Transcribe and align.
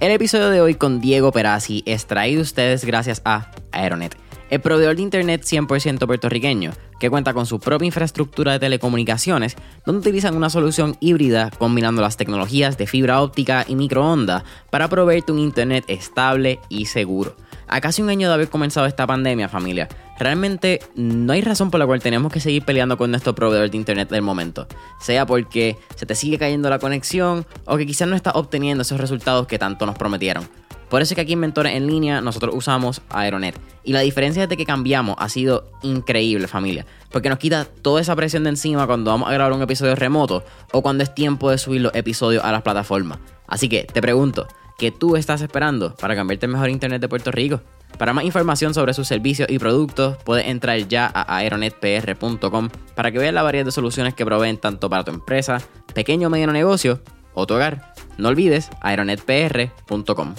El 0.00 0.10
episodio 0.10 0.50
de 0.50 0.60
hoy 0.60 0.74
con 0.74 1.00
Diego 1.00 1.30
Perazzi 1.30 1.82
es 1.86 2.06
traído 2.06 2.40
a 2.40 2.42
ustedes 2.42 2.84
gracias 2.84 3.22
a 3.24 3.52
Aeronet, 3.70 4.16
el 4.50 4.60
proveedor 4.60 4.96
de 4.96 5.02
Internet 5.02 5.42
100% 5.42 6.06
puertorriqueño, 6.06 6.72
que 7.04 7.10
cuenta 7.10 7.34
con 7.34 7.44
su 7.44 7.60
propia 7.60 7.84
infraestructura 7.84 8.52
de 8.52 8.58
telecomunicaciones, 8.58 9.56
donde 9.84 10.00
utilizan 10.00 10.36
una 10.36 10.48
solución 10.48 10.96
híbrida 11.00 11.50
combinando 11.58 12.00
las 12.00 12.16
tecnologías 12.16 12.78
de 12.78 12.86
fibra 12.86 13.20
óptica 13.20 13.66
y 13.68 13.76
microondas 13.76 14.42
para 14.70 14.88
proveerte 14.88 15.30
un 15.30 15.38
Internet 15.38 15.84
estable 15.88 16.60
y 16.70 16.86
seguro. 16.86 17.36
A 17.68 17.82
casi 17.82 18.00
un 18.00 18.08
año 18.08 18.28
de 18.28 18.34
haber 18.34 18.48
comenzado 18.48 18.86
esta 18.86 19.06
pandemia, 19.06 19.50
familia, 19.50 19.86
realmente 20.18 20.80
no 20.94 21.34
hay 21.34 21.42
razón 21.42 21.70
por 21.70 21.78
la 21.78 21.84
cual 21.84 22.00
tenemos 22.00 22.32
que 22.32 22.40
seguir 22.40 22.64
peleando 22.64 22.96
con 22.96 23.10
nuestro 23.10 23.34
proveedor 23.34 23.70
de 23.70 23.76
internet 23.76 24.08
del 24.08 24.22
momento. 24.22 24.66
Sea 24.98 25.26
porque 25.26 25.76
se 25.96 26.06
te 26.06 26.14
sigue 26.14 26.38
cayendo 26.38 26.70
la 26.70 26.78
conexión 26.78 27.44
o 27.66 27.76
que 27.76 27.84
quizás 27.84 28.08
no 28.08 28.16
estás 28.16 28.34
obteniendo 28.34 28.80
esos 28.80 28.98
resultados 28.98 29.46
que 29.46 29.58
tanto 29.58 29.84
nos 29.84 29.98
prometieron. 29.98 30.48
Por 30.94 31.02
eso 31.02 31.12
es 31.12 31.16
que 31.16 31.22
aquí 31.22 31.32
en 31.32 31.40
Mentores 31.40 31.74
en 31.74 31.88
línea 31.88 32.20
nosotros 32.20 32.54
usamos 32.54 33.02
Aeronet. 33.10 33.58
Y 33.82 33.92
la 33.92 33.98
diferencia 33.98 34.46
de 34.46 34.56
que 34.56 34.64
cambiamos 34.64 35.16
ha 35.18 35.28
sido 35.28 35.72
increíble, 35.82 36.46
familia. 36.46 36.86
Porque 37.10 37.28
nos 37.28 37.40
quita 37.40 37.64
toda 37.64 38.00
esa 38.00 38.14
presión 38.14 38.44
de 38.44 38.50
encima 38.50 38.86
cuando 38.86 39.10
vamos 39.10 39.28
a 39.28 39.32
grabar 39.32 39.52
un 39.54 39.62
episodio 39.62 39.96
remoto 39.96 40.44
o 40.70 40.82
cuando 40.82 41.02
es 41.02 41.12
tiempo 41.12 41.50
de 41.50 41.58
subir 41.58 41.80
los 41.80 41.92
episodios 41.96 42.44
a 42.44 42.52
las 42.52 42.62
plataformas. 42.62 43.18
Así 43.48 43.68
que 43.68 43.82
te 43.82 44.00
pregunto, 44.00 44.46
¿qué 44.78 44.92
tú 44.92 45.16
estás 45.16 45.40
esperando 45.40 45.96
para 45.96 46.14
cambiarte 46.14 46.46
el 46.46 46.52
mejor 46.52 46.70
internet 46.70 47.00
de 47.00 47.08
Puerto 47.08 47.32
Rico? 47.32 47.60
Para 47.98 48.12
más 48.12 48.24
información 48.24 48.72
sobre 48.72 48.94
sus 48.94 49.08
servicios 49.08 49.48
y 49.50 49.58
productos, 49.58 50.16
puedes 50.22 50.46
entrar 50.46 50.78
ya 50.86 51.10
a 51.12 51.38
aeronetpr.com 51.38 52.68
para 52.94 53.10
que 53.10 53.18
veas 53.18 53.34
la 53.34 53.42
variedad 53.42 53.64
de 53.66 53.72
soluciones 53.72 54.14
que 54.14 54.24
proveen 54.24 54.58
tanto 54.58 54.88
para 54.88 55.02
tu 55.02 55.10
empresa, 55.10 55.58
pequeño 55.92 56.28
o 56.28 56.30
mediano 56.30 56.52
negocio 56.52 57.00
o 57.34 57.48
tu 57.48 57.54
hogar. 57.54 57.92
No 58.16 58.28
olvides 58.28 58.70
aeronetpr.com. 58.80 60.36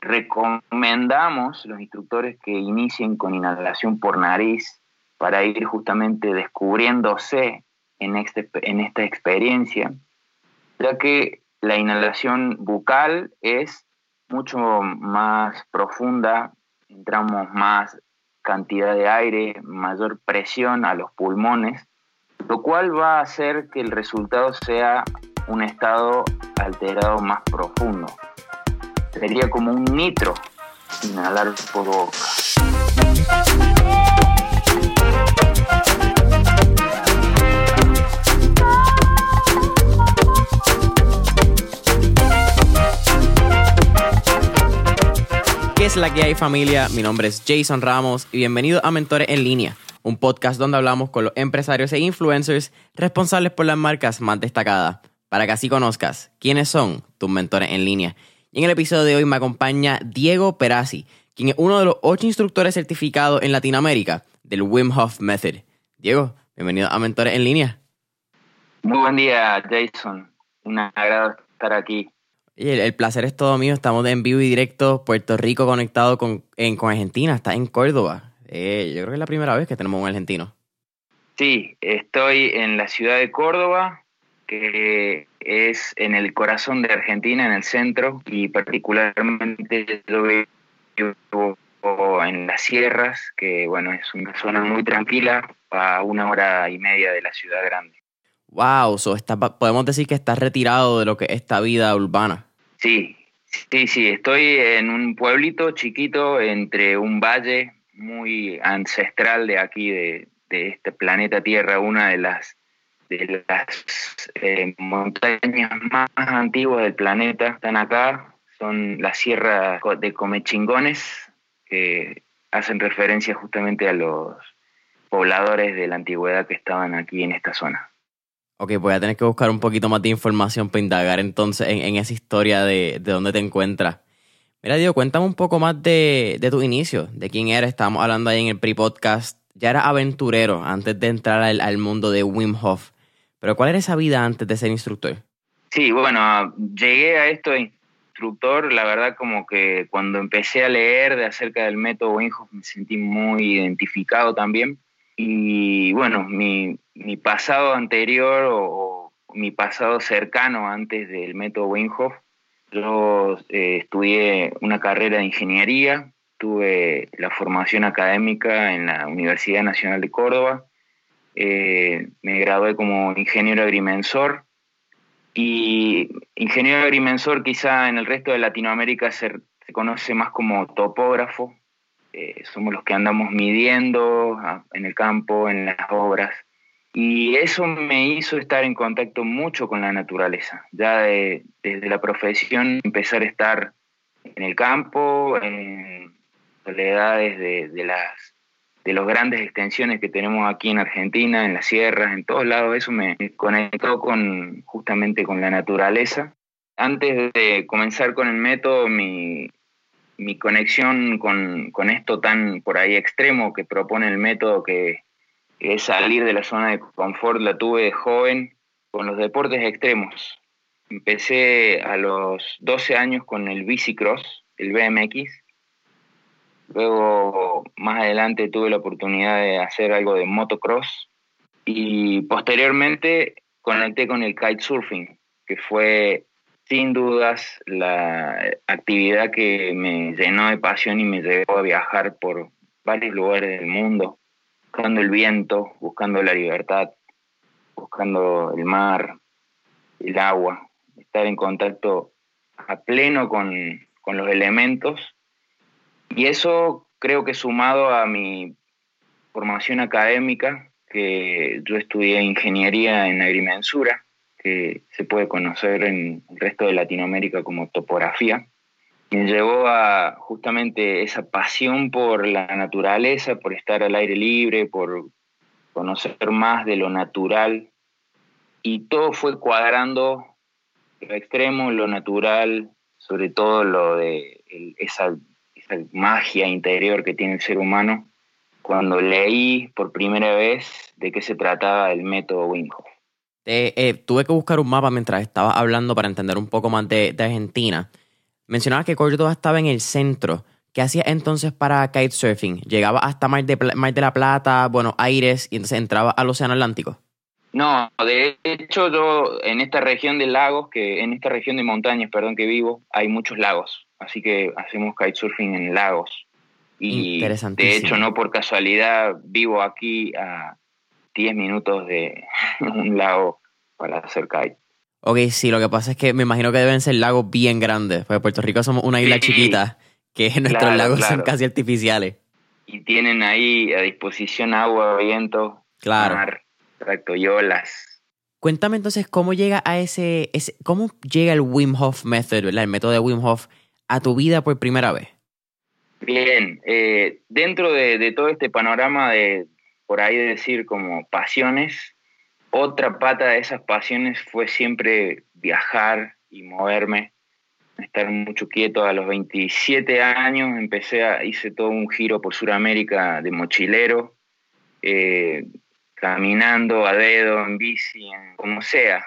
Recomendamos 0.00 1.66
los 1.66 1.80
instructores 1.80 2.38
que 2.42 2.52
inicien 2.52 3.16
con 3.16 3.34
inhalación 3.34 3.98
por 3.98 4.18
nariz 4.18 4.80
para 5.16 5.44
ir 5.44 5.64
justamente 5.64 6.32
descubriéndose 6.32 7.64
en, 7.98 8.16
este, 8.16 8.48
en 8.62 8.80
esta 8.80 9.02
experiencia, 9.02 9.92
ya 10.78 10.96
que 10.98 11.42
la 11.60 11.76
inhalación 11.76 12.56
bucal 12.60 13.32
es 13.40 13.84
mucho 14.28 14.58
más 14.58 15.64
profunda, 15.70 16.52
entramos 16.88 17.48
más 17.52 17.98
cantidad 18.42 18.94
de 18.94 19.08
aire, 19.08 19.60
mayor 19.62 20.20
presión 20.24 20.84
a 20.84 20.94
los 20.94 21.10
pulmones, 21.12 21.86
lo 22.48 22.62
cual 22.62 22.96
va 22.96 23.18
a 23.18 23.22
hacer 23.22 23.68
que 23.70 23.80
el 23.80 23.90
resultado 23.90 24.52
sea 24.52 25.04
un 25.48 25.62
estado 25.62 26.24
alterado 26.60 27.18
más 27.18 27.42
profundo. 27.42 28.06
Sería 29.18 29.50
como 29.50 29.72
un 29.72 29.84
nitro 29.84 30.34
inhalar 31.02 31.52
por 31.72 31.84
boca. 31.84 32.18
es 45.78 45.96
la 45.96 46.12
que 46.12 46.22
hay 46.22 46.34
familia? 46.34 46.88
Mi 46.90 47.02
nombre 47.02 47.28
es 47.28 47.42
Jason 47.46 47.80
Ramos 47.80 48.28
y 48.30 48.36
bienvenido 48.38 48.80
a 48.84 48.90
Mentores 48.90 49.28
en 49.30 49.42
línea, 49.42 49.74
un 50.02 50.18
podcast 50.18 50.58
donde 50.58 50.76
hablamos 50.76 51.08
con 51.08 51.24
los 51.24 51.32
empresarios 51.34 51.92
e 51.94 51.98
influencers 51.98 52.72
responsables 52.94 53.52
por 53.52 53.64
las 53.64 53.78
marcas 53.78 54.20
más 54.20 54.38
destacadas, 54.38 54.98
para 55.30 55.46
que 55.46 55.52
así 55.52 55.70
conozcas 55.70 56.30
quiénes 56.38 56.68
son 56.68 57.02
tus 57.16 57.30
mentores 57.30 57.70
en 57.70 57.86
línea. 57.86 58.16
Y 58.50 58.60
en 58.60 58.64
el 58.64 58.70
episodio 58.70 59.04
de 59.04 59.16
hoy 59.16 59.26
me 59.26 59.36
acompaña 59.36 60.00
Diego 60.02 60.56
Perazzi, 60.56 61.04
quien 61.34 61.50
es 61.50 61.54
uno 61.58 61.78
de 61.78 61.84
los 61.84 61.96
ocho 62.00 62.26
instructores 62.26 62.72
certificados 62.72 63.42
en 63.42 63.52
Latinoamérica 63.52 64.24
del 64.42 64.62
Wim 64.62 64.90
Hof 64.90 65.20
Method. 65.20 65.56
Diego, 65.98 66.34
bienvenido 66.56 66.88
a 66.90 66.98
Mentores 66.98 67.34
en 67.34 67.44
línea. 67.44 67.78
Muy 68.82 68.98
buen 68.98 69.16
día, 69.16 69.62
Jason. 69.68 70.30
Un 70.64 70.78
agrado 70.78 71.36
estar 71.52 71.74
aquí. 71.74 72.08
El, 72.56 72.94
placer 72.94 73.26
es 73.26 73.36
todo 73.36 73.58
mío. 73.58 73.74
Estamos 73.74 74.06
en 74.06 74.22
vivo 74.22 74.40
y 74.40 74.48
directo, 74.48 75.04
Puerto 75.04 75.36
Rico 75.36 75.66
conectado 75.66 76.16
con, 76.16 76.42
con 76.78 76.90
Argentina. 76.90 77.34
Está 77.34 77.52
en 77.52 77.66
Córdoba. 77.66 78.32
Eh, 78.46 78.94
yo 78.96 79.02
creo 79.02 79.08
que 79.08 79.16
es 79.16 79.20
la 79.20 79.26
primera 79.26 79.54
vez 79.56 79.68
que 79.68 79.76
tenemos 79.76 80.00
un 80.00 80.08
argentino. 80.08 80.54
Sí, 81.36 81.76
estoy 81.82 82.50
en 82.54 82.78
la 82.78 82.88
ciudad 82.88 83.18
de 83.18 83.30
Córdoba, 83.30 84.04
que 84.46 85.27
es 85.40 85.92
en 85.96 86.14
el 86.14 86.34
corazón 86.34 86.82
de 86.82 86.92
Argentina, 86.92 87.46
en 87.46 87.52
el 87.52 87.62
centro, 87.62 88.22
y 88.26 88.48
particularmente 88.48 90.02
yo 90.06 90.22
vivo 90.22 91.56
en 92.24 92.46
las 92.46 92.62
sierras, 92.62 93.32
que 93.36 93.66
bueno, 93.66 93.92
es 93.92 94.12
una 94.14 94.36
zona 94.36 94.62
muy 94.62 94.82
tranquila, 94.82 95.48
a 95.70 96.02
una 96.02 96.30
hora 96.30 96.68
y 96.70 96.78
media 96.78 97.12
de 97.12 97.22
la 97.22 97.32
ciudad 97.32 97.64
grande. 97.64 97.96
Wow, 98.48 98.98
so 98.98 99.14
está, 99.14 99.36
podemos 99.36 99.84
decir 99.84 100.06
que 100.06 100.14
estás 100.14 100.38
retirado 100.38 100.98
de 100.98 101.04
lo 101.04 101.16
que 101.16 101.26
es 101.26 101.32
esta 101.32 101.60
vida 101.60 101.94
urbana. 101.94 102.46
Sí, 102.78 103.16
sí, 103.44 103.86
sí, 103.86 104.08
estoy 104.08 104.56
en 104.58 104.90
un 104.90 105.14
pueblito 105.16 105.72
chiquito 105.72 106.40
entre 106.40 106.96
un 106.96 107.20
valle 107.20 107.74
muy 107.92 108.58
ancestral 108.62 109.46
de 109.46 109.58
aquí, 109.58 109.90
de, 109.90 110.28
este 110.50 110.92
planeta 110.92 111.42
Tierra, 111.42 111.78
una 111.78 112.08
de 112.08 112.16
las, 112.16 112.56
de 113.08 113.44
las 113.48 114.30
eh, 114.34 114.74
montañas 114.78 115.70
más 115.90 116.08
antiguas 116.16 116.82
del 116.82 116.94
planeta. 116.94 117.48
Están 117.48 117.76
acá, 117.76 118.34
son 118.58 119.00
las 119.00 119.18
sierras 119.18 119.80
de 120.00 120.12
Comechingones, 120.12 121.30
que 121.66 122.22
hacen 122.50 122.80
referencia 122.80 123.34
justamente 123.34 123.88
a 123.88 123.92
los 123.92 124.36
pobladores 125.08 125.74
de 125.74 125.86
la 125.86 125.96
antigüedad 125.96 126.46
que 126.46 126.54
estaban 126.54 126.94
aquí 126.94 127.22
en 127.22 127.32
esta 127.32 127.54
zona. 127.54 127.90
Ok, 128.58 128.72
voy 128.78 128.92
a 128.92 129.00
tener 129.00 129.16
que 129.16 129.24
buscar 129.24 129.50
un 129.50 129.60
poquito 129.60 129.88
más 129.88 130.02
de 130.02 130.08
información 130.08 130.68
para 130.68 130.82
indagar 130.82 131.20
entonces 131.20 131.68
en, 131.68 131.96
esa 131.96 132.12
historia 132.12 132.64
de, 132.64 132.98
de, 133.00 133.12
dónde 133.12 133.32
te 133.32 133.38
encuentras. 133.38 133.98
Mira, 134.62 134.74
Diego, 134.74 134.94
cuéntame 134.94 135.24
un 135.24 135.34
poco 135.34 135.60
más 135.60 135.80
de, 135.80 136.38
de 136.40 136.50
tu 136.50 136.60
inicio, 136.62 137.08
de 137.12 137.30
quién 137.30 137.48
eres. 137.48 137.68
Estábamos 137.68 138.02
hablando 138.02 138.30
ahí 138.30 138.40
en 138.40 138.48
el 138.48 138.58
pre-podcast. 138.58 139.38
Ya 139.54 139.70
eras 139.70 139.86
aventurero 139.86 140.64
antes 140.64 140.98
de 140.98 141.06
entrar 141.06 141.42
al, 141.42 141.78
mundo 141.78 142.10
de 142.10 142.24
Wim 142.24 142.56
Hof. 142.60 142.90
Pero 143.40 143.56
¿cuál 143.56 143.70
era 143.70 143.78
esa 143.78 143.96
vida 143.96 144.24
antes 144.24 144.46
de 144.46 144.56
ser 144.56 144.70
instructor? 144.70 145.16
Sí, 145.70 145.92
bueno, 145.92 146.54
llegué 146.56 147.18
a 147.18 147.28
esto 147.28 147.50
de 147.50 147.60
instructor, 147.60 148.72
la 148.72 148.84
verdad 148.84 149.16
como 149.16 149.46
que 149.46 149.86
cuando 149.90 150.18
empecé 150.18 150.64
a 150.64 150.68
leer 150.68 151.16
de 151.16 151.26
acerca 151.26 151.64
del 151.64 151.76
método 151.76 152.12
Wim 152.12 152.30
Hof 152.38 152.52
me 152.52 152.62
sentí 152.62 152.96
muy 152.96 153.54
identificado 153.54 154.34
también. 154.34 154.78
Y 155.16 155.92
bueno, 155.92 156.24
mi, 156.24 156.78
mi 156.94 157.16
pasado 157.16 157.74
anterior 157.74 158.48
o, 158.50 158.98
mi 159.34 159.50
pasado 159.50 160.00
cercano 160.00 160.68
antes 160.68 161.08
del 161.08 161.34
método 161.34 161.66
Weinhoff, 161.66 162.14
yo 162.70 163.38
eh, 163.48 163.78
estudié 163.82 164.52
una 164.60 164.80
carrera 164.80 165.18
de 165.18 165.24
ingeniería, 165.24 166.12
tuve 166.38 167.08
la 167.18 167.30
formación 167.30 167.84
académica 167.84 168.74
en 168.74 168.86
la 168.86 169.06
Universidad 169.06 169.62
Nacional 169.62 170.00
de 170.00 170.10
Córdoba, 170.10 170.64
eh, 171.40 172.08
me 172.20 172.40
gradué 172.40 172.74
como 172.74 173.12
ingeniero 173.16 173.62
agrimensor 173.62 174.42
y 175.34 176.10
ingeniero 176.34 176.82
agrimensor 176.82 177.44
quizá 177.44 177.88
en 177.88 177.96
el 177.96 178.06
resto 178.06 178.32
de 178.32 178.38
Latinoamérica 178.38 179.12
se 179.12 179.40
conoce 179.72 180.14
más 180.14 180.30
como 180.30 180.66
topógrafo, 180.66 181.54
eh, 182.12 182.42
somos 182.52 182.74
los 182.74 182.82
que 182.82 182.94
andamos 182.94 183.30
midiendo 183.30 184.36
ah, 184.40 184.64
en 184.72 184.84
el 184.84 184.96
campo, 184.96 185.48
en 185.48 185.66
las 185.66 185.76
obras. 185.90 186.34
Y 186.92 187.36
eso 187.36 187.66
me 187.66 188.08
hizo 188.08 188.36
estar 188.36 188.64
en 188.64 188.74
contacto 188.74 189.22
mucho 189.22 189.68
con 189.68 189.82
la 189.82 189.92
naturaleza. 189.92 190.66
Ya 190.72 191.02
desde 191.02 191.88
la 191.88 192.00
profesión 192.00 192.80
empezar 192.82 193.22
a 193.22 193.26
estar 193.26 193.72
en 194.24 194.42
el 194.42 194.56
campo, 194.56 195.38
en 195.40 196.16
soledades 196.64 197.38
de, 197.38 197.68
de, 197.68 197.84
las 197.84 198.34
de 198.84 198.92
las 198.92 199.06
grandes 199.06 199.40
extensiones 199.40 200.00
que 200.00 200.08
tenemos 200.08 200.48
aquí 200.48 200.70
en 200.70 200.78
Argentina, 200.78 201.44
en 201.44 201.54
las 201.54 201.66
sierras, 201.66 202.12
en 202.12 202.24
todos 202.24 202.46
lados, 202.46 202.76
eso 202.76 202.92
me 202.92 203.16
conectó 203.36 204.00
con 204.00 204.62
justamente 204.64 205.24
con 205.24 205.40
la 205.40 205.50
naturaleza. 205.50 206.34
Antes 206.76 207.32
de 207.32 207.66
comenzar 207.66 208.14
con 208.14 208.28
el 208.28 208.36
método, 208.36 208.88
mi, 208.88 209.50
mi 210.18 210.36
conexión 210.36 211.18
con, 211.18 211.90
esto 211.90 212.20
tan 212.20 212.60
por 212.60 212.76
ahí 212.76 212.96
extremo 212.96 213.52
que 213.52 213.64
propone 213.64 214.08
el 214.08 214.18
método 214.18 214.62
que, 214.62 215.04
es 215.60 215.82
salir 215.82 216.24
de 216.24 216.32
la 216.32 216.44
zona 216.44 216.70
de 216.70 216.78
confort 216.78 217.40
la 217.40 217.58
tuve 217.58 217.82
de 217.82 217.92
joven 217.92 218.54
con 218.92 219.06
los 219.06 219.16
deportes 219.16 219.60
extremos. 219.62 220.38
Empecé 220.88 221.80
a 221.82 221.96
los 221.96 222.56
12 222.60 222.96
años 222.96 223.24
con 223.24 223.48
el 223.48 223.64
bicicross, 223.64 224.44
el 224.56 224.72
BMX. 224.72 225.42
Luego, 226.74 227.64
más 227.76 228.02
adelante, 228.02 228.48
tuve 228.48 228.70
la 228.70 228.76
oportunidad 228.76 229.42
de 229.42 229.58
hacer 229.58 229.92
algo 229.92 230.14
de 230.14 230.26
motocross. 230.26 231.10
Y 231.64 232.22
posteriormente 232.22 233.34
conecté 233.60 234.06
con 234.06 234.22
el 234.22 234.34
kitesurfing, 234.34 235.18
que 235.46 235.56
fue 235.56 236.24
sin 236.64 236.92
dudas 236.92 237.60
la 237.66 238.38
actividad 238.66 239.30
que 239.30 239.72
me 239.74 240.12
llenó 240.12 240.50
de 240.50 240.58
pasión 240.58 241.00
y 241.00 241.04
me 241.04 241.22
llevó 241.22 241.58
a 241.58 241.62
viajar 241.62 242.16
por 242.18 242.50
varios 242.84 243.14
lugares 243.14 243.60
del 243.60 243.68
mundo, 243.68 244.18
buscando 244.64 245.00
el 245.00 245.10
viento, 245.10 245.72
buscando 245.80 246.22
la 246.22 246.34
libertad, 246.34 246.90
buscando 247.74 248.54
el 248.56 248.64
mar, 248.64 249.16
el 250.00 250.18
agua, 250.18 250.68
estar 250.96 251.26
en 251.26 251.36
contacto 251.36 252.12
a 252.56 252.80
pleno 252.80 253.28
con, 253.28 253.80
con 254.00 254.16
los 254.16 254.28
elementos. 254.28 255.14
Y 256.14 256.26
eso 256.26 256.86
creo 256.98 257.24
que 257.24 257.34
sumado 257.34 257.90
a 257.90 258.06
mi 258.06 258.56
formación 259.32 259.80
académica, 259.80 260.70
que 260.88 261.60
yo 261.64 261.76
estudié 261.76 262.22
ingeniería 262.22 263.08
en 263.08 263.22
agrimensura, 263.22 264.04
que 264.38 264.82
se 264.90 265.04
puede 265.04 265.28
conocer 265.28 265.84
en 265.84 266.22
el 266.30 266.40
resto 266.40 266.66
de 266.66 266.72
Latinoamérica 266.72 267.42
como 267.42 267.68
topografía, 267.68 268.46
me 269.10 269.24
llevó 269.24 269.66
a 269.66 270.16
justamente 270.18 271.02
esa 271.02 271.30
pasión 271.30 271.90
por 271.90 272.26
la 272.26 272.46
naturaleza, 272.56 273.36
por 273.36 273.54
estar 273.54 273.82
al 273.82 273.94
aire 273.94 274.16
libre, 274.16 274.66
por 274.66 275.06
conocer 275.72 276.30
más 276.30 276.66
de 276.66 276.76
lo 276.76 276.90
natural. 276.90 277.70
Y 278.62 278.80
todo 278.88 279.12
fue 279.12 279.38
cuadrando 279.38 280.26
lo 281.00 281.14
extremo, 281.14 281.70
lo 281.70 281.86
natural, 281.86 282.70
sobre 282.98 283.30
todo 283.30 283.64
lo 283.64 283.96
de 283.96 284.42
esa, 284.78 285.06
esa 285.06 285.16
magia 285.92 286.46
interior 286.46 287.04
que 287.04 287.14
tiene 287.14 287.34
el 287.34 287.40
ser 287.40 287.58
humano, 287.58 288.08
cuando 288.62 289.00
leí 289.00 289.68
por 289.74 289.92
primera 289.92 290.34
vez 290.34 290.92
de 290.96 291.10
qué 291.12 291.22
se 291.22 291.34
trataba 291.34 291.92
el 291.92 292.02
método 292.02 292.46
Wim 292.46 292.68
Hof. 292.76 292.86
Eh, 293.50 294.02
tuve 294.04 294.26
que 294.26 294.32
buscar 294.32 294.60
un 294.60 294.68
mapa 294.68 294.90
mientras 294.90 295.22
estaba 295.22 295.52
hablando 295.52 295.94
para 295.94 296.06
entender 296.06 296.36
un 296.36 296.48
poco 296.48 296.68
más 296.68 296.86
de, 296.86 297.16
Argentina. 297.18 297.90
Mencionaba 298.46 298.84
que 298.84 298.94
Córdoba 298.94 299.32
estaba 299.32 299.58
en 299.58 299.66
el 299.66 299.80
centro. 299.80 300.44
¿Qué 300.74 300.82
hacía 300.82 301.02
entonces 301.06 301.52
para 301.52 301.90
kitesurfing? 301.90 302.60
¿Llegaba 302.60 302.98
hasta 302.98 303.26
Mar 303.26 303.44
de, 303.44 303.56
Mar 303.74 303.94
de 303.94 304.00
la 304.02 304.12
Plata, 304.12 304.68
Buenos 304.68 304.94
Aires 304.98 305.48
y 305.50 305.56
entonces 305.56 305.78
entraba 305.78 306.10
al 306.10 306.28
Océano 306.28 306.52
Atlántico? 306.52 306.98
No, 307.52 307.90
de 308.04 308.36
hecho 308.44 308.92
yo 308.92 309.40
en 309.42 309.62
esta 309.62 309.80
región 309.80 310.18
de 310.18 310.26
lagos, 310.26 310.68
que 310.68 311.02
en 311.02 311.14
esta 311.14 311.30
región 311.30 311.56
de 311.56 311.62
montañas, 311.62 312.10
perdón, 312.10 312.36
que 312.36 312.44
vivo, 312.44 312.82
hay 312.92 313.08
muchos 313.08 313.38
lagos, 313.38 313.87
así 313.98 314.22
que 314.22 314.52
hacemos 314.56 314.94
kitesurfing 314.96 315.54
en 315.54 315.74
lagos. 315.74 316.26
Y 316.78 317.20
de 317.20 317.76
hecho 317.76 317.96
no 317.96 318.14
por 318.14 318.30
casualidad 318.30 319.16
vivo 319.24 319.62
aquí 319.62 320.14
a 320.14 320.56
10 321.14 321.34
minutos 321.34 321.86
de 321.86 322.24
un 322.60 322.96
lago 322.96 323.40
para 323.76 323.98
hacer 323.98 324.28
kite. 324.28 324.56
Ok, 325.00 325.18
sí, 325.30 325.50
lo 325.50 325.60
que 325.60 325.68
pasa 325.68 325.92
es 325.92 325.96
que 325.96 326.12
me 326.12 326.24
imagino 326.24 326.50
que 326.50 326.58
deben 326.58 326.80
ser 326.80 326.96
lagos 326.96 327.30
bien 327.30 327.60
grandes, 327.60 328.04
porque 328.04 328.20
Puerto 328.20 328.42
Rico 328.42 328.62
somos 328.62 328.82
una 328.84 329.00
isla 329.00 329.20
chiquita, 329.20 329.78
que 330.12 330.28
nuestros 330.40 330.76
lagos 330.76 331.00
son 331.00 331.22
casi 331.22 331.44
artificiales. 331.44 332.16
Y 332.66 332.80
tienen 332.80 333.22
ahí 333.22 333.72
a 333.72 333.80
disposición 333.80 334.54
agua, 334.54 334.96
viento, 334.98 335.64
claro. 335.78 336.16
mar, 336.16 336.42
exacto, 336.80 337.14
y 337.14 337.26
olas. 337.28 338.02
Cuéntame 338.40 338.76
entonces 338.76 339.08
cómo 339.08 339.32
llega 339.32 339.62
a 339.64 339.78
ese, 339.78 340.30
ese, 340.32 340.54
cómo 340.64 340.90
llega 341.02 341.32
el 341.32 341.40
Wim 341.40 341.74
Hof 341.74 342.04
Method, 342.04 342.44
el 342.46 342.66
método 342.68 342.92
de 342.92 342.98
Wim 342.98 343.24
Hof, 343.24 343.46
a 343.88 344.00
tu 344.00 344.14
vida 344.14 344.42
por 344.42 344.58
primera 344.58 344.92
vez. 344.92 345.08
Bien, 346.00 346.60
eh, 346.64 347.20
dentro 347.28 347.72
de, 347.72 348.12
todo 348.12 348.28
este 348.28 348.50
panorama 348.50 349.12
de, 349.12 349.46
por 349.86 350.00
ahí 350.00 350.16
decir 350.16 350.64
como 350.64 351.06
pasiones, 351.08 351.96
otra 352.50 352.98
pata 352.98 353.26
de 353.26 353.38
esas 353.38 353.62
pasiones 353.62 354.20
fue 354.30 354.46
siempre 354.48 355.24
viajar 355.34 356.14
y 356.30 356.44
moverme, 356.44 357.12
estar 357.78 358.08
mucho 358.10 358.48
quieto. 358.48 358.84
A 358.84 358.92
los 358.92 359.06
27 359.08 360.00
años 360.02 360.56
empecé 360.58 361.04
a, 361.04 361.24
hice 361.24 361.50
todo 361.50 361.68
un 361.68 361.90
giro 361.90 362.20
por 362.20 362.34
Sudamérica 362.34 363.20
de 363.20 363.30
mochilero, 363.32 364.14
eh, 364.82 365.46
caminando 365.94 366.86
a 366.86 366.94
dedo, 366.94 367.44
en 367.44 367.58
bici, 367.58 368.08
en, 368.08 368.36
como 368.36 368.62
sea. 368.62 369.04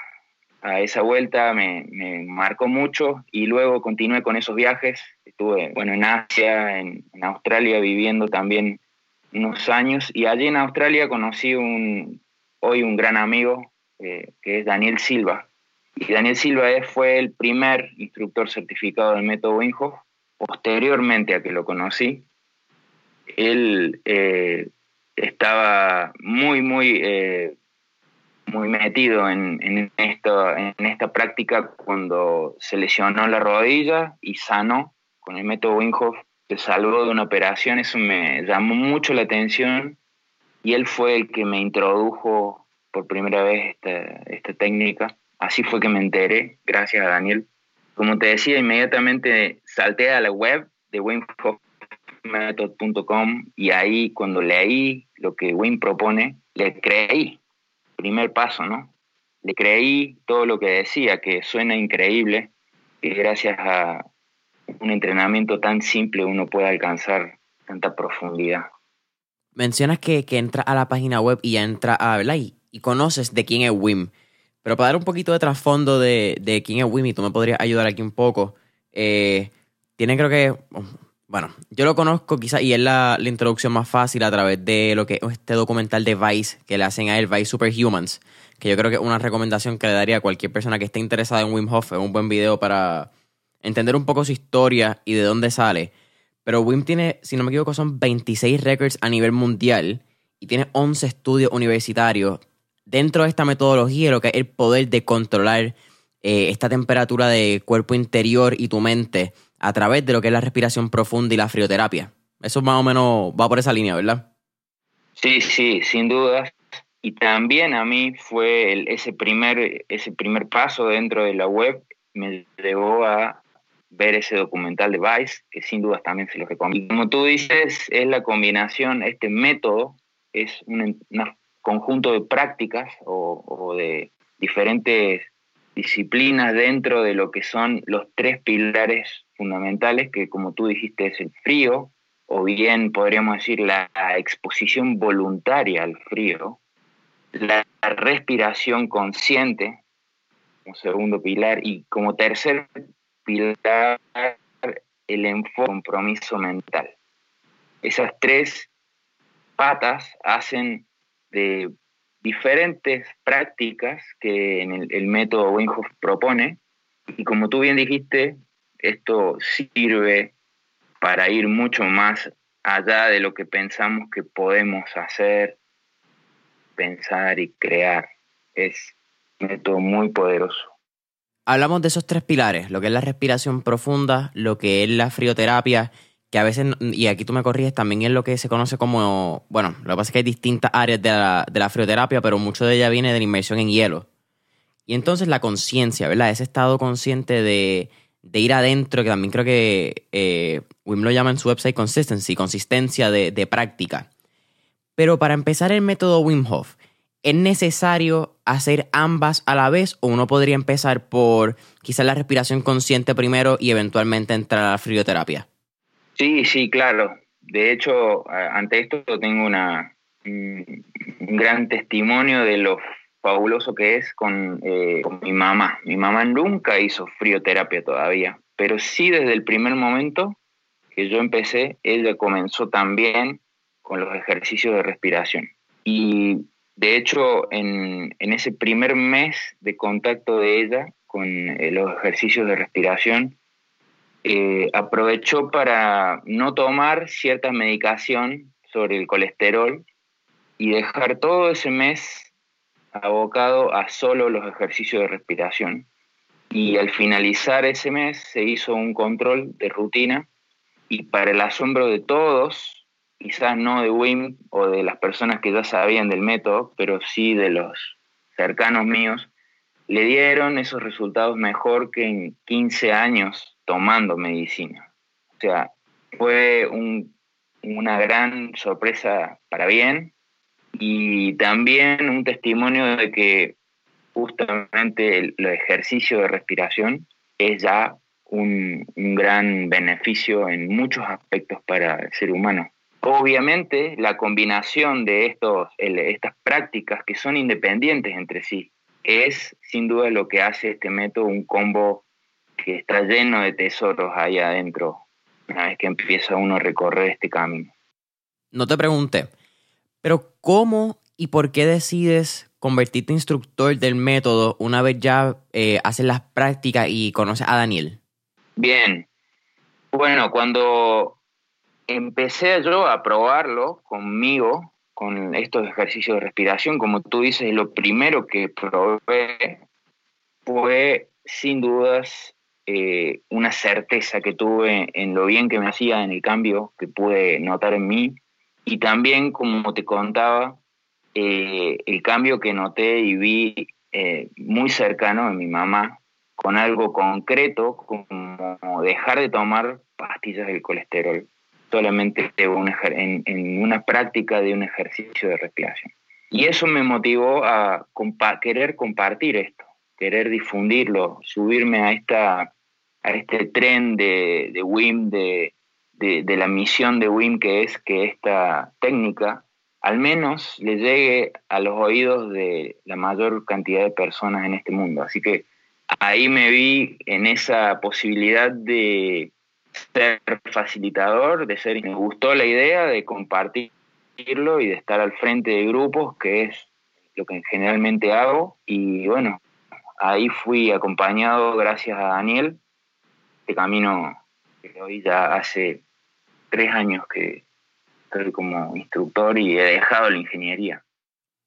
A 0.61 0.79
esa 0.79 1.01
vuelta 1.01 1.53
me, 1.53 1.87
marcó 2.27 2.67
mucho 2.67 3.25
y 3.31 3.47
luego 3.47 3.81
continué 3.81 4.21
con 4.21 4.37
esos 4.37 4.55
viajes. 4.55 5.01
Estuve 5.25 5.71
bueno, 5.73 5.93
en 5.93 6.03
Asia, 6.03 6.79
en, 6.79 7.03
Australia 7.21 7.79
viviendo 7.79 8.27
también 8.27 8.79
unos 9.33 9.69
años 9.69 10.11
y 10.13 10.25
allí 10.25 10.47
en 10.47 10.57
Australia 10.57 11.09
conocí 11.09 11.55
un, 11.55 12.21
hoy 12.59 12.83
un 12.83 12.95
gran 12.95 13.17
amigo 13.17 13.71
eh, 13.99 14.33
que 14.41 14.59
es 14.59 14.65
Daniel 14.65 14.99
Silva. 14.99 15.47
Y 15.95 16.13
Daniel 16.13 16.35
Silva 16.35 16.67
fue 16.83 17.17
el 17.17 17.33
primer 17.33 17.89
instructor 17.97 18.49
certificado 18.49 19.15
del 19.15 19.23
método 19.23 19.57
Wim 19.57 19.73
Posteriormente 20.37 21.35
a 21.35 21.43
que 21.43 21.51
lo 21.51 21.65
conocí, 21.65 22.23
él 23.37 24.01
eh, 24.05 24.69
estaba 25.15 26.13
muy, 26.19 26.61
muy, 26.61 26.99
eh, 27.03 27.57
muy 28.51 28.67
metido 28.67 29.29
en, 29.29 29.59
en, 29.61 29.91
esto, 29.97 30.55
en 30.55 30.73
esta 30.77 31.11
práctica 31.11 31.71
cuando 31.75 32.55
se 32.59 32.77
lesionó 32.77 33.27
la 33.27 33.39
rodilla 33.39 34.17
y 34.21 34.35
sanó 34.35 34.93
con 35.19 35.37
el 35.37 35.45
método 35.45 35.75
Wim 35.75 35.91
se 36.49 36.57
salvó 36.57 37.05
de 37.05 37.11
una 37.11 37.23
operación, 37.23 37.79
eso 37.79 37.97
me 37.97 38.43
llamó 38.43 38.75
mucho 38.75 39.13
la 39.13 39.21
atención 39.21 39.97
y 40.63 40.73
él 40.73 40.85
fue 40.85 41.15
el 41.15 41.31
que 41.31 41.45
me 41.45 41.61
introdujo 41.61 42.67
por 42.91 43.07
primera 43.07 43.41
vez 43.43 43.77
esta, 43.81 44.53
técnica. 44.53 45.17
Así 45.39 45.63
fue 45.63 45.79
que 45.79 45.87
me 45.87 45.99
enteré, 45.99 46.57
gracias 46.65 47.05
a 47.05 47.09
Daniel. 47.09 47.47
Como 47.95 48.19
te 48.19 48.25
decía, 48.27 48.59
inmediatamente 48.59 49.61
salté 49.65 50.11
a 50.11 50.19
la 50.19 50.31
web 50.31 50.67
de 50.91 50.99
wimhofmethod.com 50.99 53.45
y 53.55 53.69
ahí 53.71 54.11
cuando 54.11 54.41
leí 54.41 55.07
lo 55.15 55.35
que 55.35 55.53
Wim 55.53 55.79
propone, 55.79 56.35
le 56.53 56.81
creí. 56.81 57.39
Primer 58.01 58.33
paso, 58.33 58.65
¿no? 58.65 58.91
Le 59.43 59.53
creí 59.53 60.17
todo 60.25 60.45
lo 60.45 60.59
que 60.59 60.69
decía, 60.69 61.21
que 61.21 61.43
suena 61.43 61.75
increíble, 61.75 62.51
y 63.01 63.09
gracias 63.09 63.57
a, 63.59 64.05
un 64.79 64.89
entrenamiento 64.89 65.59
tan 65.59 65.81
simple 65.81 66.25
uno 66.25 66.47
puede 66.47 66.67
alcanzar 66.67 67.37
tanta 67.67 67.95
profundidad. 67.95 68.65
Mencionas 69.53 69.99
que, 69.99 70.25
que 70.25 70.37
entra 70.37 70.63
a 70.63 70.73
la 70.73 70.87
página 70.87 71.21
web 71.21 71.39
y 71.41 71.53
ya 71.53 71.63
entra 71.63 71.95
a, 71.95 72.17
¿verdad? 72.17 72.35
Y, 72.35 72.55
conoces 72.79 73.33
de 73.33 73.45
quién 73.45 73.63
es 73.63 73.71
Wim. 73.71 74.09
Pero 74.63 74.77
para 74.77 74.87
dar 74.87 74.95
un 74.95 75.03
poquito 75.03 75.33
de 75.33 75.39
trasfondo 75.39 75.99
de, 75.99 76.37
de 76.41 76.63
quién 76.63 76.79
es 76.79 76.85
Wim, 76.85 77.05
y 77.05 77.13
tú 77.13 77.21
me 77.21 77.31
podrías 77.31 77.59
ayudar 77.59 77.85
aquí 77.85 78.01
un 78.01 78.11
poco, 78.11 78.55
eh, 78.93 79.51
tiene 79.97 80.17
creo 80.17 80.29
que, 80.29 80.55
bueno, 81.31 81.55
yo 81.69 81.85
lo 81.85 81.95
conozco 81.95 82.37
quizás 82.37 82.61
y 82.61 82.73
es 82.73 82.79
la, 82.79 83.17
introducción 83.21 83.71
más 83.71 83.87
fácil 83.87 84.21
a 84.23 84.31
través 84.31 84.63
de 84.65 84.93
lo 84.95 85.05
que 85.05 85.13
es 85.21 85.31
este 85.31 85.53
documental 85.53 86.03
de 86.03 86.15
Vice 86.15 86.57
que 86.65 86.77
le 86.77 86.83
hacen 86.83 87.07
a 87.07 87.17
él, 87.17 87.27
Vice 87.27 87.45
Superhumans, 87.45 88.19
que 88.59 88.69
yo 88.69 88.75
creo 88.75 88.91
que 88.91 88.97
es 88.97 89.01
una 89.01 89.17
recomendación 89.17 89.77
que 89.77 89.87
le 89.87 89.93
daría 89.93 90.17
a 90.17 90.19
cualquier 90.19 90.51
persona 90.51 90.77
que 90.77 90.85
esté 90.85 90.99
interesada 90.99 91.41
en 91.41 91.53
Wim 91.53 91.71
Hof, 91.71 91.93
es 91.93 91.99
un 91.99 92.11
buen 92.11 92.27
video 92.27 92.59
para, 92.59 93.11
entender 93.63 93.95
un 93.95 94.05
poco 94.05 94.25
su 94.25 94.33
historia 94.33 95.01
y 95.05 95.13
de 95.13 95.23
dónde 95.23 95.51
sale. 95.51 95.93
Pero 96.43 96.61
Wim 96.61 96.83
tiene, 96.83 97.19
si 97.21 97.37
no 97.37 97.43
me 97.43 97.51
equivoco, 97.51 97.73
son 97.73 97.99
26 97.99 98.61
records 98.61 98.97
a 99.01 99.09
nivel 99.09 99.31
mundial 99.31 100.01
y 100.39 100.47
tiene 100.47 100.67
11 100.73 101.05
estudios 101.05 101.51
universitarios 101.53 102.39
dentro 102.85 103.23
de 103.23 103.29
esta 103.29 103.45
metodología, 103.45 104.11
lo 104.11 104.21
que 104.21 104.29
es 104.29 104.33
el 104.33 104.47
poder 104.47 104.89
de 104.89 105.05
controlar 105.05 105.75
eh, 106.23 106.49
esta 106.49 106.67
temperatura 106.67 107.27
de 107.29 107.61
cuerpo 107.63 107.93
interior 107.93 108.55
y 108.57 108.67
tu 108.67 108.79
mente 108.79 109.33
a 109.61 109.73
través 109.73 110.05
de 110.05 110.13
lo 110.13 110.21
que 110.21 110.27
es 110.27 110.33
la 110.33 110.41
respiración 110.41 110.89
profunda 110.89 111.33
y 111.33 111.37
la 111.37 111.47
frioterapia. 111.47 112.11
Eso 112.41 112.61
más 112.61 112.79
o 112.79 112.83
menos 112.83 113.33
va 113.39 113.47
por 113.47 113.59
esa 113.59 113.71
línea, 113.71 113.95
¿verdad? 113.95 114.33
Sí, 115.13 115.39
sí, 115.39 115.81
sin 115.83 116.09
duda. 116.09 116.51
Y 117.03 117.13
también 117.13 117.75
a 117.75 117.85
mí 117.85 118.15
fue 118.17 118.83
ese, 118.87 119.13
primer, 119.13 119.85
ese 119.87 120.11
primer 120.11 120.49
paso 120.49 120.87
dentro 120.87 121.23
de 121.23 121.35
la 121.35 121.47
web 121.47 121.83
me 122.13 122.45
llevó 122.57 123.05
a 123.05 123.41
ver 123.91 124.15
ese 124.15 124.35
documental 124.35 124.91
de 124.91 124.99
Vice, 124.99 125.43
que 125.51 125.61
sin 125.61 125.81
dudas 125.81 126.01
también 126.03 126.27
se 126.31 126.39
lo 126.39 126.45
recomiendo. 126.47 126.85
Y 126.85 126.87
como 126.87 127.09
tú 127.09 127.25
dices, 127.25 127.87
es 127.89 128.07
la 128.07 128.23
combinación, 128.23 129.03
este 129.03 129.29
método 129.29 129.95
es 130.33 130.63
un, 130.65 130.99
conjunto 131.61 132.11
de 132.13 132.21
prácticas 132.21 132.91
o, 133.05 133.75
de 133.77 134.11
diferentes 134.39 135.21
disciplinas 135.75 136.53
dentro 136.53 137.03
de 137.03 137.13
lo 137.13 137.31
que 137.31 137.43
son 137.43 137.81
los 137.85 138.07
tres 138.15 138.41
pilares 138.41 139.25
fundamentales, 139.35 140.11
que 140.11 140.29
como 140.29 140.53
tú 140.53 140.67
dijiste 140.67 141.07
es 141.07 141.19
el 141.19 141.31
frío, 141.43 141.91
o 142.25 142.43
bien 142.43 142.91
podríamos 142.91 143.35
decir 143.35 143.59
la 143.59 143.89
exposición 144.17 144.99
voluntaria 144.99 145.83
al 145.83 145.97
frío, 145.97 146.59
la 147.33 147.65
respiración 147.81 148.87
consciente, 148.87 149.83
como 150.63 150.75
segundo 150.75 151.21
pilar, 151.21 151.59
y 151.63 151.83
como 151.89 152.15
tercer 152.15 152.67
pilar 153.23 153.99
el 155.07 155.25
enfoque 155.25 155.67
compromiso 155.67 156.37
mental. 156.37 156.89
Esas 157.81 158.13
tres 158.19 158.69
patas 159.55 160.15
hacen 160.23 160.85
de 161.31 161.71
diferentes 162.21 163.07
prácticas 163.23 164.03
que 164.19 164.61
en 164.61 164.87
el, 164.89 165.07
método 165.07 165.51
Wim 165.51 165.69
propone 165.99 166.59
Y 167.17 167.23
como 167.23 167.49
tú 167.49 167.59
bien 167.59 167.75
dijiste, 167.75 168.37
esto 168.77 169.37
sirve 169.39 170.33
para 170.99 171.29
ir 171.29 171.47
mucho 171.47 171.83
más 171.83 172.31
allá 172.63 173.07
de 173.07 173.19
lo 173.19 173.33
que 173.33 173.45
pensamos 173.45 174.09
que 174.13 174.23
podemos 174.23 174.85
hacer, 174.95 175.57
pensar 176.75 177.39
y 177.39 177.53
crear. 177.53 178.07
Es 178.53 178.95
un 179.39 179.47
método 179.47 179.79
muy 179.79 180.09
poderoso. 180.09 180.71
Hablamos 181.45 181.81
de 181.81 181.87
esos 181.87 182.05
tres 182.05 182.23
pilares, 182.23 182.69
lo 182.69 182.79
que 182.81 182.87
es 182.87 182.93
la 182.93 183.01
respiración 183.01 183.63
profunda, 183.63 184.29
lo 184.35 184.59
que 184.59 184.83
es 184.83 184.89
la 184.89 185.09
frioterapia, 185.09 185.91
que 186.31 186.39
a 186.39 186.43
veces, 186.43 186.65
y 186.79 187.07
aquí 187.07 187.25
tú 187.25 187.33
me 187.33 187.43
corriges, 187.43 187.73
también 187.73 188.03
es 188.03 188.11
lo 188.11 188.23
que 188.23 188.37
se 188.37 188.47
conoce 188.47 188.77
como, 188.77 189.45
bueno, 189.49 189.75
lo 189.83 189.93
que 189.93 189.97
pasa 189.97 190.09
es 190.09 190.11
que 190.13 190.19
hay 190.19 190.23
distintas 190.23 190.71
áreas 190.73 191.01
de 191.01 191.09
la, 191.09 191.45
de 191.51 191.59
la 191.59 191.69
frioterapia, 191.69 192.21
pero 192.21 192.39
mucho 192.39 192.65
de 192.65 192.75
ella 192.75 192.89
viene 192.89 193.11
de 193.11 193.19
la 193.19 193.23
inmersión 193.23 193.59
en 193.59 193.69
hielo. 193.69 194.07
Y 194.85 194.93
entonces 194.93 195.27
la 195.27 195.41
conciencia, 195.41 196.07
¿verdad? 196.07 196.29
Ese 196.29 196.43
estado 196.43 196.79
consciente 196.79 197.41
de, 197.41 197.89
de 198.21 198.39
ir 198.39 198.53
adentro, 198.53 199.03
que 199.03 199.09
también 199.09 199.31
creo 199.31 199.43
que 199.43 200.07
eh, 200.13 200.61
Wim 200.85 201.03
lo 201.03 201.11
llama 201.11 201.31
en 201.31 201.37
su 201.37 201.49
website 201.49 201.75
consistency, 201.75 202.33
consistencia 202.33 203.11
de, 203.11 203.31
de, 203.31 203.45
práctica. 203.45 204.09
Pero 204.95 205.19
para 205.19 205.33
empezar 205.33 205.73
el 205.73 205.81
método 205.81 206.21
Wim 206.21 206.45
Hof, 206.49 206.75
¿es 207.23 207.35
necesario 207.35 208.37
hacer 208.45 208.87
ambas 208.93 209.43
a 209.45 209.55
la 209.55 209.69
vez 209.69 209.97
o 209.99 210.07
uno 210.07 210.27
podría 210.27 210.55
empezar 210.55 211.09
por 211.09 211.57
quizás 211.81 212.05
la 212.05 212.15
respiración 212.15 212.61
consciente 212.61 213.15
primero 213.15 213.57
y 213.59 213.71
eventualmente 213.71 214.33
entrar 214.33 214.63
a 214.63 214.71
la 214.71 214.77
frioterapia? 214.77 215.49
Sí, 216.13 216.45
sí, 216.45 216.69
claro. 216.69 217.17
De 217.41 217.71
hecho, 217.71 218.29
ante 218.29 218.79
esto 218.79 219.03
tengo 219.19 219.45
una, 219.45 219.95
un 220.25 220.85
gran 221.19 221.67
testimonio 221.67 222.43
de 222.43 222.57
los 222.57 222.77
fabuloso 223.21 223.75
que 223.75 223.97
es 223.97 224.07
eh, 224.63 225.01
con, 225.03 225.19
mi 225.21 225.31
mamá. 225.31 225.79
Mi 225.85 225.95
mamá 225.95 226.25
nunca 226.25 226.79
hizo 226.79 227.07
frioterapia 227.19 227.83
todavía, 227.83 228.39
pero 228.55 228.79
sí 228.79 229.09
desde 229.09 229.33
el 229.33 229.43
primer 229.43 229.75
momento 229.75 230.37
que 230.89 231.07
yo 231.07 231.19
empecé, 231.19 231.77
ella 231.83 232.15
comenzó 232.15 232.69
también 232.69 233.39
con 233.81 233.99
los 233.99 234.13
ejercicios 234.15 234.75
de 234.75 234.83
respiración. 234.83 235.49
Y 235.83 236.47
de 236.75 236.97
hecho, 236.97 237.51
en, 237.51 238.15
ese 238.19 238.51
primer 238.51 238.95
mes 238.95 239.55
de 239.59 239.77
contacto 239.77 240.39
de 240.39 240.61
ella 240.61 240.87
con 241.05 241.25
eh, 241.25 241.71
los 241.71 241.95
ejercicios 241.97 242.47
de 242.47 242.55
respiración, 242.55 243.37
eh, 244.23 244.69
aprovechó 244.73 245.49
para 245.49 246.21
no 246.25 246.53
tomar 246.53 247.09
cierta 247.09 247.51
medicación 247.51 248.53
sobre 248.71 248.97
el 248.97 249.07
colesterol 249.07 249.83
y 250.57 250.71
dejar 250.71 251.17
todo 251.17 251.49
ese 251.49 251.71
mes 251.71 252.33
abocado 252.91 253.73
a 253.73 253.89
solo 253.89 254.29
los 254.29 254.47
ejercicios 254.47 255.01
de 255.01 255.07
respiración. 255.07 255.87
Y 256.49 256.77
al 256.77 256.89
finalizar 256.89 257.65
ese 257.65 257.89
mes 257.89 258.21
se 258.31 258.43
hizo 258.43 258.75
un 258.75 258.93
control 258.93 259.57
de 259.57 259.69
rutina 259.69 260.27
y 260.89 261.03
para 261.03 261.31
el 261.31 261.39
asombro 261.41 261.87
de 261.87 261.99
todos, 261.99 262.85
quizás 263.17 263.57
no 263.57 263.81
de 263.81 263.89
Wim 263.89 264.37
o 264.49 264.67
de 264.67 264.83
las 264.83 264.97
personas 264.97 265.39
que 265.39 265.53
ya 265.53 265.63
sabían 265.63 266.09
del 266.09 266.19
método, 266.19 266.73
pero 266.75 266.99
sí 267.01 267.33
de 267.33 267.49
los 267.49 267.97
cercanos 268.35 268.85
míos, 268.85 269.29
le 269.87 270.03
dieron 270.03 270.57
esos 270.57 270.83
resultados 270.83 271.37
mejor 271.37 271.91
que 271.91 272.05
en 272.05 272.37
15 272.45 272.91
años 272.91 273.57
tomando 273.71 274.17
medicina. 274.17 274.91
O 275.29 275.37
sea, 275.39 275.71
fue 276.17 276.67
una 277.63 277.99
gran 278.01 278.51
sorpresa 278.53 279.39
para 279.47 279.65
bien 279.65 280.11
y 280.73 281.35
también 281.35 282.09
un 282.09 282.25
testimonio 282.25 282.97
de 282.97 283.13
que 283.13 283.55
justamente 284.11 285.19
el, 285.19 285.35
ejercicio 285.37 286.19
de 286.19 286.27
respiración 286.27 287.07
es 287.37 287.61
ya 287.61 287.95
un, 288.25 288.85
gran 288.97 289.69
beneficio 289.69 290.49
en 290.49 290.67
muchos 290.67 291.05
aspectos 291.07 291.59
para 291.65 291.95
el 291.95 292.11
ser 292.11 292.33
humano. 292.33 292.69
Obviamente, 292.99 293.95
la 293.97 294.17
combinación 294.17 295.05
de 295.05 295.27
estos, 295.27 295.69
estas 295.77 296.33
prácticas 296.43 297.05
que 297.05 297.15
son 297.15 297.37
independientes 297.37 298.13
entre 298.17 298.43
sí 298.43 298.69
es 299.05 299.55
sin 299.61 299.87
duda 299.87 300.09
lo 300.09 300.27
que 300.27 300.41
hace 300.41 300.71
este 300.71 300.89
método 300.89 301.27
un 301.27 301.45
combo 301.45 302.03
que 302.63 302.77
está 302.77 303.01
lleno 303.01 303.41
de 303.41 303.53
tesoros 303.53 304.11
ahí 304.15 304.39
adentro 304.39 304.97
una 305.47 305.67
vez 305.67 305.77
que 305.77 305.87
empieza 305.87 306.35
uno 306.35 306.55
a 306.55 306.59
recorrer 306.59 307.11
este 307.11 307.29
camino. 307.29 307.71
No 308.51 308.67
te 308.67 308.77
pregunté, 308.77 309.27
pero 310.01 310.33
¿cómo 310.41 310.99
y 311.17 311.27
por 311.27 311.51
qué 311.51 311.65
decides 311.65 312.51
convertirte 312.59 313.11
en 313.11 313.17
instructor 313.17 313.77
del 313.77 313.95
método 313.95 314.55
una 314.59 314.81
vez 314.81 314.97
ya 314.99 315.35
eh, 315.53 315.79
haces 315.83 316.05
las 316.05 316.21
prácticas 316.21 316.87
y 316.89 317.11
conoces 317.11 317.47
a 317.47 317.55
Daniel? 317.55 317.99
Bien. 318.55 319.07
Bueno, 319.91 320.31
cuando 320.31 321.17
empecé 321.87 322.61
yo 322.63 322.87
a 322.87 323.03
probarlo 323.03 323.81
conmigo, 323.83 324.73
con 324.93 325.33
estos 325.35 325.67
ejercicios 325.67 326.15
de 326.15 326.21
respiración, 326.21 326.77
como 326.77 327.01
tú 327.01 327.21
dices, 327.21 327.51
lo 327.53 327.73
primero 327.73 328.27
que 328.27 328.49
probé 328.49 329.67
fue 330.45 331.09
sin 331.25 331.61
dudas 331.61 332.35
eh, 332.73 333.21
una 333.29 333.51
certeza 333.51 334.21
que 334.21 334.33
tuve 334.33 334.87
en 334.93 335.13
lo 335.13 335.25
bien 335.25 335.49
que 335.49 335.59
me 335.59 335.67
hacía, 335.67 336.03
en 336.03 336.11
el 336.11 336.21
cambio 336.21 336.71
que 336.79 336.87
pude 336.87 337.37
notar 337.41 337.73
en 337.73 337.85
mí 337.85 338.15
y 338.63 338.77
también, 338.77 339.33
como 339.33 339.73
te 339.73 339.83
contaba, 339.83 340.55
eh, 341.13 341.79
el 341.85 342.01
cambio 342.01 342.39
que 342.39 342.53
noté 342.53 342.99
y 343.01 343.17
vi 343.17 343.67
eh, 343.91 344.29
muy 344.37 344.69
cercano 344.69 345.27
en 345.29 345.37
mi 345.37 345.47
mamá, 345.47 345.99
con 346.35 346.55
algo 346.55 346.93
concreto, 346.93 347.75
como 347.75 348.81
dejar 348.83 349.19
de 349.19 349.27
tomar 349.27 349.81
pastillas 349.97 350.47
del 350.47 350.61
colesterol, 350.61 351.27
solamente 351.69 352.31
en, 352.37 353.23
en 353.25 353.61
una 353.61 353.81
práctica 353.81 354.39
de 354.39 354.53
un 354.53 354.63
ejercicio 354.63 355.27
de 355.27 355.35
respiración. 355.35 355.91
Y 356.29 356.45
eso 356.45 356.67
me 356.67 356.83
motivó 356.83 357.43
a 357.43 357.85
querer 358.41 358.77
compartir 358.77 359.35
esto, 359.35 359.65
querer 360.01 360.29
difundirlo, 360.29 361.19
subirme 361.21 361.83
a, 361.83 361.91
esta, 361.91 362.53
a 363.03 363.11
este 363.11 363.45
tren 363.45 363.95
de, 363.95 364.51
de 364.53 364.63
WIM, 364.63 365.09
de, 365.09 365.53
de, 365.93 366.37
la 366.37 366.47
misión 366.47 366.99
de 366.99 367.09
WIM, 367.09 367.39
que 367.39 367.63
es 367.63 367.77
que 367.79 368.05
esta 368.05 368.73
técnica 368.79 369.45
al 369.81 369.97
menos 369.97 370.57
le 370.59 370.75
llegue 370.75 371.31
a 371.49 371.59
los 371.59 371.73
oídos 371.77 372.31
de 372.31 372.77
la 372.85 372.95
mayor 372.95 373.45
cantidad 373.45 373.83
de 373.83 373.91
personas 373.91 374.45
en 374.45 374.53
este 374.53 374.71
mundo. 374.71 375.01
Así 375.01 375.21
que 375.21 375.45
ahí 375.99 376.29
me 376.29 376.51
vi 376.51 376.97
en 377.07 377.25
esa 377.25 377.79
posibilidad 377.81 378.51
de 378.51 379.31
ser 379.93 380.21
facilitador, 380.51 381.47
de 381.47 381.57
ser, 381.57 381.81
me 381.81 381.95
gustó 381.95 382.35
la 382.35 382.45
idea 382.45 382.85
de 382.85 383.03
compartirlo 383.05 384.61
y 384.61 384.67
de 384.67 384.73
estar 384.73 384.99
al 384.99 385.13
frente 385.13 385.49
de 385.49 385.65
grupos, 385.65 386.15
que 386.17 386.43
es 386.43 386.67
lo 387.15 387.25
que 387.25 387.41
generalmente 387.49 388.11
hago. 388.11 388.57
Y 388.65 389.07
bueno, 389.07 389.41
ahí 389.99 390.29
fui 390.29 390.71
acompañado 390.71 391.55
gracias 391.55 391.97
a 391.97 392.07
Daniel, 392.07 392.59
este 393.51 393.55
camino 393.55 394.17
que 394.61 394.81
hoy 394.81 395.01
ya 395.03 395.35
hace 395.35 395.83
tres 396.49 396.73
años 396.73 397.03
que 397.13 397.43
estoy 398.05 398.31
como 398.31 398.75
instructor 398.77 399.37
y 399.37 399.57
he 399.57 399.63
dejado 399.63 400.09
la 400.09 400.17
ingeniería. 400.17 400.83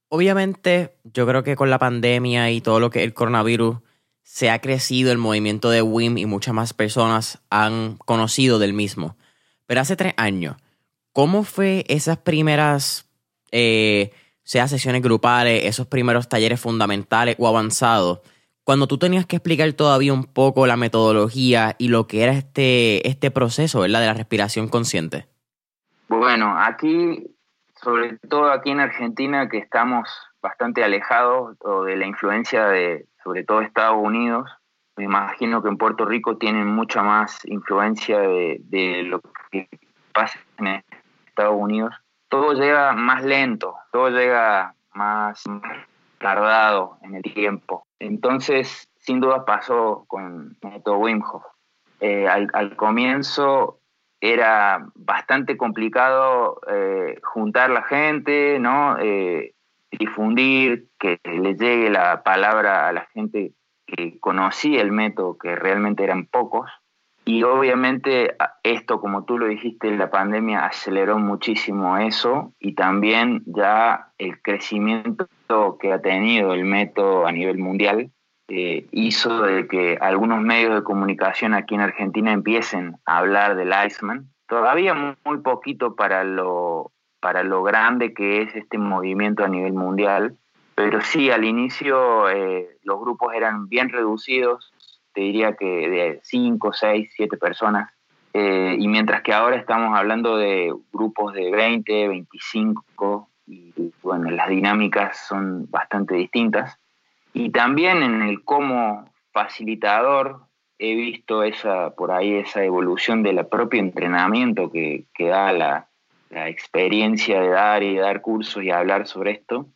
Obviamente, 0.08 0.96
yo 1.04 1.26
creo 1.26 1.42
que 1.42 1.56
con 1.56 1.70
la 1.70 1.78
pandemia 1.78 2.50
y 2.50 2.60
todo 2.60 2.78
lo 2.78 2.90
que 2.90 3.02
el 3.02 3.14
coronavirus, 3.14 3.78
se 4.22 4.50
ha 4.50 4.58
crecido 4.60 5.12
el 5.12 5.18
movimiento 5.18 5.70
de 5.70 5.82
WIM 5.82 6.18
y 6.18 6.26
muchas 6.26 6.54
más 6.54 6.72
personas 6.72 7.42
han 7.50 7.96
conocido 7.96 8.58
del 8.58 8.72
mismo. 8.72 9.16
Pero 9.66 9.80
hace 9.80 9.96
tres 9.96 10.14
años, 10.16 10.56
¿cómo 11.12 11.44
fue 11.44 11.84
esas 11.88 12.18
primeras, 12.18 13.08
eh, 13.50 14.12
sea 14.42 14.68
sesiones 14.68 15.02
grupales, 15.02 15.64
esos 15.64 15.86
primeros 15.86 16.28
talleres 16.28 16.60
fundamentales 16.60 17.36
o 17.38 17.48
avanzados, 17.48 18.20
cuando 18.64 18.86
tú 18.86 18.98
tenías 18.98 19.26
que 19.26 19.36
explicar 19.36 19.72
todavía 19.74 20.12
un 20.12 20.24
poco 20.24 20.66
la 20.66 20.76
metodología 20.76 21.76
y 21.78 21.88
lo 21.88 22.06
que 22.06 22.22
era 22.22 22.32
este, 22.32 23.06
este 23.06 23.30
proceso, 23.30 23.80
¿verdad? 23.80 24.00
De 24.00 24.06
la 24.06 24.14
respiración 24.14 24.68
consciente. 24.68 25.28
Bueno, 26.08 26.58
aquí, 26.58 27.26
sobre 27.82 28.18
todo 28.28 28.50
aquí 28.50 28.70
en 28.70 28.80
Argentina, 28.80 29.48
que 29.48 29.58
estamos 29.58 30.08
bastante 30.40 30.82
alejados 30.82 31.56
de 31.86 31.96
la 31.96 32.06
influencia 32.06 32.66
de, 32.66 33.06
sobre 33.22 33.44
todo, 33.44 33.60
Estados 33.60 33.98
Unidos, 33.98 34.50
me 34.96 35.04
imagino 35.04 35.62
que 35.62 35.68
en 35.68 35.76
Puerto 35.76 36.04
Rico 36.04 36.36
tienen 36.36 36.66
mucha 36.68 37.02
más 37.02 37.44
influencia 37.46 38.20
de, 38.20 38.60
de 38.64 39.02
lo 39.02 39.20
que 39.50 39.68
pasa 40.12 40.38
en 40.58 40.82
Estados 41.26 41.56
Unidos. 41.56 41.94
Todo 42.28 42.52
llega 42.54 42.92
más 42.92 43.24
lento, 43.24 43.74
todo 43.92 44.10
llega 44.10 44.74
más 44.94 45.42
tardado 46.18 46.96
en 47.02 47.16
el 47.16 47.22
tiempo. 47.22 47.84
Entonces, 48.04 48.88
sin 48.98 49.20
duda 49.20 49.44
pasó 49.44 50.04
con 50.08 50.56
el 50.62 50.70
método 50.70 50.98
Wim 50.98 51.22
Hof. 51.22 51.42
Eh, 52.00 52.28
al, 52.28 52.76
comienzo 52.76 53.80
era 54.20 54.86
bastante 54.94 55.56
complicado 55.56 56.60
eh, 56.68 57.18
juntar 57.22 57.70
la 57.70 57.82
gente, 57.82 58.58
¿no? 58.58 58.98
Eh, 58.98 59.54
difundir, 59.90 60.88
que 60.98 61.18
le 61.24 61.54
llegue 61.54 61.88
la 61.88 62.22
palabra 62.22 62.88
a 62.88 62.92
la 62.92 63.06
gente 63.14 63.52
que 63.86 64.18
conocí 64.20 64.76
el 64.76 64.92
método, 64.92 65.38
que 65.38 65.54
realmente 65.56 66.04
eran 66.04 66.26
pocos, 66.26 66.70
y 67.26 67.42
obviamente 67.42 68.36
esto, 68.62 69.00
como 69.00 69.24
tú 69.24 69.38
lo 69.38 69.46
dijiste, 69.46 69.90
la 69.96 70.10
pandemia 70.10 70.66
aceleró 70.66 71.18
muchísimo 71.18 71.96
eso 71.96 72.52
y 72.60 72.74
también 72.74 73.42
ya 73.46 74.12
el 74.18 74.42
crecimiento 74.42 75.26
que 75.78 75.92
ha 75.92 76.00
tenido 76.00 76.54
el 76.54 76.64
método 76.64 77.26
a 77.26 77.32
nivel 77.32 77.58
mundial 77.58 78.10
eh, 78.48 78.86
hizo 78.92 79.42
de 79.42 79.66
que 79.66 79.96
algunos 80.00 80.40
medios 80.42 80.74
de 80.74 80.82
comunicación 80.82 81.54
aquí 81.54 81.74
en 81.74 81.80
Argentina 81.80 82.30
empiecen 82.30 82.96
a 83.06 83.18
hablar 83.18 83.56
del 83.56 83.72
Iceman. 83.86 84.28
Todavía 84.46 84.92
muy, 84.94 85.38
poquito 85.38 85.96
para 85.96 86.24
lo, 86.24 86.92
para 87.20 87.42
lo 87.42 87.62
grande 87.62 88.12
que 88.12 88.42
es 88.42 88.54
este 88.54 88.76
movimiento 88.76 89.44
a 89.44 89.48
nivel 89.48 89.72
mundial, 89.72 90.36
pero 90.74 91.00
sí, 91.00 91.30
al 91.30 91.44
inicio 91.44 92.28
eh, 92.28 92.76
los 92.82 93.00
grupos 93.00 93.32
eran 93.34 93.68
bien 93.68 93.88
reducidos, 93.88 94.72
te 95.14 95.22
diría 95.22 95.56
que 95.56 95.88
de 95.88 96.20
5, 96.22 96.72
6, 96.74 97.12
7 97.16 97.36
personas. 97.38 97.90
Eh, 98.34 98.76
y 98.78 98.88
mientras 98.88 99.22
que 99.22 99.32
ahora 99.32 99.56
estamos 99.56 99.96
hablando 99.96 100.36
de 100.36 100.74
grupos 100.92 101.32
de 101.32 101.50
20, 101.50 102.08
25, 102.08 103.30
y 103.46 103.72
bueno, 104.02 104.30
las 104.30 104.48
dinámicas 104.48 105.26
son 105.26 105.70
bastante 105.70 106.14
distintas. 106.14 106.78
Y 107.32 107.50
también 107.50 108.02
en 108.02 108.22
el 108.22 108.44
cómo 108.44 109.08
facilitador 109.32 110.40
he 110.78 110.94
visto 110.94 111.42
esa, 111.42 111.90
por 111.90 112.10
ahí 112.10 112.34
esa 112.34 112.64
evolución 112.64 113.22
del 113.22 113.44
propio 113.46 113.80
entrenamiento 113.80 114.70
que, 114.70 115.04
que 115.14 115.28
da 115.28 115.52
la, 115.52 115.88
la, 116.30 116.48
experiencia 116.48 117.40
de 117.40 117.48
dar 117.48 117.82
y 117.82 117.96
dar 117.96 118.20
cursos 118.20 118.62
y 118.62 118.70
hablar 118.70 119.06
sobre 119.06 119.32
esto. 119.32 119.66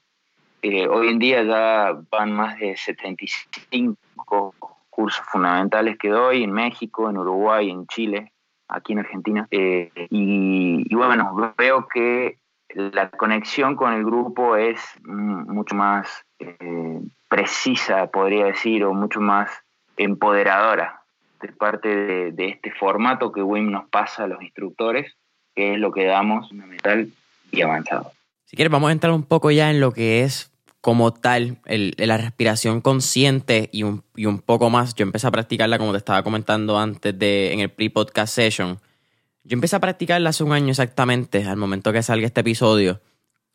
Eh, 0.62 0.88
hoy 0.88 1.08
en 1.08 1.18
día 1.18 1.42
ya 1.44 1.98
van 2.10 2.32
más 2.32 2.58
de 2.58 2.76
75 2.76 4.54
cursos 4.90 5.24
fundamentales 5.26 5.96
que 5.98 6.08
doy 6.08 6.42
en 6.42 6.50
México, 6.50 7.08
en 7.08 7.18
Uruguay, 7.18 7.70
en 7.70 7.86
Chile, 7.86 8.32
aquí 8.66 8.92
en 8.92 8.98
Argentina. 8.98 9.46
Eh, 9.50 9.90
y, 10.10 10.92
bueno, 10.94 11.54
veo 11.56 11.86
que 11.86 12.38
la 12.74 13.10
conexión 13.10 13.76
con 13.76 13.92
el 13.92 14.04
grupo 14.04 14.56
es 14.56 14.80
mucho 15.04 15.74
más 15.74 16.24
eh, 16.38 17.00
precisa, 17.28 18.06
podría 18.08 18.46
decir, 18.46 18.84
o 18.84 18.92
mucho 18.92 19.20
más 19.20 19.50
empoderadora 19.96 21.02
de 21.40 21.48
parte 21.52 21.88
de, 22.32 22.48
este 22.48 22.72
formato 22.72 23.32
que 23.32 23.42
WIM 23.42 23.70
nos 23.70 23.88
pasa 23.88 24.24
a 24.24 24.26
los 24.26 24.42
instructores, 24.42 25.14
que 25.54 25.74
es 25.74 25.78
lo 25.78 25.92
que 25.92 26.04
damos 26.04 26.48
fundamental 26.48 27.08
y 27.52 27.62
avanzado. 27.62 28.12
Si 28.44 28.56
quieres, 28.56 28.72
vamos 28.72 28.88
a 28.88 28.92
entrar 28.92 29.12
un 29.12 29.22
poco 29.22 29.50
ya 29.50 29.70
en 29.70 29.80
lo 29.80 29.92
que 29.92 30.22
es 30.24 30.52
como 30.80 31.12
tal, 31.12 31.58
la 31.66 32.16
respiración 32.16 32.80
consciente 32.80 33.68
y 33.72 33.82
un, 33.82 34.04
y 34.16 34.26
un, 34.26 34.38
poco 34.38 34.70
más. 34.70 34.94
Yo 34.94 35.02
empecé 35.02 35.26
a 35.26 35.30
practicarla, 35.30 35.78
como 35.78 35.92
te 35.92 35.98
estaba 35.98 36.22
comentando 36.22 36.78
antes 36.78 37.18
de 37.18 37.52
en 37.52 37.60
el 37.60 37.68
pre-podcast 37.68 38.34
session. 38.34 38.78
Yo 39.48 39.54
empecé 39.54 39.76
a 39.76 39.80
practicarla 39.80 40.28
hace 40.28 40.44
un 40.44 40.52
año 40.52 40.68
exactamente, 40.68 41.42
al 41.44 41.56
momento 41.56 41.90
que 41.90 42.02
salga 42.02 42.26
este 42.26 42.42
episodio. 42.42 43.00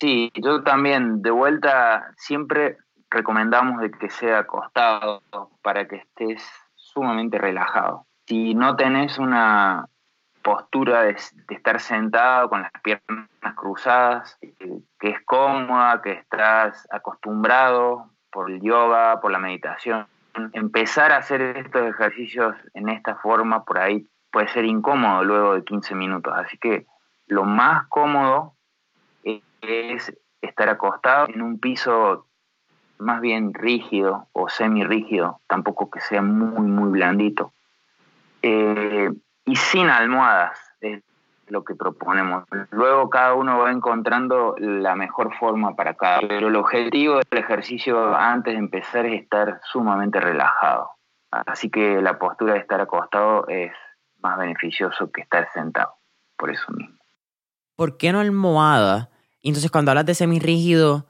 sí, 0.00 0.32
yo 0.34 0.62
también 0.62 1.20
de 1.20 1.30
vuelta 1.30 2.14
siempre 2.16 2.78
recomendamos 3.10 3.82
de 3.82 3.90
que 3.90 4.08
sea 4.08 4.38
acostado 4.38 5.22
para 5.60 5.86
que 5.86 5.96
estés 5.96 6.42
sumamente 6.74 7.36
relajado. 7.36 8.06
Si 8.26 8.54
no 8.54 8.76
tenés 8.76 9.18
una 9.18 9.90
postura 10.40 11.02
de, 11.02 11.16
estar 11.50 11.80
sentado 11.80 12.48
con 12.48 12.62
las 12.62 12.72
piernas 12.82 13.28
cruzadas, 13.56 14.38
que 14.40 15.10
es 15.10 15.20
cómoda, 15.26 16.00
que 16.00 16.12
estás 16.12 16.88
acostumbrado 16.90 18.06
por 18.30 18.50
el 18.50 18.62
yoga, 18.62 19.20
por 19.20 19.32
la 19.32 19.38
meditación. 19.38 20.06
Empezar 20.52 21.12
a 21.12 21.18
hacer 21.18 21.40
estos 21.56 21.82
ejercicios 21.82 22.54
en 22.74 22.88
esta 22.88 23.16
forma 23.16 23.64
por 23.64 23.78
ahí 23.78 24.06
puede 24.30 24.48
ser 24.48 24.64
incómodo 24.64 25.24
luego 25.24 25.54
de 25.54 25.64
15 25.64 25.94
minutos, 25.94 26.32
así 26.36 26.56
que 26.58 26.86
lo 27.26 27.44
más 27.44 27.86
cómodo 27.88 28.54
es 29.60 30.12
estar 30.40 30.68
acostado 30.68 31.28
en 31.28 31.42
un 31.42 31.58
piso 31.58 32.26
más 32.98 33.20
bien 33.20 33.54
rígido 33.54 34.28
o 34.32 34.48
semi 34.48 34.84
rígido, 34.84 35.40
tampoco 35.46 35.90
que 35.90 36.00
sea 36.00 36.22
muy, 36.22 36.66
muy 36.66 36.90
blandito. 36.90 37.52
Eh, 38.42 39.10
y 39.44 39.56
sin 39.56 39.88
almohadas, 39.88 40.58
lo 41.50 41.64
que 41.64 41.74
proponemos. 41.74 42.44
Luego 42.70 43.10
cada 43.10 43.34
uno 43.34 43.58
va 43.58 43.70
encontrando 43.70 44.54
la 44.58 44.94
mejor 44.94 45.34
forma 45.38 45.74
para 45.76 45.94
cada 45.94 46.20
pero 46.20 46.48
el 46.48 46.56
objetivo 46.56 47.16
del 47.16 47.38
ejercicio 47.38 48.14
antes 48.14 48.54
de 48.54 48.58
empezar 48.58 49.06
es 49.06 49.22
estar 49.22 49.60
sumamente 49.64 50.20
relajado. 50.20 50.90
Así 51.30 51.70
que 51.70 52.00
la 52.00 52.18
postura 52.18 52.54
de 52.54 52.60
estar 52.60 52.80
acostado 52.80 53.46
es 53.48 53.72
más 54.22 54.38
beneficioso 54.38 55.10
que 55.10 55.22
estar 55.22 55.48
sentado, 55.52 55.94
por 56.36 56.50
eso 56.50 56.72
mismo. 56.72 56.96
¿Por 57.76 57.96
qué 57.96 58.12
no 58.12 58.20
almohada? 58.20 59.10
Entonces 59.42 59.70
cuando 59.70 59.90
hablas 59.90 60.06
de 60.06 60.14
semirrígido, 60.14 61.06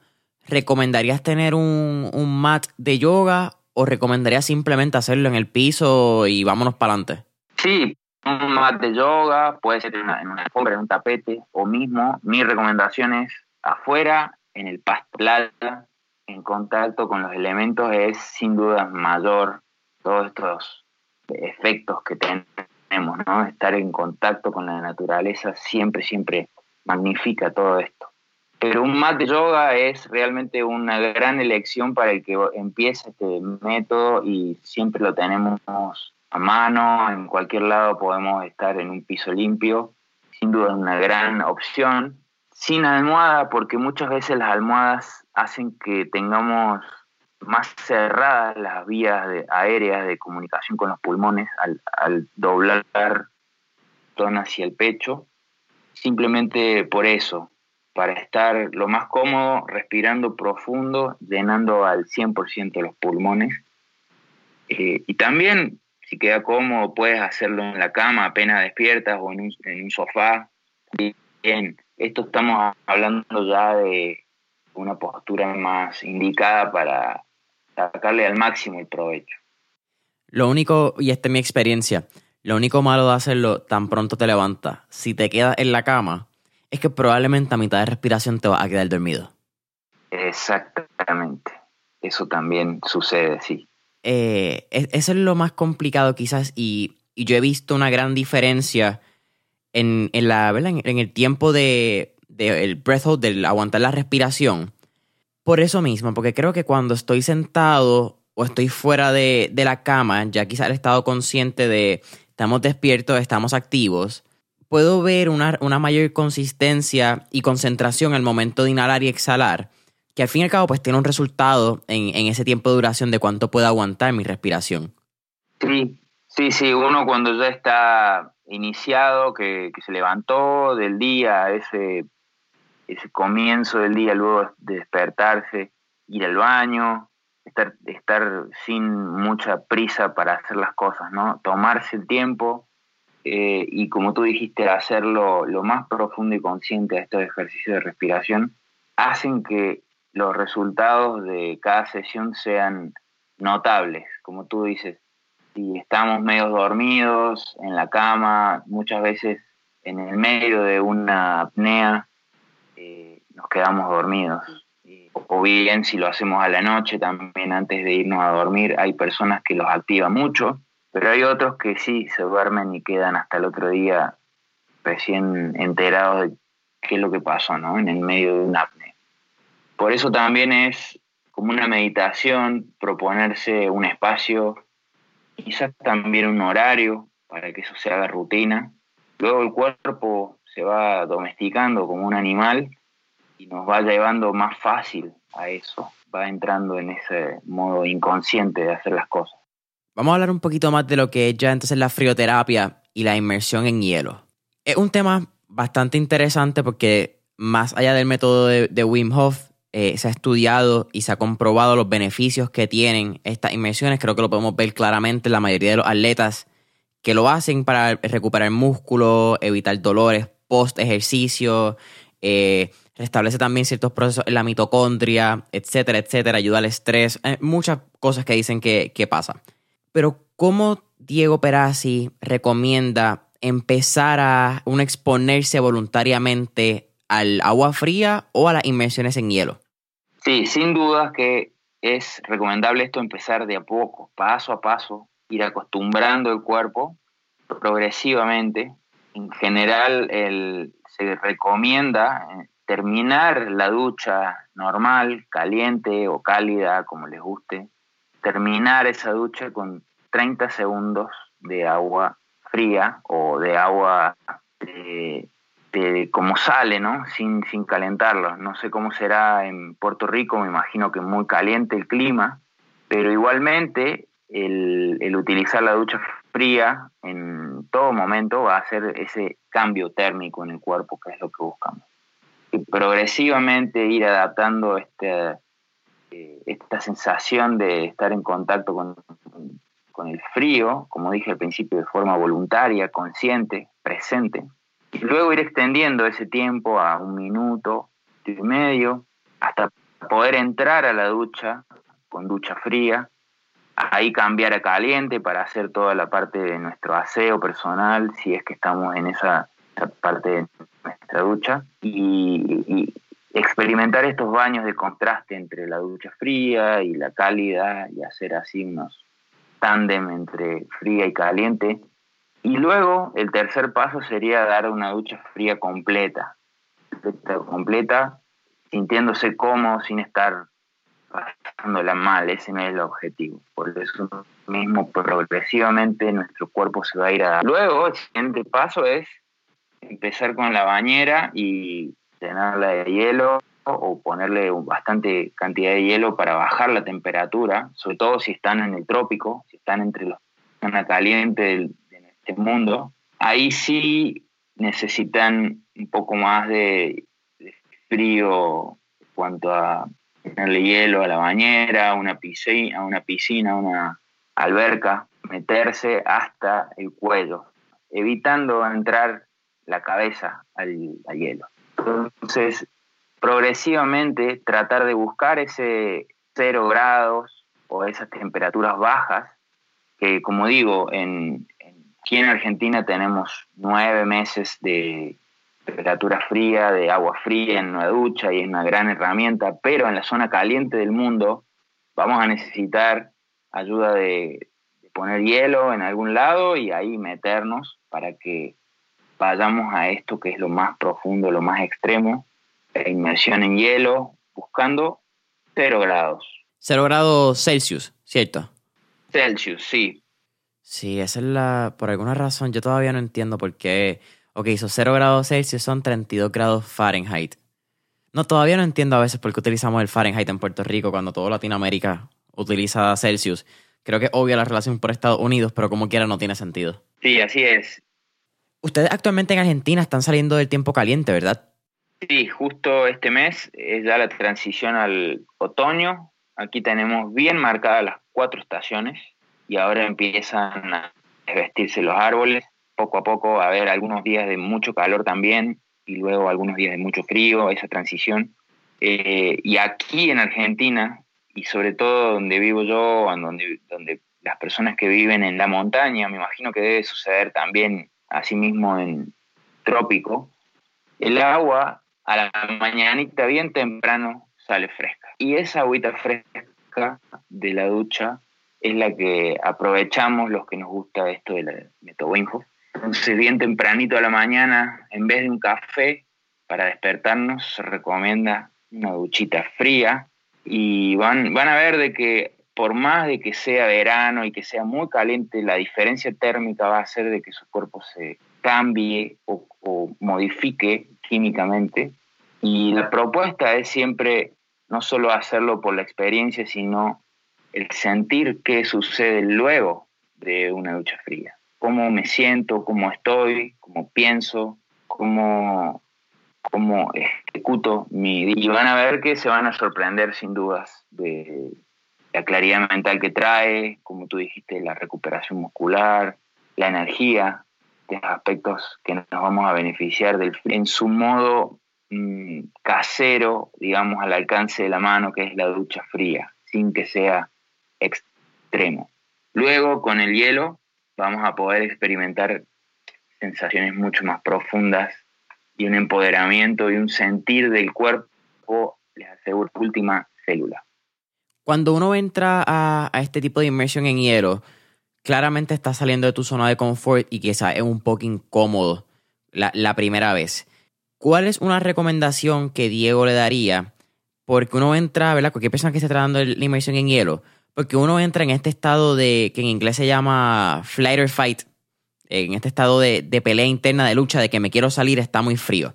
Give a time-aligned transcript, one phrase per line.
[0.47, 6.43] ¿recomendarías tener un, un mat de yoga o recomendarías simplemente hacerlo en el piso y
[6.43, 7.25] vámonos para adelante?
[7.57, 11.65] Sí, un mat de yoga, puede ser en una, en alfombra, en un tapete, o
[11.65, 15.17] mismo, mi recomendación es afuera, en el pasto
[16.27, 19.61] en contacto con los elementos, es sin duda mayor
[20.03, 20.85] todos estos
[21.27, 23.45] efectos que tenemos, ¿no?
[23.45, 26.49] Estar en contacto con la naturaleza siempre, siempre
[26.85, 28.07] magnifica todo esto.
[28.59, 33.41] Pero un mat de yoga es realmente una gran elección para el que empieza este
[33.61, 35.59] método y siempre lo tenemos
[36.31, 39.93] a mano, en cualquier lado podemos estar en un piso limpio,
[40.39, 42.17] sin duda es una gran opción.
[42.53, 46.81] Sin almohada, porque muchas veces las almohadas hacen que tengamos
[47.39, 52.85] más cerradas las vías aéreas de comunicación con los pulmones al, doblar
[54.15, 55.27] zona hacia el pecho.
[55.93, 57.51] Simplemente por eso,
[57.93, 63.53] para estar lo más cómodo, respirando profundo, llenando al 100% los pulmones.
[64.69, 69.39] Eh, y también si queda cómodo, puedes hacerlo en la cama apenas despiertas o en
[69.39, 70.49] un, en un sofá.
[71.41, 74.25] Bien, esto estamos hablando ya de
[74.73, 77.23] una postura más indicada para
[77.77, 79.37] sacarle al máximo el provecho.
[80.27, 82.03] Lo único, y esta es mi experiencia,
[82.43, 86.27] lo único malo de hacerlo tan pronto te levantas, si te quedas en la cama,
[86.71, 89.31] es que probablemente a mitad de respiración te vas a quedar dormido.
[90.09, 91.53] Exactamente.
[92.01, 93.69] Eso también sucede, sí.
[94.03, 98.99] Eh, eso es lo más complicado quizás y, yo he visto una gran diferencia
[99.73, 104.71] en, la, en, el tiempo de, el breath hold, del aguantar la respiración.
[105.43, 110.25] Por eso mismo, porque creo que cuando estoy sentado o estoy fuera de, la cama,
[110.31, 114.23] ya quizás el estado consciente de estamos despiertos, estamos activos,
[114.67, 119.69] puedo ver una, una mayor consistencia y concentración al momento de inhalar y exhalar
[120.15, 123.11] que al fin y al cabo pues tiene un resultado en, ese tiempo de duración
[123.11, 124.93] de cuánto puede aguantar mi respiración.
[125.59, 132.05] Sí, sí, sí, uno cuando ya está iniciado, que, se levantó del día, ese,
[132.87, 135.71] ese comienzo del día, luego de despertarse,
[136.07, 137.09] ir al baño,
[137.45, 141.39] estar, estar sin mucha prisa para hacer las cosas, ¿no?
[141.43, 142.67] Tomarse el tiempo
[143.23, 147.79] eh, y como tú dijiste, hacerlo lo más profundo y consciente de estos ejercicios de
[147.81, 148.55] respiración,
[148.95, 152.93] hacen que los resultados de cada sesión sean
[153.37, 154.99] notables, como tú dices.
[155.53, 159.41] Si estamos medio dormidos en la cama, muchas veces
[159.83, 162.07] en el medio de una apnea,
[162.75, 164.41] eh, nos quedamos dormidos.
[165.13, 168.93] O bien si lo hacemos a la noche, también antes de irnos a dormir, hay
[168.93, 173.37] personas que los activa mucho, pero hay otros que sí se duermen y quedan hasta
[173.37, 174.17] el otro día
[174.83, 176.37] recién enterados de
[176.81, 177.77] qué es lo que pasó, ¿no?
[177.77, 178.90] En el medio de una apnea.
[179.81, 180.99] Por eso también es
[181.31, 184.53] como una meditación proponerse un espacio,
[185.35, 188.71] quizás también un horario para que eso se haga rutina.
[189.17, 192.69] Luego el cuerpo se va domesticando como un animal
[193.39, 198.73] y nos va llevando más fácil a eso, va entrando en ese modo inconsciente de
[198.73, 199.39] hacer las cosas.
[199.95, 203.03] Vamos a hablar un poquito más de lo que es ya entonces la frioterapia y
[203.03, 204.27] la inmersión en hielo.
[204.63, 209.97] Es un tema bastante interesante porque más allá del método de, de Wim Hof, eh,
[209.97, 213.99] se ha estudiado y se ha comprobado los beneficios que tienen estas inmersiones.
[213.99, 216.47] Creo que lo podemos ver claramente en la mayoría de los atletas
[217.01, 221.77] que lo hacen para recuperar músculo, evitar dolores post ejercicio,
[222.21, 227.79] eh, restablece también ciertos procesos en la mitocondria, etcétera, etcétera, ayuda al estrés, eh, muchas
[228.01, 229.41] cosas que dicen que, que pasa.
[229.93, 238.53] Pero ¿cómo Diego Perazzi recomienda empezar a un exponerse voluntariamente al agua fría o a
[238.53, 239.60] las inmersiones en hielo?
[240.23, 245.43] Sí, sin duda que es recomendable esto empezar de a poco, paso a paso, ir
[245.43, 246.97] acostumbrando el cuerpo
[247.47, 248.75] progresivamente.
[249.15, 250.09] En general
[250.87, 257.69] se recomienda eh, terminar la ducha normal, caliente o cálida, como les guste,
[258.21, 262.19] terminar esa ducha con 30 segundos de agua
[262.51, 264.15] fría o de agua
[265.71, 267.05] de, como sale, ¿no?
[267.15, 268.37] Sin, sin calentarlo.
[268.37, 272.39] No sé cómo será en Puerto Rico, me imagino que muy caliente el clima,
[272.87, 279.37] pero igualmente el, el utilizar la ducha fría en todo momento va a hacer ese
[279.49, 281.83] cambio térmico en el cuerpo, que es lo que buscamos.
[282.51, 285.37] Y progresivamente ir adaptando este,
[286.11, 288.95] eh, esta sensación de estar en contacto con,
[289.91, 294.43] con el frío, como dije al principio, de forma voluntaria, consciente, presente,
[294.91, 297.89] y luego ir extendiendo ese tiempo a un minuto
[298.25, 299.05] y medio,
[299.39, 299.69] hasta
[300.09, 301.63] poder entrar a la ducha
[302.09, 303.09] con ducha fría,
[303.75, 308.43] ahí cambiar a caliente para hacer toda la parte de nuestro aseo personal, si es
[308.43, 309.49] que estamos en esa,
[310.01, 310.47] parte de
[310.83, 312.93] nuestra ducha, y,
[313.33, 318.65] experimentar estos baños de contraste entre la ducha fría y la cálida y hacer así
[318.65, 319.05] unos
[319.59, 321.79] tándem entre fría y caliente.
[322.43, 326.35] Y luego el tercer paso sería dar una ducha fría completa,
[327.45, 328.19] completa,
[328.71, 330.45] sintiéndose cómodo sin estar
[331.11, 333.41] pasándola mal, ese no es el objetivo.
[333.53, 334.09] Por eso
[334.47, 337.43] mismo, progresivamente nuestro cuerpo se va a ir a...
[337.43, 339.07] Luego, el siguiente paso es
[339.81, 346.35] empezar con la bañera y llenarla de hielo o ponerle bastante cantidad de hielo para
[346.35, 350.17] bajar la temperatura, sobre todo si están en el trópico, si están entre los
[350.61, 351.69] zona caliente de
[352.31, 352.93] este mundo.
[353.19, 357.03] Ahí sí necesitan un poco más de,
[357.87, 359.87] frío en cuanto a
[360.23, 363.99] ponerle hielo a la bañera, a una piscina, a una piscina, una
[364.35, 367.45] alberca, meterse hasta el cuello,
[367.89, 369.25] evitando entrar
[369.65, 370.69] la cabeza al,
[371.13, 371.47] hielo.
[371.77, 372.67] Entonces,
[373.19, 379.29] progresivamente tratar de buscar ese cero grados o esas temperaturas bajas,
[379.97, 381.47] que como digo, en,
[382.01, 385.17] aquí en Argentina tenemos nueve meses de
[385.65, 389.95] temperatura fría, de agua fría en una ducha y es una gran herramienta, pero en
[389.95, 391.45] la zona caliente del mundo
[391.95, 393.11] vamos a necesitar
[393.51, 394.47] ayuda de,
[394.93, 398.55] poner hielo en algún lado y ahí meternos para que
[399.17, 402.25] vayamos a esto que es lo más profundo, lo más extremo,
[402.73, 404.99] la inmersión en hielo, buscando
[405.55, 406.25] cero grados.
[406.59, 408.49] Cero grados Celsius, ¿cierto?
[409.11, 410.00] Celsius, sí.
[410.71, 411.75] Sí, esa es la.
[411.77, 413.99] Por alguna razón, yo todavía no entiendo por qué
[414.31, 417.35] Ok, so 0 grados Celsius son 32 grados Fahrenheit.
[418.13, 421.11] No, todavía no entiendo a veces por qué utilizamos el Fahrenheit en Puerto Rico cuando
[421.11, 422.07] toda Latinoamérica
[422.37, 423.45] utiliza Celsius.
[423.83, 426.81] Creo que es obvia la relación por Estados Unidos, pero como quiera no tiene sentido.
[427.01, 427.83] Sí, así es.
[428.61, 431.49] Ustedes actualmente en Argentina están saliendo del tiempo caliente, ¿verdad?
[432.07, 436.13] Sí, justo este mes es ya la transición al otoño.
[436.37, 438.97] Aquí tenemos bien marcadas las cuatro estaciones
[439.51, 440.93] y ahora empiezan a
[441.27, 445.97] vestirse los árboles poco a poco a haber algunos días de mucho calor también y
[445.97, 448.33] luego algunos días de mucho frío, esa transición.
[448.79, 451.01] Eh, y aquí en Argentina,
[451.35, 456.07] y sobre todo donde vivo yo, donde, donde las personas que viven en la montaña,
[456.07, 459.13] me imagino que debe suceder también asimismo en
[459.65, 460.29] trópico,
[460.97, 465.09] el agua a la mañanita bien temprano sale fresca.
[465.17, 468.21] Y esa agüita fresca de la ducha
[468.61, 473.97] es la que aprovechamos los que nos gusta esto del método Winhoff entonces, bien tempranito
[473.97, 476.05] a la mañana, en vez de un café,
[476.47, 480.07] para despertarnos, se recomienda una duchita fría.
[480.43, 484.43] Y van, van a ver de que por más de que sea verano y que
[484.43, 489.17] sea muy caliente, la diferencia térmica va a hacer de que su cuerpo se cambie
[489.25, 491.91] o, o modifique químicamente.
[492.41, 494.33] Y la propuesta es siempre
[494.67, 497.03] no solo hacerlo por la experiencia, sino
[497.53, 503.91] el sentir qué sucede luego de una ducha fría cómo me siento, cómo estoy, cómo
[503.91, 505.83] pienso, cómo,
[506.41, 508.33] cómo ejecuto mi.
[508.35, 511.51] Y van a ver que se van a sorprender sin dudas de
[512.13, 516.17] la claridad mental que trae, como tú dijiste, la recuperación muscular,
[516.55, 517.45] la energía,
[517.87, 521.59] de aspectos que nos vamos a beneficiar del en su modo
[521.91, 526.87] mm, casero, digamos, al alcance de la mano, que es la ducha fría, sin que
[526.87, 527.29] sea
[527.81, 528.89] extremo.
[529.33, 530.59] Luego, con el hielo,
[530.97, 532.43] vamos a poder experimentar
[533.19, 534.93] sensaciones mucho más profundas
[535.57, 540.65] y un empoderamiento y un sentir del cuerpo, les aseguro, última célula.
[541.43, 544.43] Cuando uno entra a, este tipo de inmersión en hielo,
[545.03, 548.85] claramente está saliendo de tu zona de confort y quizás es un poco incómodo.
[549.31, 550.47] la, primera vez.
[550.97, 553.73] ¿Cuál es una recomendación que Diego le daría?
[554.25, 555.31] Porque uno entra, ¿verdad?
[555.31, 557.23] Cualquier persona que esté tratando la inmersión en hielo,
[557.53, 561.43] porque uno entra en este estado de, que en inglés se llama flight or fight,
[562.09, 565.21] en este estado de, de pelea interna, de lucha, de que me quiero salir, está
[565.21, 565.73] muy frío.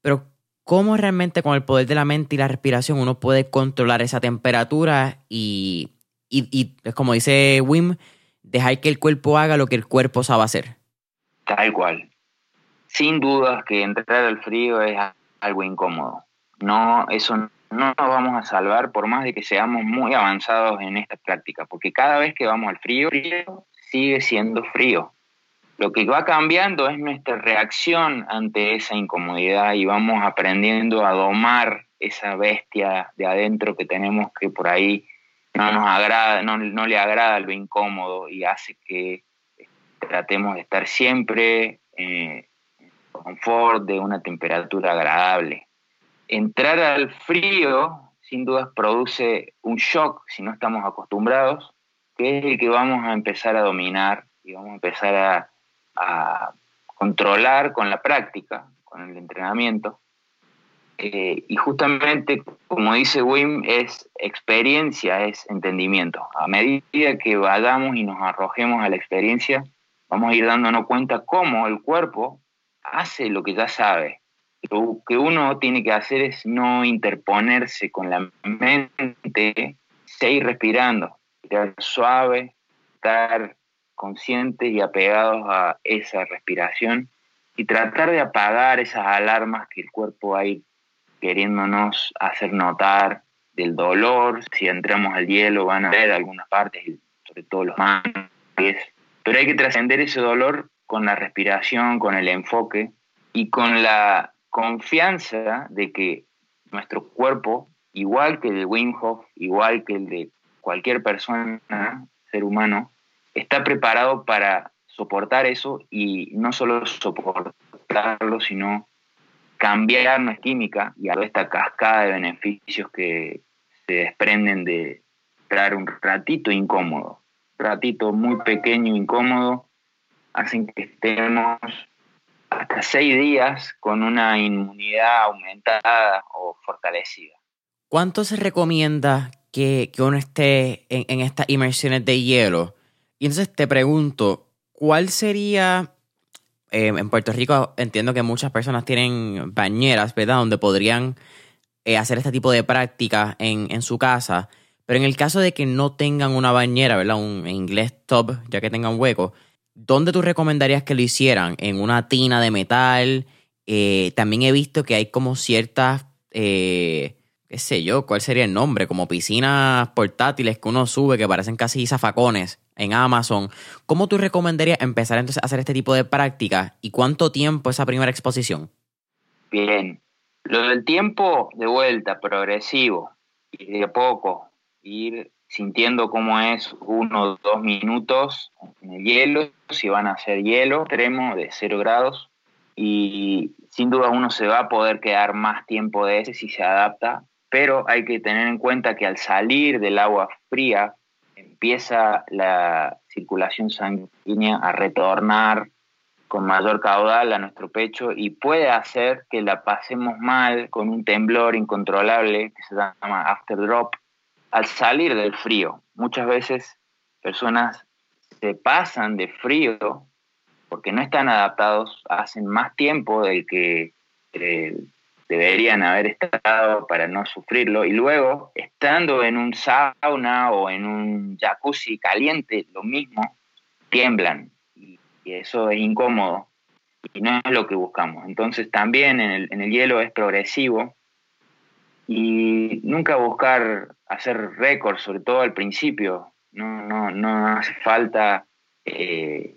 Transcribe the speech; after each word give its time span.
Pero, 0.00 0.30
¿cómo 0.64 0.96
realmente 0.96 1.42
con 1.42 1.54
el 1.54 1.64
poder 1.64 1.86
de 1.86 1.94
la 1.96 2.04
mente 2.04 2.36
y 2.36 2.38
la 2.38 2.48
respiración 2.48 2.98
uno 2.98 3.18
puede 3.18 3.50
controlar 3.50 4.02
esa 4.02 4.20
temperatura 4.20 5.24
y, 5.28 5.90
y, 6.28 6.76
como 6.94 7.12
dice 7.12 7.60
Wim, 7.60 7.96
dejar 8.42 8.80
que 8.80 8.88
el 8.88 8.98
cuerpo 8.98 9.38
haga 9.38 9.56
lo 9.56 9.66
que 9.66 9.74
el 9.74 9.86
cuerpo 9.86 10.22
sabe 10.22 10.44
hacer? 10.44 10.76
Tal 11.44 11.72
cual. 11.72 12.10
Sin 12.86 13.20
dudas 13.20 13.64
que 13.64 13.82
entrar 13.82 14.24
al 14.24 14.40
frío 14.42 14.80
es 14.82 14.96
algo 15.40 15.62
incómodo. 15.62 16.25
No, 16.60 17.06
eso 17.10 17.36
no 17.36 17.50
nos 17.70 17.94
vamos 17.96 18.38
a 18.38 18.42
salvar 18.42 18.92
por 18.92 19.06
más 19.06 19.24
de 19.24 19.34
que 19.34 19.42
seamos 19.42 19.84
muy 19.84 20.14
avanzados 20.14 20.80
en 20.80 20.96
esta 20.96 21.16
práctica, 21.16 21.66
porque 21.66 21.92
cada 21.92 22.18
vez 22.18 22.34
que 22.34 22.46
vamos 22.46 22.70
al 22.70 22.78
frío, 22.78 23.10
sigue 23.72 24.20
siendo 24.20 24.64
frío. 24.64 25.12
Lo 25.78 25.92
que 25.92 26.06
va 26.06 26.24
cambiando 26.24 26.88
es 26.88 26.98
nuestra 26.98 27.36
reacción 27.36 28.24
ante 28.30 28.76
esa 28.76 28.94
incomodidad 28.94 29.74
y 29.74 29.84
vamos 29.84 30.22
aprendiendo 30.24 31.04
a 31.04 31.12
domar 31.12 31.84
esa 32.00 32.36
bestia 32.36 33.12
de 33.16 33.26
adentro 33.26 33.76
que 33.76 33.84
tenemos 33.84 34.30
que 34.38 34.48
por 34.48 34.68
ahí 34.68 35.06
no 35.54 35.72
nos 35.72 35.86
agrada, 35.86 36.42
no, 36.42 36.58
no 36.58 36.86
le 36.86 36.98
agrada 36.98 37.40
lo 37.40 37.52
incómodo 37.52 38.28
y 38.28 38.44
hace 38.44 38.76
que 38.86 39.24
tratemos 39.98 40.54
de 40.54 40.60
estar 40.62 40.86
siempre 40.86 41.80
eh, 41.96 42.48
en 42.78 42.92
confort, 43.12 43.84
de 43.84 43.98
una 43.98 44.20
temperatura 44.20 44.92
agradable. 44.92 45.65
Entrar 46.28 46.78
al 46.80 47.10
frío, 47.10 48.00
sin 48.20 48.44
dudas, 48.44 48.68
produce 48.74 49.54
un 49.62 49.76
shock 49.76 50.22
si 50.28 50.42
no 50.42 50.52
estamos 50.52 50.84
acostumbrados, 50.84 51.72
que 52.16 52.38
es 52.38 52.44
el 52.44 52.58
que 52.58 52.68
vamos 52.68 53.04
a 53.04 53.12
empezar 53.12 53.56
a 53.56 53.62
dominar 53.62 54.24
y 54.42 54.54
vamos 54.54 54.70
a 54.70 54.74
empezar 54.74 55.14
a, 55.14 56.54
controlar 56.94 57.72
con 57.72 57.90
la 57.90 58.00
práctica, 58.00 58.68
con 58.84 59.08
el 59.08 59.16
entrenamiento. 59.16 60.00
Eh, 60.98 61.44
y 61.46 61.56
justamente, 61.56 62.42
como 62.68 62.94
dice 62.94 63.22
Wim, 63.22 63.62
es 63.66 64.08
experiencia, 64.18 65.24
es 65.24 65.48
entendimiento. 65.50 66.26
A 66.34 66.46
medida 66.48 67.18
que 67.18 67.36
vayamos 67.36 67.96
y 67.96 68.02
nos 68.02 68.20
arrojemos 68.20 68.82
a 68.82 68.88
la 68.88 68.96
experiencia, 68.96 69.64
vamos 70.08 70.30
a 70.30 70.34
ir 70.34 70.46
dándonos 70.46 70.86
cuenta 70.86 71.24
cómo 71.24 71.66
el 71.66 71.82
cuerpo 71.82 72.40
hace 72.82 73.28
lo 73.28 73.42
que 73.42 73.54
ya 73.54 73.68
sabe. 73.68 74.20
Lo 74.70 74.98
que 75.06 75.16
uno 75.16 75.58
tiene 75.58 75.82
que 75.82 75.92
hacer 75.92 76.22
es 76.22 76.44
no 76.46 76.84
interponerse 76.84 77.90
con 77.90 78.10
la 78.10 78.30
mente, 78.42 79.76
seguir 80.04 80.44
respirando, 80.44 81.16
estar 81.42 81.74
suave, 81.78 82.54
estar 82.94 83.56
conscientes 83.94 84.70
y 84.70 84.80
apegados 84.80 85.44
a 85.48 85.78
esa 85.84 86.24
respiración 86.24 87.08
y 87.56 87.64
tratar 87.64 88.10
de 88.10 88.20
apagar 88.20 88.80
esas 88.80 89.06
alarmas 89.06 89.68
que 89.68 89.80
el 89.80 89.90
cuerpo 89.90 90.40
ir 90.42 90.62
queriéndonos 91.20 92.12
hacer 92.20 92.52
notar 92.52 93.22
del 93.54 93.74
dolor. 93.74 94.40
Si 94.52 94.68
entramos 94.68 95.14
al 95.14 95.26
hielo 95.26 95.64
van 95.64 95.86
a 95.86 95.90
ver 95.90 96.12
algunas 96.12 96.46
partes, 96.48 96.84
sobre 97.24 97.42
todo 97.44 97.64
los 97.64 97.78
manos, 97.78 98.12
pero 99.24 99.38
hay 99.38 99.46
que 99.46 99.54
trascender 99.54 100.00
ese 100.00 100.20
dolor 100.20 100.70
con 100.86 101.04
la 101.04 101.16
respiración, 101.16 101.98
con 101.98 102.14
el 102.14 102.28
enfoque 102.28 102.92
y 103.32 103.50
con 103.50 103.82
la 103.82 104.34
confianza 104.56 105.66
de 105.68 105.92
que 105.92 106.24
nuestro 106.72 107.10
cuerpo, 107.10 107.68
igual 107.92 108.40
que 108.40 108.48
el 108.48 108.54
de 108.54 108.64
Wim 108.64 108.94
Hof, 108.98 109.22
igual 109.34 109.84
que 109.84 109.96
el 109.96 110.06
de 110.06 110.30
cualquier 110.62 111.02
persona, 111.02 111.60
ser 112.30 112.42
humano, 112.42 112.90
está 113.34 113.62
preparado 113.62 114.24
para 114.24 114.72
soportar 114.86 115.44
eso 115.44 115.80
y 115.90 116.30
no 116.38 116.54
solo 116.54 116.86
soportarlo, 116.86 118.40
sino 118.40 118.88
cambiar 119.58 120.20
nuestra 120.20 120.42
química 120.42 120.94
y 120.96 121.10
a 121.10 121.12
esta 121.22 121.50
cascada 121.50 122.04
de 122.04 122.12
beneficios 122.12 122.90
que 122.90 123.42
se 123.86 123.92
desprenden 123.92 124.64
de 124.64 125.02
estar 125.42 125.74
un 125.74 125.86
ratito 126.00 126.50
incómodo, 126.50 127.20
un 127.58 127.66
ratito 127.66 128.10
muy 128.10 128.38
pequeño, 128.38 128.96
incómodo, 128.96 129.68
hacen 130.32 130.66
que 130.66 130.84
estemos 130.84 131.58
hasta 132.50 132.82
seis 132.82 133.18
días 133.18 133.74
con 133.80 134.02
una 134.02 134.38
inmunidad 134.38 135.24
aumentada 135.24 136.24
o 136.34 136.56
fortalecida. 136.64 137.34
¿Cuánto 137.88 138.24
se 138.24 138.36
recomienda 138.36 139.30
que, 139.52 139.90
uno 139.98 140.16
esté 140.16 140.86
en, 140.88 141.04
en 141.08 141.20
estas 141.20 141.48
inmersiones 141.48 142.04
de 142.04 142.22
hielo? 142.22 142.74
Y 143.18 143.26
entonces 143.26 143.52
te 143.52 143.66
pregunto, 143.66 144.48
¿cuál 144.72 145.08
sería 145.08 145.96
eh, 146.70 146.88
en 146.88 147.10
Puerto 147.10 147.32
Rico 147.32 147.74
entiendo 147.76 148.12
que 148.12 148.22
muchas 148.22 148.50
personas 148.50 148.84
tienen 148.84 149.54
bañeras, 149.54 150.14
¿verdad? 150.14 150.36
Donde 150.36 150.58
podrían 150.58 151.16
eh, 151.84 151.96
hacer 151.96 152.18
este 152.18 152.32
tipo 152.32 152.50
de 152.50 152.64
práctica 152.64 153.36
en, 153.38 153.68
en, 153.70 153.82
su 153.82 153.98
casa. 153.98 154.48
Pero 154.84 154.98
en 154.98 155.04
el 155.04 155.16
caso 155.16 155.40
de 155.40 155.54
que 155.54 155.64
no 155.64 155.92
tengan 155.92 156.32
una 156.32 156.52
bañera, 156.52 156.96
¿verdad? 156.96 157.16
Un 157.16 157.46
inglés 157.46 157.94
tub, 158.06 158.38
ya 158.48 158.60
que 158.60 158.70
tengan 158.70 158.98
hueco, 158.98 159.32
¿dónde 159.76 160.10
tú 160.10 160.22
recomendarías 160.22 160.82
que 160.82 160.96
lo 160.96 161.02
hicieran? 161.02 161.54
¿En 161.58 161.80
una 161.80 162.08
tina 162.08 162.40
de 162.40 162.50
metal? 162.50 163.26
Eh, 163.66 164.12
también 164.16 164.42
he 164.42 164.50
visto 164.50 164.82
que 164.82 164.96
hay 164.96 165.06
como 165.06 165.36
ciertas, 165.36 166.06
qué 166.30 167.14
sé 167.50 167.84
yo, 167.84 168.06
¿cuál 168.06 168.20
sería 168.20 168.44
el 168.44 168.52
nombre? 168.52 168.88
Como 168.88 169.06
piscinas 169.06 169.88
portátiles 169.90 170.58
que 170.58 170.68
uno 170.68 170.86
sube 170.86 171.16
que 171.16 171.28
parecen 171.28 171.56
casi 171.56 171.86
zafacones 171.86 172.58
en 172.76 172.92
Amazon. 172.92 173.48
¿Cómo 173.86 174.08
tú 174.08 174.18
recomendarías 174.18 174.80
empezar 174.80 175.18
entonces 175.18 175.42
a 175.42 175.46
hacer 175.46 175.60
este 175.60 175.72
tipo 175.72 175.94
de 175.94 176.04
prácticas 176.04 176.74
y 176.80 176.90
cuánto 176.90 177.32
tiempo 177.32 177.70
esa 177.70 177.86
primera 177.86 178.10
exposición? 178.10 178.70
Bien, 179.50 180.00
lo 180.44 180.68
del 180.68 180.84
tiempo 180.84 181.48
de 181.54 181.66
vuelta, 181.66 182.20
progresivo, 182.20 183.10
y 183.50 183.78
de 183.78 183.88
poco, 183.88 184.50
ir 184.82 185.32
sintiendo 185.48 186.10
cómo 186.10 186.40
es 186.40 186.74
uno 186.80 187.22
o 187.22 187.38
dos 187.42 187.60
minutos 187.60 188.52
en 188.80 188.94
el 188.94 189.04
hielo, 189.04 189.50
si 189.70 189.88
van 189.88 190.06
a 190.06 190.18
ser 190.18 190.42
hielo 190.42 190.82
extremo 190.82 191.36
de 191.36 191.48
cero 191.50 191.78
grados, 191.78 192.28
y 192.74 193.52
sin 193.70 193.90
duda 193.90 194.10
uno 194.10 194.30
se 194.30 194.46
va 194.46 194.60
a 194.60 194.68
poder 194.68 195.00
quedar 195.00 195.32
más 195.32 195.64
tiempo 195.66 196.06
de 196.06 196.20
ese 196.20 196.34
si 196.34 196.48
se 196.48 196.62
adapta, 196.62 197.24
pero 197.48 197.84
hay 197.88 198.04
que 198.04 198.20
tener 198.20 198.48
en 198.48 198.58
cuenta 198.58 198.96
que 198.96 199.06
al 199.06 199.16
salir 199.16 199.80
del 199.80 199.98
agua 199.98 200.28
fría, 200.50 200.94
empieza 201.36 202.24
la 202.28 202.98
circulación 203.08 203.70
sanguínea 203.70 204.56
a 204.56 204.72
retornar 204.72 205.68
con 206.28 206.44
mayor 206.44 206.80
caudal 206.80 207.32
a 207.32 207.38
nuestro 207.38 207.68
pecho 207.68 208.12
y 208.12 208.30
puede 208.30 208.68
hacer 208.68 209.26
que 209.30 209.42
la 209.42 209.62
pasemos 209.62 210.18
mal 210.18 210.68
con 210.70 210.88
un 210.88 211.04
temblor 211.04 211.54
incontrolable 211.54 212.50
que 212.50 212.62
se 212.68 212.74
llama 212.74 213.22
after 213.22 213.56
drop 213.56 213.94
al 214.56 214.64
salir 214.64 215.14
del 215.14 215.36
frío. 215.36 215.82
Muchas 215.96 216.26
veces 216.26 216.78
personas 217.20 217.84
se 218.40 218.54
pasan 218.54 219.18
de 219.18 219.28
frío 219.28 220.06
porque 220.70 220.92
no 220.92 221.02
están 221.02 221.28
adaptados, 221.28 222.02
hacen 222.08 222.46
más 222.46 222.74
tiempo 222.74 223.22
del 223.22 223.44
que 223.46 223.92
deberían 225.28 225.82
haber 225.82 226.16
estado 226.18 226.86
para 226.86 227.06
no 227.06 227.26
sufrirlo. 227.26 227.84
Y 227.84 227.92
luego, 227.92 228.52
estando 228.54 229.22
en 229.22 229.36
un 229.36 229.52
sauna 229.52 230.50
o 230.50 230.70
en 230.70 230.86
un 230.86 231.36
jacuzzi 231.38 231.98
caliente, 231.98 232.66
lo 232.72 232.82
mismo, 232.82 233.36
tiemblan. 233.90 234.50
Y, 234.74 234.98
eso 235.26 235.68
es 235.68 235.78
incómodo. 235.78 236.48
Y 237.12 237.20
no 237.20 237.42
es 237.44 237.52
lo 237.52 237.66
que 237.66 237.74
buscamos. 237.74 238.24
Entonces 238.24 238.70
también 238.70 239.20
en 239.20 239.60
el 239.60 239.70
hielo 239.70 240.00
es 240.00 240.12
progresivo. 240.12 240.96
Y 242.06 242.80
nunca 242.84 243.16
buscar 243.16 243.94
hacer 244.06 244.52
récords, 244.58 245.02
sobre 245.02 245.20
todo 245.20 245.40
al 245.40 245.54
principio. 245.54 246.32
No, 246.52 246.82
no, 246.82 247.10
no 247.10 247.48
hace 247.48 247.74
falta 247.74 248.46
eh, 248.84 249.56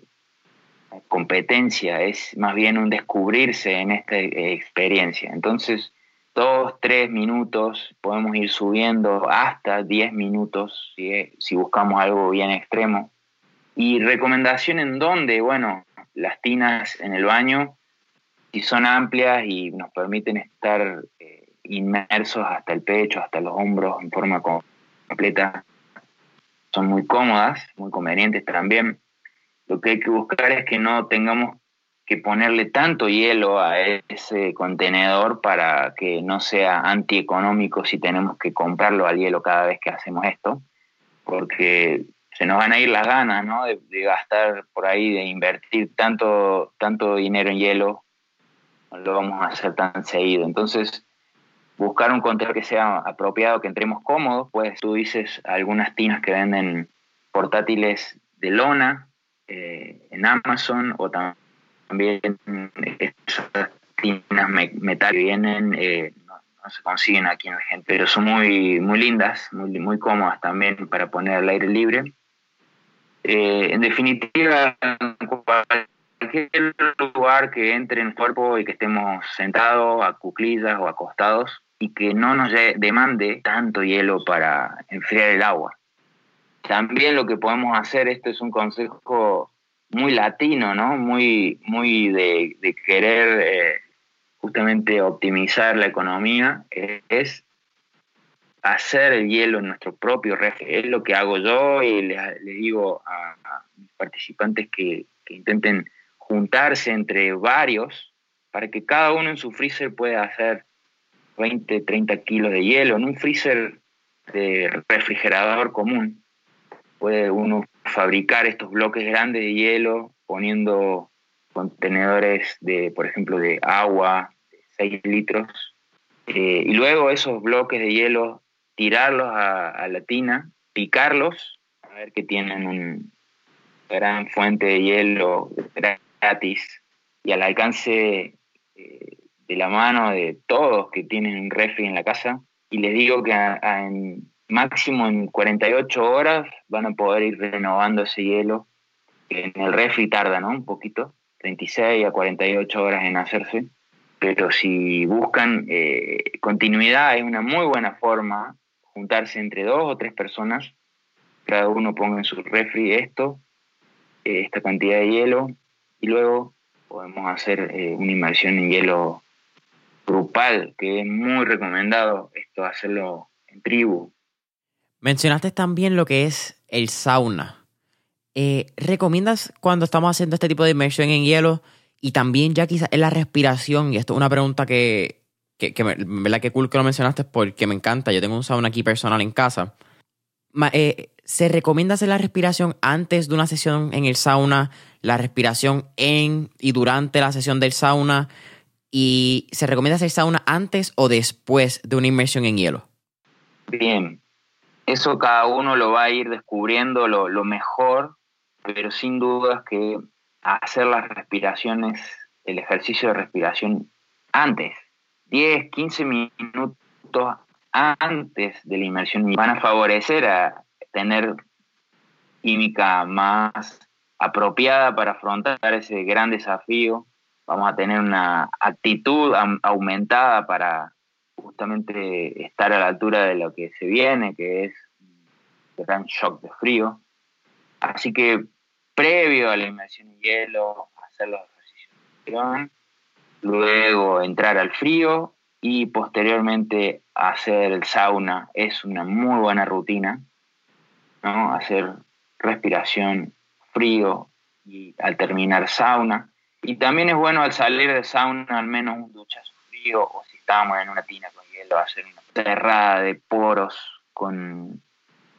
competencia, 1.08 2.02
es 2.02 2.36
más 2.36 2.54
bien 2.54 2.76
un 2.76 2.90
descubrirse 2.90 3.72
en 3.72 3.92
esta 3.92 4.18
experiencia. 4.18 5.30
Entonces, 5.32 5.92
dos, 6.34 6.74
tres 6.80 7.10
minutos, 7.10 7.94
podemos 8.00 8.34
ir 8.36 8.50
subiendo 8.50 9.28
hasta 9.28 9.82
diez 9.82 10.12
minutos 10.12 10.92
si, 10.96 11.32
si 11.38 11.56
buscamos 11.56 12.00
algo 12.00 12.30
bien 12.30 12.50
extremo. 12.50 13.12
Y 13.76 14.00
recomendación 14.00 14.78
en 14.78 14.98
dónde, 14.98 15.40
bueno, 15.40 15.84
las 16.14 16.40
tinas 16.40 17.00
en 17.00 17.14
el 17.14 17.24
baño, 17.24 17.76
si 18.52 18.60
son 18.62 18.84
amplias 18.84 19.44
y 19.46 19.70
nos 19.70 19.90
permiten 19.92 20.36
estar 20.38 21.04
eh, 21.18 21.39
inmersos 21.70 22.44
hasta 22.46 22.72
el 22.72 22.82
pecho, 22.82 23.20
hasta 23.20 23.40
los 23.40 23.52
hombros 23.54 24.02
en 24.02 24.10
forma 24.10 24.42
completa, 24.42 25.64
son 26.72 26.86
muy 26.86 27.06
cómodas, 27.06 27.66
muy 27.76 27.90
convenientes 27.90 28.44
también 28.44 29.00
lo 29.70 29.80
que 29.80 29.90
hay 29.90 30.00
que 30.00 30.10
buscar 30.10 30.50
es 30.50 30.64
que 30.64 30.80
no 30.80 31.06
tengamos 31.06 31.56
que 32.04 32.16
ponerle 32.16 32.64
tanto 32.64 33.08
hielo 33.08 33.60
a 33.60 33.78
ese 33.78 34.52
contenedor 34.52 35.40
para 35.40 35.94
que 35.96 36.22
no 36.22 36.40
sea 36.40 36.80
antieconómico 36.80 37.84
si 37.84 38.00
tenemos 38.00 38.36
que 38.36 38.52
comprarlo 38.52 39.06
al 39.06 39.16
hielo 39.16 39.42
cada 39.42 39.66
vez 39.66 39.78
que 39.80 39.90
hacemos 39.90 40.24
esto, 40.24 40.60
porque 41.22 42.04
se 42.32 42.46
nos 42.46 42.58
van 42.58 42.72
a 42.72 42.80
ir 42.80 42.88
las 42.88 43.06
ganas, 43.06 43.44
¿no? 43.44 43.64
De, 43.64 43.78
gastar 44.02 44.64
por 44.72 44.86
ahí, 44.86 45.12
de 45.12 45.22
invertir 45.22 45.94
tanto, 45.94 46.74
tanto 46.76 47.14
dinero 47.14 47.50
en 47.50 47.58
hielo, 47.58 48.02
no 48.90 48.98
lo 48.98 49.14
vamos 49.14 49.40
a 49.40 49.50
hacer 49.50 49.76
tan 49.76 50.04
seguido. 50.04 50.44
Entonces, 50.44 51.06
buscar 51.80 52.12
un 52.12 52.20
contenedor 52.20 52.54
que 52.54 52.62
sea 52.62 52.98
apropiado, 52.98 53.62
que 53.62 53.68
entremos 53.68 54.02
cómodos, 54.02 54.48
pues 54.52 54.78
tú 54.80 54.94
dices 54.94 55.40
algunas 55.44 55.94
tinas 55.94 56.20
que 56.20 56.32
venden 56.32 56.90
portátiles 57.32 58.20
de 58.36 58.50
lona 58.50 59.08
eh, 59.48 60.06
en 60.10 60.26
Amazon 60.26 60.94
o 60.98 61.10
también 61.10 62.20
esas 63.26 63.70
tinas 63.96 64.50
metal 64.74 65.12
que 65.12 65.18
vienen, 65.18 65.74
eh, 65.74 66.12
no, 66.26 66.34
se 66.68 66.82
consiguen 66.82 67.26
aquí 67.26 67.48
en 67.48 67.54
la 67.54 67.62
gente, 67.62 67.84
pero 67.86 68.06
son 68.06 68.24
muy, 68.24 68.78
muy 68.78 68.98
lindas, 68.98 69.48
muy, 69.52 69.98
cómodas 69.98 70.38
también 70.42 70.86
para 70.86 71.10
poner 71.10 71.36
al 71.36 71.48
aire 71.48 71.66
libre. 71.66 72.12
Eh, 73.24 73.68
en 73.72 73.80
definitiva, 73.80 74.76
cualquier 76.18 76.74
lugar 77.14 77.50
que 77.50 77.72
entre 77.72 78.02
en 78.02 78.12
cuerpo 78.12 78.58
y 78.58 78.66
que 78.66 78.72
estemos 78.72 79.24
sentados 79.34 80.04
a 80.04 80.12
cuclillas 80.12 80.78
o 80.78 80.86
acostados 80.86 81.62
y 81.80 81.94
que 81.94 82.12
no 82.12 82.34
nos 82.36 82.52
demande 82.76 83.40
tanto 83.42 83.82
hielo 83.82 84.22
para 84.24 84.84
enfriar 84.90 85.30
el 85.30 85.42
agua. 85.42 85.76
También 86.60 87.16
lo 87.16 87.26
que 87.26 87.38
podemos 87.38 87.76
hacer, 87.76 88.06
esto 88.06 88.28
es 88.28 88.40
un 88.42 88.50
consejo 88.50 89.50
muy 89.88 90.12
latino, 90.12 90.74
¿no? 90.74 90.98
Muy, 90.98 91.58
muy 91.64 92.10
de, 92.10 92.76
querer 92.86 93.40
eh, 93.40 93.80
justamente 94.36 95.00
optimizar 95.00 95.74
la 95.76 95.86
economía, 95.86 96.64
es 97.08 97.44
hacer 98.62 99.14
el 99.14 99.28
hielo 99.28 99.58
en 99.58 99.68
nuestro 99.68 99.96
propio 99.96 100.36
refri. 100.36 100.66
Es 100.68 100.84
lo 100.84 101.02
que 101.02 101.14
hago 101.14 101.38
yo 101.38 101.82
y 101.82 102.02
les, 102.02 102.44
digo 102.44 103.02
a, 103.06 103.34
mis 103.76 103.90
participantes 103.92 104.68
que, 104.70 105.06
intenten 105.30 105.88
juntarse 106.18 106.90
entre 106.90 107.32
varios 107.34 108.12
para 108.50 108.68
que 108.68 108.84
cada 108.84 109.12
uno 109.12 109.30
en 109.30 109.36
su 109.36 109.52
freezer 109.52 109.94
pueda 109.94 110.24
hacer 110.24 110.64
20, 111.40 111.80
30 111.80 112.22
kilos 112.22 112.52
de 112.52 112.62
hielo. 112.62 112.96
En 112.96 113.04
un 113.04 113.16
freezer 113.16 113.80
de 114.32 114.82
refrigerador 114.88 115.72
común 115.72 116.22
puede 116.98 117.30
uno 117.30 117.64
fabricar 117.84 118.46
estos 118.46 118.70
bloques 118.70 119.04
grandes 119.04 119.42
de 119.42 119.54
hielo 119.54 120.14
poniendo 120.26 121.10
contenedores 121.52 122.56
de, 122.60 122.92
por 122.92 123.06
ejemplo, 123.06 123.38
de 123.38 123.58
agua, 123.62 124.34
de 124.52 124.58
6 124.76 125.00
litros, 125.04 125.74
eh, 126.28 126.62
y 126.64 126.74
luego 126.74 127.10
esos 127.10 127.42
bloques 127.42 127.80
de 127.80 127.92
hielo 127.92 128.42
tirarlos 128.76 129.28
a, 129.32 129.88
la 129.88 130.00
tina, 130.02 130.52
picarlos, 130.72 131.60
a 131.82 131.88
ver 131.94 132.12
que 132.12 132.22
tienen 132.22 132.66
una 132.66 132.98
gran 133.88 134.28
fuente 134.28 134.66
de 134.66 134.82
hielo 134.82 135.50
gratis 136.20 136.82
y 137.24 137.32
al 137.32 137.42
alcance 137.42 138.36
eh, 138.76 139.16
de 139.50 139.56
la 139.56 139.68
mano 139.68 140.12
de 140.12 140.38
todos 140.46 140.92
que 140.92 141.02
tienen 141.02 141.36
un 141.36 141.50
refri 141.50 141.84
en 141.84 141.96
la 141.96 142.04
casa. 142.04 142.40
Y 142.70 142.78
les 142.78 142.94
digo 142.94 143.24
que 143.24 143.32
en 143.32 144.30
máximo 144.48 145.08
en 145.08 145.26
48 145.26 146.04
horas 146.04 146.48
van 146.68 146.86
a 146.86 146.92
poder 146.92 147.24
ir 147.24 147.38
renovando 147.38 148.04
ese 148.04 148.22
hielo. 148.22 148.68
En 149.28 149.60
el 149.60 149.72
refri 149.72 150.08
tarda, 150.08 150.38
¿no? 150.38 150.50
Un 150.50 150.64
poquito, 150.64 151.14
36 151.38 152.06
a 152.06 152.12
48 152.12 152.80
horas 152.80 153.04
en 153.04 153.16
hacerse. 153.16 153.64
Pero 154.20 154.52
si 154.52 155.04
buscan 155.06 155.66
eh, 155.68 156.38
continuidad, 156.40 157.16
es 157.16 157.24
una 157.24 157.40
muy 157.40 157.66
buena 157.66 157.96
forma 157.96 158.54
juntarse 158.82 159.40
entre 159.40 159.64
dos 159.64 159.82
o 159.82 159.96
tres 159.96 160.12
personas, 160.12 160.74
cada 161.44 161.68
uno 161.68 161.92
ponga 161.96 162.18
en 162.18 162.24
su 162.24 162.40
refri 162.40 162.92
esto, 162.92 163.40
eh, 164.24 164.42
esta 164.42 164.60
cantidad 164.60 165.00
de 165.00 165.10
hielo, 165.10 165.48
y 166.00 166.06
luego 166.06 166.54
podemos 166.86 167.26
hacer 167.28 167.72
eh, 167.74 167.96
una 167.98 168.12
inmersión 168.12 168.58
en 168.58 168.70
hielo 168.70 169.24
grupal, 170.06 170.74
que 170.78 171.00
es 171.00 171.06
muy 171.06 171.44
recomendado 171.44 172.30
esto, 172.34 172.64
hacerlo 172.64 173.30
en 173.46 173.62
tribu. 173.62 174.12
Mencionaste 175.00 175.50
también 175.50 175.96
lo 175.96 176.04
que 176.04 176.26
es 176.26 176.62
el 176.68 176.88
sauna. 176.88 177.64
Eh, 178.34 178.66
¿Recomiendas 178.76 179.52
cuando 179.60 179.84
estamos 179.84 180.10
haciendo 180.10 180.34
este 180.34 180.48
tipo 180.48 180.64
de 180.64 180.70
inmersión 180.70 181.08
en 181.08 181.24
hielo 181.24 181.62
y 182.00 182.12
también 182.12 182.54
ya 182.54 182.66
quizás 182.66 182.88
en 182.92 183.00
la 183.00 183.10
respiración? 183.10 183.92
Y 183.92 183.96
esto 183.96 184.12
es 184.12 184.16
una 184.16 184.30
pregunta 184.30 184.66
que 184.66 185.20
que, 185.60 185.74
que 185.74 185.84
verdad 185.84 186.40
que 186.40 186.50
cool 186.50 186.68
que 186.68 186.78
lo 186.78 186.84
mencionaste 186.84 187.22
porque 187.22 187.68
me 187.68 187.74
encanta. 187.74 188.10
Yo 188.10 188.20
tengo 188.20 188.34
un 188.34 188.42
sauna 188.42 188.68
aquí 188.68 188.82
personal 188.82 189.20
en 189.20 189.30
casa. 189.30 189.74
Eh, 190.72 191.10
¿Se 191.24 191.48
recomienda 191.48 191.94
hacer 191.94 192.08
la 192.08 192.18
respiración 192.18 192.76
antes 192.80 193.28
de 193.28 193.34
una 193.34 193.46
sesión 193.46 193.94
en 193.94 194.06
el 194.06 194.16
sauna? 194.16 194.72
¿La 195.02 195.16
respiración 195.16 195.86
en 195.96 196.50
y 196.58 196.72
durante 196.72 197.20
la 197.20 197.30
sesión 197.30 197.60
del 197.60 197.72
sauna? 197.72 198.28
¿Y 198.90 199.48
se 199.52 199.66
recomienda 199.66 199.96
hacer 199.96 200.10
sauna 200.10 200.42
antes 200.46 200.92
o 200.96 201.08
después 201.08 201.80
de 201.84 201.96
una 201.96 202.08
inmersión 202.08 202.44
en 202.44 202.56
hielo? 202.56 202.88
Bien, 203.68 204.20
eso 204.86 205.18
cada 205.18 205.46
uno 205.46 205.76
lo 205.76 205.92
va 205.92 206.04
a 206.04 206.10
ir 206.10 206.28
descubriendo 206.28 207.06
lo, 207.06 207.28
lo 207.28 207.44
mejor, 207.44 208.16
pero 208.62 208.90
sin 208.90 209.18
dudas 209.18 209.62
que 209.68 209.98
hacer 210.42 210.86
las 210.86 211.08
respiraciones, 211.08 212.00
el 212.44 212.58
ejercicio 212.58 213.08
de 213.08 213.14
respiración 213.14 213.90
antes 214.32 214.74
10, 215.30 215.70
15 215.70 216.04
minutos 216.04 216.76
antes 217.72 218.60
de 218.64 218.78
la 218.78 218.84
inmersión 218.84 219.32
van 219.32 219.50
a 219.50 219.60
favorecer 219.60 220.24
a 220.26 220.64
tener 220.92 221.36
química 222.42 223.04
más 223.04 223.78
apropiada 224.18 224.94
para 224.94 225.12
afrontar 225.12 225.58
ese 225.74 226.02
gran 226.02 226.30
desafío. 226.30 227.06
Vamos 227.50 227.72
a 227.72 227.74
tener 227.74 227.98
una 227.98 228.48
actitud 228.60 229.34
aumentada 229.64 230.46
para 230.46 230.94
justamente 231.34 232.44
estar 232.44 232.72
a 232.72 232.78
la 232.78 232.86
altura 232.86 233.24
de 233.24 233.34
lo 233.34 233.52
que 233.52 233.72
se 233.76 233.86
viene, 233.86 234.36
que 234.36 234.66
es 234.66 234.74
el 235.76 235.84
gran 235.84 236.04
shock 236.04 236.40
de 236.42 236.50
frío. 236.60 237.00
Así 237.80 238.12
que 238.12 238.44
previo 238.94 239.50
a 239.50 239.56
la 239.56 239.66
inmersión 239.66 240.10
en 240.10 240.20
hielo, 240.20 240.90
hacer 241.04 241.26
los 241.26 241.40
ejercicios 241.40 241.92
de 242.26 242.70
luego 243.42 244.22
entrar 244.22 244.56
al 244.56 244.70
frío 244.70 245.34
y 245.60 245.86
posteriormente 245.86 247.02
hacer 247.16 247.72
el 247.72 247.82
sauna 247.82 248.48
es 248.54 248.84
una 248.84 249.02
muy 249.02 249.40
buena 249.40 249.64
rutina, 249.64 250.20
¿no? 251.24 251.52
Hacer 251.52 251.94
respiración, 252.38 253.34
frío 253.72 254.30
y 254.64 254.94
al 255.00 255.16
terminar 255.16 255.66
sauna. 255.66 256.29
Y 256.62 256.76
también 256.76 257.08
es 257.08 257.16
bueno 257.16 257.42
al 257.42 257.52
salir 257.52 257.92
de 257.92 258.04
sauna 258.04 258.58
al 258.58 258.66
menos 258.66 258.98
un 258.98 259.12
duchazo 259.12 259.52
frío 259.68 260.02
o 260.02 260.22
si 260.28 260.36
estamos 260.36 260.78
en 260.78 260.88
una 260.88 261.02
tina 261.02 261.28
con 261.34 261.44
hielo 261.52 261.78
hacer 261.78 262.04
una 262.04 262.22
cerrada 262.34 263.00
de 263.00 263.14
poros 263.14 264.02
con, 264.12 264.82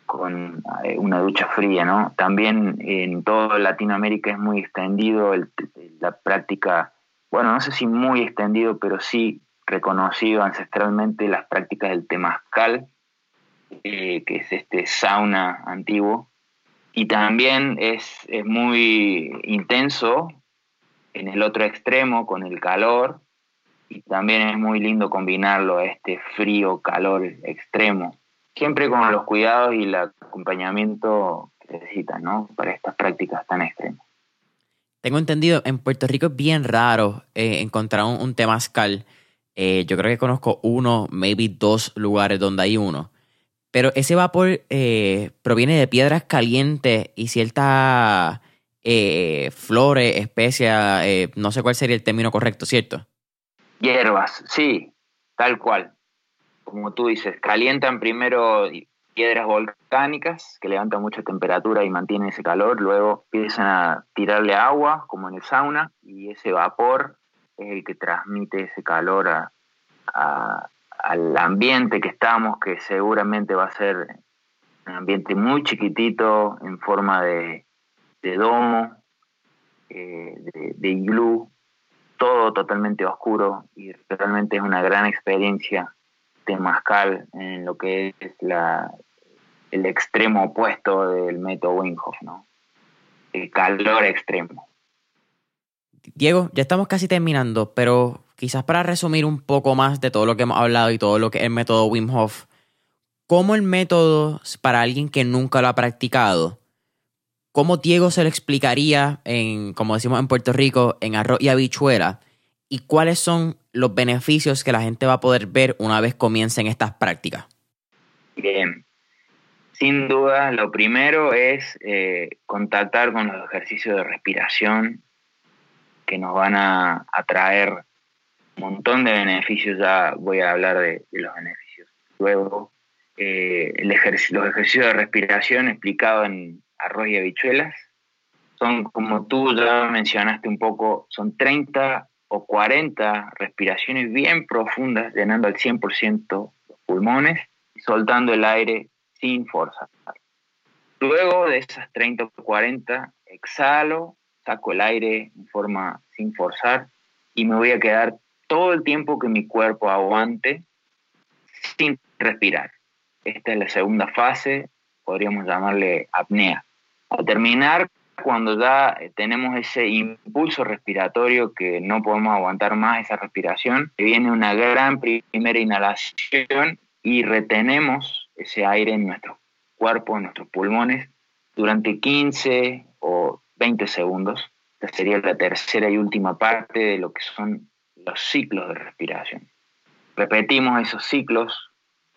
con 0.06 0.64
eh, 0.84 0.98
una 0.98 1.20
ducha 1.20 1.48
fría, 1.48 1.86
¿no? 1.86 2.14
También 2.18 2.78
en 2.80 3.24
toda 3.24 3.60
Latinoamérica 3.60 4.32
es 4.32 4.40
muy 4.40 4.60
extendido 4.60 5.34
la 6.00 6.12
práctica 6.12 6.94
bueno, 7.32 7.54
no 7.54 7.62
sé 7.62 7.72
si 7.72 7.88
muy 7.88 8.22
extendido, 8.22 8.78
pero 8.78 9.00
sí 9.00 9.42
reconocido 9.66 10.44
ancestralmente 10.44 11.30
las 11.30 11.48
prácticas 11.48 11.92
del 11.92 12.06
temazcal, 12.06 12.88
eh, 13.84 14.24
que 14.26 14.36
es 14.38 14.52
este 14.52 14.86
sauna 14.86 15.64
antiguo, 15.66 16.30
y 16.92 17.06
también 17.06 17.78
es, 17.80 18.28
es, 18.28 18.46
muy 18.46 19.32
intenso 19.44 20.28
en 21.14 21.28
el 21.28 21.42
otro 21.44 21.64
extremo 21.64 22.26
con 22.26 22.46
el 22.46 22.60
calor, 22.60 23.22
y 23.90 24.02
también 24.02 24.48
es 24.48 24.58
muy 24.58 24.80
lindo 24.80 25.10
combinarlo 25.10 25.78
a 25.78 25.86
este 25.86 26.20
frío, 26.36 26.82
calor 26.82 27.26
extremo, 27.44 28.18
siempre 28.56 28.90
con 28.90 29.12
los 29.12 29.24
cuidados 29.24 29.76
y 29.76 29.84
el 29.84 29.96
acompañamiento 29.96 31.52
que 31.60 31.78
necesitan, 31.78 32.24
¿no? 32.24 32.48
Para 32.56 32.72
estas 32.72 32.96
prácticas 32.96 33.46
tan 33.48 33.62
extremas. 33.62 34.06
Tengo 35.02 35.18
entendido, 35.18 35.62
en 35.66 35.80
Puerto 35.80 36.08
Rico 36.08 36.28
es 36.28 36.36
bien 36.36 36.64
raro 36.64 37.24
eh, 37.34 37.62
encontrar 37.62 38.06
un, 38.06 38.36
temazcal. 38.36 39.06
Eh, 39.56 39.84
yo 39.88 39.98
creo 39.98 40.12
que 40.12 40.18
conozco 40.20 40.60
uno, 40.62 41.08
maybe 41.10 41.50
dos 41.50 41.92
lugares 41.96 42.40
donde 42.40 42.64
hay 42.64 42.78
uno. 42.78 43.12
Pero 43.72 43.92
ese 43.96 44.16
vapor 44.16 44.62
eh, 44.70 45.32
proviene 45.42 45.78
de 45.80 45.88
piedras 45.88 46.24
calientes 46.26 47.10
y 47.16 47.30
ciertas 48.84 49.56
flores, 49.56 50.18
especias, 50.18 51.06
no 51.36 51.52
sé 51.52 51.62
cuál 51.62 51.76
sería 51.76 51.96
el 51.96 52.04
término 52.04 52.32
correcto, 52.32 52.66
¿cierto? 52.66 53.06
Hierbas, 53.80 54.44
sí, 54.48 54.94
tal 55.36 55.58
cual. 55.58 55.94
Como 56.64 56.94
tú 56.94 57.08
dices, 57.08 57.40
calientan 57.42 58.00
primero 58.00 58.70
piedras 59.14 59.46
volcánicas 59.46 60.58
que 60.62 60.70
levantan 60.70 61.02
mucha 61.02 61.22
temperatura 61.22 61.84
y 61.84 61.90
mantienen 61.90 62.30
ese 62.30 62.44
calor, 62.44 62.80
luego 62.80 63.26
empiezan 63.32 63.66
a 63.66 64.06
tirarle 64.16 64.54
agua, 64.54 65.06
como 65.08 65.28
en 65.30 65.36
el 65.36 65.44
sauna, 65.44 65.92
y 66.02 66.30
ese 66.32 66.52
vapor 66.52 67.18
es 67.58 67.72
el 67.72 67.84
que 67.84 67.96
transmite 67.96 68.64
ese 68.64 68.84
calor 68.84 69.30
al 70.14 71.38
ambiente 71.38 72.00
que 72.00 72.10
estamos, 72.10 72.58
que 72.60 72.80
seguramente 72.80 73.54
va 73.54 73.66
a 73.66 73.72
ser 73.72 74.08
un 74.88 74.94
ambiente 74.94 75.36
muy 75.36 75.64
chiquitito 75.64 76.58
en 76.62 76.80
forma 76.80 77.22
de, 77.22 77.66
domo, 78.38 78.96
eh, 79.90 80.36
de, 80.38 80.74
de 80.76 80.90
iglú, 80.90 81.52
todo 82.18 82.54
totalmente 82.54 83.04
oscuro 83.06 83.66
y 83.76 83.94
realmente 84.08 84.58
es 84.58 84.62
una 84.62 84.84
gran 84.84 85.08
experiencia 85.08 85.96
temazcal 86.46 87.28
en 87.34 87.66
lo 87.66 87.78
que 87.78 88.14
es 88.20 88.34
la, 88.42 88.92
el 89.72 89.86
extremo 89.86 90.44
opuesto 90.44 91.10
del 91.10 91.40
método 91.40 91.74
Winghoff, 91.74 92.16
¿no? 92.22 92.46
El 93.34 93.50
calor 93.50 94.04
extremo. 94.04 94.68
Diego, 96.14 96.50
ya 96.54 96.62
estamos 96.62 96.88
casi 96.88 97.08
terminando, 97.08 97.74
pero 97.74 98.24
quizás 98.36 98.64
para 98.64 98.84
resumir 98.84 99.26
un 99.26 99.42
poco 99.42 99.76
más 99.76 100.02
de 100.02 100.12
todo 100.12 100.26
lo 100.26 100.36
que 100.36 100.44
hemos 100.44 100.58
hablado 100.58 100.92
y 100.92 100.98
todo 100.98 101.20
lo 101.20 101.32
que 101.32 101.40
es 101.40 101.44
el 101.46 101.52
método 101.52 101.86
Wim 101.86 102.10
Hof, 102.10 102.46
¿cómo 103.28 103.56
el 103.56 103.62
método 103.62 104.42
para 104.62 104.82
alguien 104.82 105.10
que 105.10 105.24
nunca 105.24 105.62
lo 105.62 105.70
ha 105.70 105.76
practicado? 105.76 106.61
¿Cómo 107.52 107.78
Diego 107.78 108.12
se 108.12 108.24
lo 108.24 108.30
explicaría 108.30 109.20
en, 109.26 109.74
como 109.74 109.96
decimos 109.96 110.20
en 110.20 110.28
Puerto 110.28 110.54
Rico, 110.54 110.98
en 111.02 111.16
arroz 111.16 111.42
y 111.42 111.50
habichuela? 111.50 112.22
¿Y 112.70 112.80
cuáles 112.80 113.20
son 113.20 113.58
los 113.74 113.94
beneficios 113.94 114.64
que 114.64 114.72
la 114.72 114.82
gente 114.82 115.06
va 115.06 115.14
a 115.14 115.20
poder 115.20 115.48
ver 115.48 115.76
una 115.78 116.00
vez 116.00 116.16
comiencen 116.16 116.68
estas 116.68 116.94
prácticas? 116.94 117.48
Bien, 118.38 118.86
sin 119.74 120.08
duda, 120.08 120.52
lo 120.52 120.72
primero 120.72 121.34
es 121.34 121.78
eh, 121.82 122.30
contactar 122.46 123.12
con 123.12 123.28
los 123.28 123.50
ejercicios 123.50 123.98
de 123.98 124.04
respiración 124.04 125.02
que 126.06 126.18
nos 126.18 126.34
van 126.34 126.56
a, 126.56 127.08
traer 127.28 127.72
un 128.58 128.64
montón 128.64 129.04
de 129.04 129.12
beneficios. 129.12 129.80
Ya 129.80 130.14
voy 130.18 130.40
a 130.40 130.52
hablar 130.52 130.78
de, 130.78 131.04
los 131.12 131.34
beneficios. 131.34 131.90
Luego, 132.20 132.72
eh, 133.18 133.74
los 133.80 133.96
ejercicios 133.96 134.86
de 134.86 134.94
respiración 134.94 135.68
explicados 135.68 136.28
en 136.28 136.62
arroz 136.84 137.08
y 137.08 137.18
habichuelas 137.18 137.74
son, 138.62 138.84
como 138.84 139.26
tú 139.26 139.56
ya 139.56 139.86
mencionaste 139.86 140.48
un 140.48 140.60
poco, 140.60 141.08
son 141.10 141.36
30 141.36 142.08
o 142.28 142.46
40 142.46 143.32
respiraciones 143.36 144.14
bien 144.14 144.46
profundas, 144.46 145.14
llenando 145.16 145.48
al 145.48 145.56
100% 145.56 146.28
los 146.70 146.80
pulmones 146.86 147.40
y 147.74 147.80
soltando 147.82 148.34
el 148.34 148.46
aire 148.46 148.90
sin 149.14 149.48
forzar. 149.48 149.90
Luego 151.00 151.50
de 151.50 151.58
esas 151.58 151.92
30 151.92 152.26
o 152.26 152.30
40, 152.44 153.12
exhalo, 153.26 154.16
saco 154.46 154.74
el 154.74 154.82
aire 154.82 155.32
en 155.36 155.48
forma 155.48 156.00
sin 156.12 156.34
forzar 156.36 156.88
y 157.34 157.46
me 157.46 157.56
voy 157.56 157.72
a 157.72 157.80
quedar 157.80 158.16
todo 158.46 158.74
el 158.74 158.84
tiempo 158.84 159.18
que 159.18 159.28
mi 159.28 159.48
cuerpo 159.48 159.90
aguante 159.90 160.64
sin 161.78 162.00
respirar. 162.20 162.72
Esta 163.24 163.54
es 163.54 163.58
la 163.58 163.70
segunda 163.70 164.08
fase, 164.08 164.70
podríamos 165.04 165.46
llamarle 165.46 166.08
apnea. 166.12 166.64
Al 167.12 167.26
terminar, 167.26 167.90
cuando 168.24 168.58
ya 168.58 168.98
tenemos 169.16 169.58
ese 169.58 169.86
impulso 169.88 170.64
respiratorio 170.64 171.54
que 171.54 171.82
no 171.82 172.02
podemos 172.02 172.34
aguantar 172.34 172.78
más 172.78 173.02
esa 173.02 173.18
respiración, 173.18 173.92
viene 173.98 174.32
una 174.32 174.54
gran 174.54 175.02
primera 175.02 175.60
inhalación 175.60 176.80
y 177.04 177.24
retenemos 177.24 178.30
ese 178.38 178.66
aire 178.66 178.94
en 178.94 179.08
nuestro 179.08 179.40
cuerpo, 179.76 180.16
en 180.16 180.24
nuestros 180.24 180.48
pulmones, 180.48 181.10
durante 181.54 182.00
15 182.00 182.86
o 183.00 183.42
20 183.58 183.88
segundos. 183.88 184.50
Esta 184.80 184.96
sería 184.96 185.18
la 185.20 185.36
tercera 185.36 185.90
y 185.90 185.98
última 185.98 186.38
parte 186.38 186.80
de 186.80 186.98
lo 186.98 187.12
que 187.12 187.22
son 187.22 187.70
los 187.98 188.22
ciclos 188.22 188.70
de 188.70 188.76
respiración. 188.76 189.50
Repetimos 190.16 190.82
esos 190.82 191.04
ciclos 191.04 191.72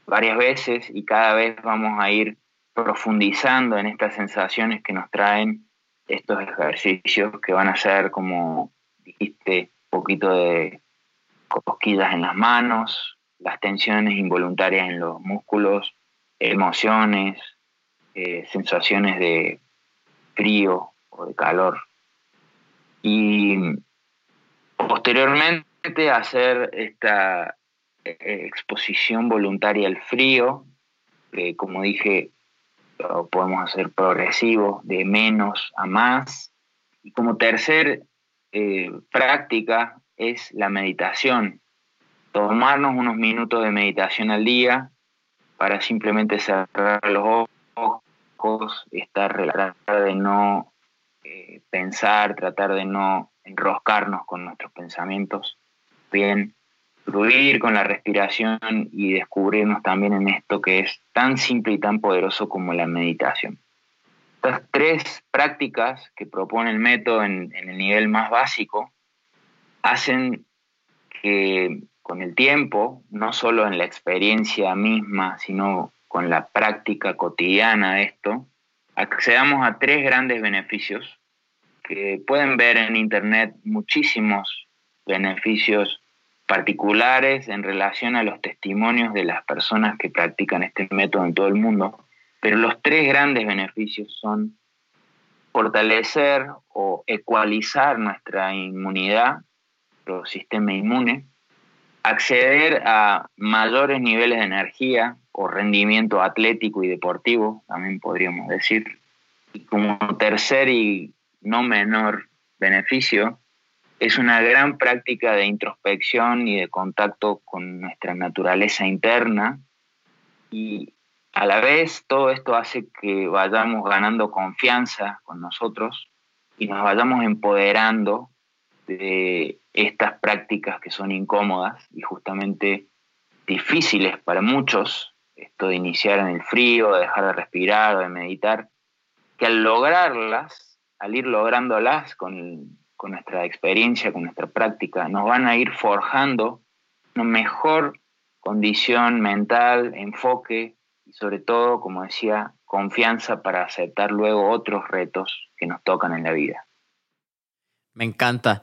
varias 0.07 0.39
veces 0.39 0.89
y 0.89 1.05
cada 1.05 1.35
vez 1.35 1.57
vamos 1.65 1.99
a 1.99 2.11
ir 2.13 2.39
profundizando 2.75 3.79
en 3.79 3.87
estas 3.87 4.15
sensaciones 4.15 4.83
que 4.83 4.93
nos 4.93 5.11
traen 5.11 5.69
estos 6.07 6.43
ejercicios 6.43 7.41
que 7.41 7.53
van 7.53 7.69
a 7.69 7.77
ser, 7.77 8.11
como 8.11 8.73
dijiste, 8.99 9.71
un 9.91 10.01
poquito 10.01 10.35
de 10.35 10.81
cosquillas 11.49 12.13
en 12.13 12.23
las 12.23 12.35
manos, 12.35 13.17
las 13.39 13.61
tensiones 13.61 14.15
involuntarias 14.19 14.89
en 14.89 15.01
los 15.01 15.21
músculos, 15.21 15.95
emociones, 16.39 17.41
eh, 18.15 18.47
sensaciones 18.51 19.19
de 19.19 19.61
frío 20.35 20.91
o 21.11 21.27
de 21.27 21.35
calor. 21.35 21.81
Y 23.03 23.57
posteriormente 24.77 26.11
hacer 26.11 26.71
esta 26.73 27.57
eh, 28.05 28.17
exposición 28.47 29.29
voluntaria 29.29 29.87
al 29.87 30.01
frío, 30.03 30.65
que 31.33 31.55
como 31.57 31.83
dije, 31.83 32.31
lo 32.99 33.27
podemos 33.29 33.65
hacer 33.65 33.91
progresivo, 33.91 34.81
de 34.85 35.05
menos 35.05 35.73
a 35.77 35.87
más. 35.87 36.53
Y 37.03 37.13
como 37.13 37.37
tercer 37.37 38.03
eh, 38.53 38.91
práctica 39.11 40.01
es 40.17 40.53
la 40.53 40.69
meditación. 40.69 41.61
Tomarnos 42.33 42.95
unos 42.95 43.17
minutos 43.17 43.63
de 43.63 43.71
meditación 43.71 44.31
al 44.31 44.45
día 44.45 44.91
para 45.57 45.81
simplemente 45.81 46.39
cerrar 46.39 47.01
los 47.09 47.49
ojos, 47.75 48.87
estar, 48.91 49.35
tratar 49.37 50.05
de 50.05 50.15
no 50.15 50.73
eh, 51.23 51.63
pensar, 51.71 52.35
tratar 52.35 52.75
de 52.75 52.85
no 52.85 53.33
enroscarnos 53.45 54.27
con 54.27 54.45
nuestros 54.45 54.73
pensamientos, 54.73 55.59
bien, 56.11 56.55
fluir 57.05 57.59
con 57.59 57.75
la 57.75 57.85
respiración 57.85 58.59
y 58.93 59.13
descubrirnos 59.13 59.83
también 59.83 60.15
en 60.15 60.29
esto 60.29 60.61
que 60.61 60.81
es 60.81 61.01
tan 61.13 61.39
simple 61.39 61.75
y 61.75 61.79
tan 61.79 62.01
poderoso 62.01 62.49
como 62.49 62.73
la 62.73 62.87
meditación. 62.87 63.59
Estas 64.37 64.63
tres 64.71 65.25
prácticas 65.31 66.11
que 66.17 66.27
propone 66.27 66.71
el 66.71 66.79
método 66.79 67.23
en, 67.23 67.55
en 67.55 67.69
el 67.69 67.79
nivel 67.79 68.09
más 68.09 68.31
básico 68.31 68.93
hacen 69.83 70.45
que 71.23 71.83
con 72.03 72.21
el 72.21 72.35
tiempo, 72.35 73.03
no 73.11 73.33
solo 73.33 73.67
en 73.67 73.79
la 73.79 73.85
experiencia 73.85 74.75
misma, 74.75 75.39
sino 75.39 75.93
con 76.07 76.29
la 76.29 76.49
práctica 76.49 77.17
cotidiana 77.17 77.95
de 77.95 78.03
esto, 78.05 78.47
accedamos 78.95 79.67
a 79.67 79.79
tres 79.79 80.05
grandes 80.05 80.43
beneficios 80.43 81.19
que 81.83 82.23
pueden 82.27 82.57
ver 82.57 82.77
en 82.77 82.97
Internet 82.97 83.55
muchísimos 83.65 84.69
beneficios 85.07 86.04
particulares 86.47 87.49
en 87.49 87.63
relación 87.63 88.17
a 88.17 88.23
los 88.23 88.41
testimonios 88.41 89.15
de 89.15 89.25
las 89.25 89.45
personas 89.45 89.97
que 89.99 90.11
practican 90.11 90.63
este 90.63 90.89
método 90.91 91.25
en 91.25 91.35
todo 91.35 91.49
el 91.49 91.55
mundo, 91.55 92.05
pero 92.41 92.57
los 92.59 92.81
tres 92.83 93.09
grandes 93.09 93.47
beneficios 93.47 94.17
son 94.21 94.59
fortalecer 95.53 96.47
o 96.69 97.05
ecualizar 97.07 97.99
nuestra 97.99 98.55
inmunidad, 98.55 99.39
nuestro 99.93 100.27
sistema 100.27 100.73
inmune, 100.75 101.27
acceder 102.03 102.83
a 102.85 103.31
mayores 103.37 104.01
niveles 104.01 104.39
de 104.39 104.45
energía 104.45 105.17
o 105.33 105.49
rendimiento 105.49 106.23
atlético 106.23 106.85
y 106.85 106.89
deportivo, 106.89 107.65
también 107.67 107.99
podríamos 108.01 108.49
decir. 108.49 108.99
Y 109.53 109.61
como 109.65 109.99
tercer 110.19 110.69
y 110.69 111.15
no 111.41 111.63
menor 111.63 112.29
beneficio, 112.59 113.39
es 114.05 114.19
una 114.19 114.43
gran 114.43 114.77
práctica 114.77 115.33
de 115.33 115.47
introspección 115.47 116.47
y 116.47 116.61
de 116.61 116.69
contacto 116.69 117.41
con 117.43 117.81
nuestra 117.81 118.15
naturaleza 118.15 118.87
interna. 118.87 119.61
Y 120.51 120.93
a 121.33 121.47
la 121.47 121.61
vez 121.61 122.05
todo 122.07 122.29
esto 122.29 122.55
hace 122.55 122.87
que 123.01 123.27
vayamos 123.29 123.83
ganando 123.89 124.31
confianza 124.31 125.21
con 125.25 125.41
nosotros 125.41 126.11
y 126.59 126.67
nos 126.67 126.83
vayamos 126.83 127.25
empoderando 127.25 128.29
de 128.87 129.61
estas 129.73 130.21
prácticas 130.21 130.81
que 130.81 130.91
son 130.91 131.11
incómodas 131.11 131.89
y 131.91 132.03
justamente 132.03 132.89
difíciles 133.47 134.19
para 134.19 134.43
muchos, 134.43 135.15
esto 135.35 135.69
de 135.69 135.77
iniciar 135.77 136.19
en 136.19 136.29
el 136.29 136.43
frío, 136.43 136.93
de 136.93 137.01
dejar 137.01 137.25
de 137.25 137.33
respirar, 137.33 137.99
de 137.99 138.09
meditar, 138.11 138.69
que 139.39 139.47
al 139.47 139.63
lograrlas, 139.63 140.79
al 140.99 141.15
ir 141.15 141.27
lográndolas 141.27 142.15
con, 142.17 142.84
con 143.05 143.11
nuestra 143.11 143.45
experiencia, 143.45 144.15
con 144.15 144.23
nuestra 144.23 144.47
práctica, 144.47 145.11
nos 145.11 145.27
van 145.27 145.47
a 145.47 145.59
ir 145.59 145.73
forjando 145.73 146.63
una 147.15 147.25
mejor 147.25 148.01
condición 148.41 149.21
mental, 149.21 149.93
enfoque 149.95 150.79
y 151.05 151.13
sobre 151.13 151.39
todo, 151.39 151.81
como 151.81 152.05
decía, 152.05 152.55
confianza 152.65 153.43
para 153.43 153.63
aceptar 153.63 154.11
luego 154.11 154.49
otros 154.49 154.89
retos 154.89 155.51
que 155.55 155.67
nos 155.67 155.83
tocan 155.85 156.15
en 156.15 156.25
la 156.25 156.33
vida. 156.33 156.67
Me 157.93 158.05
encanta. 158.05 158.63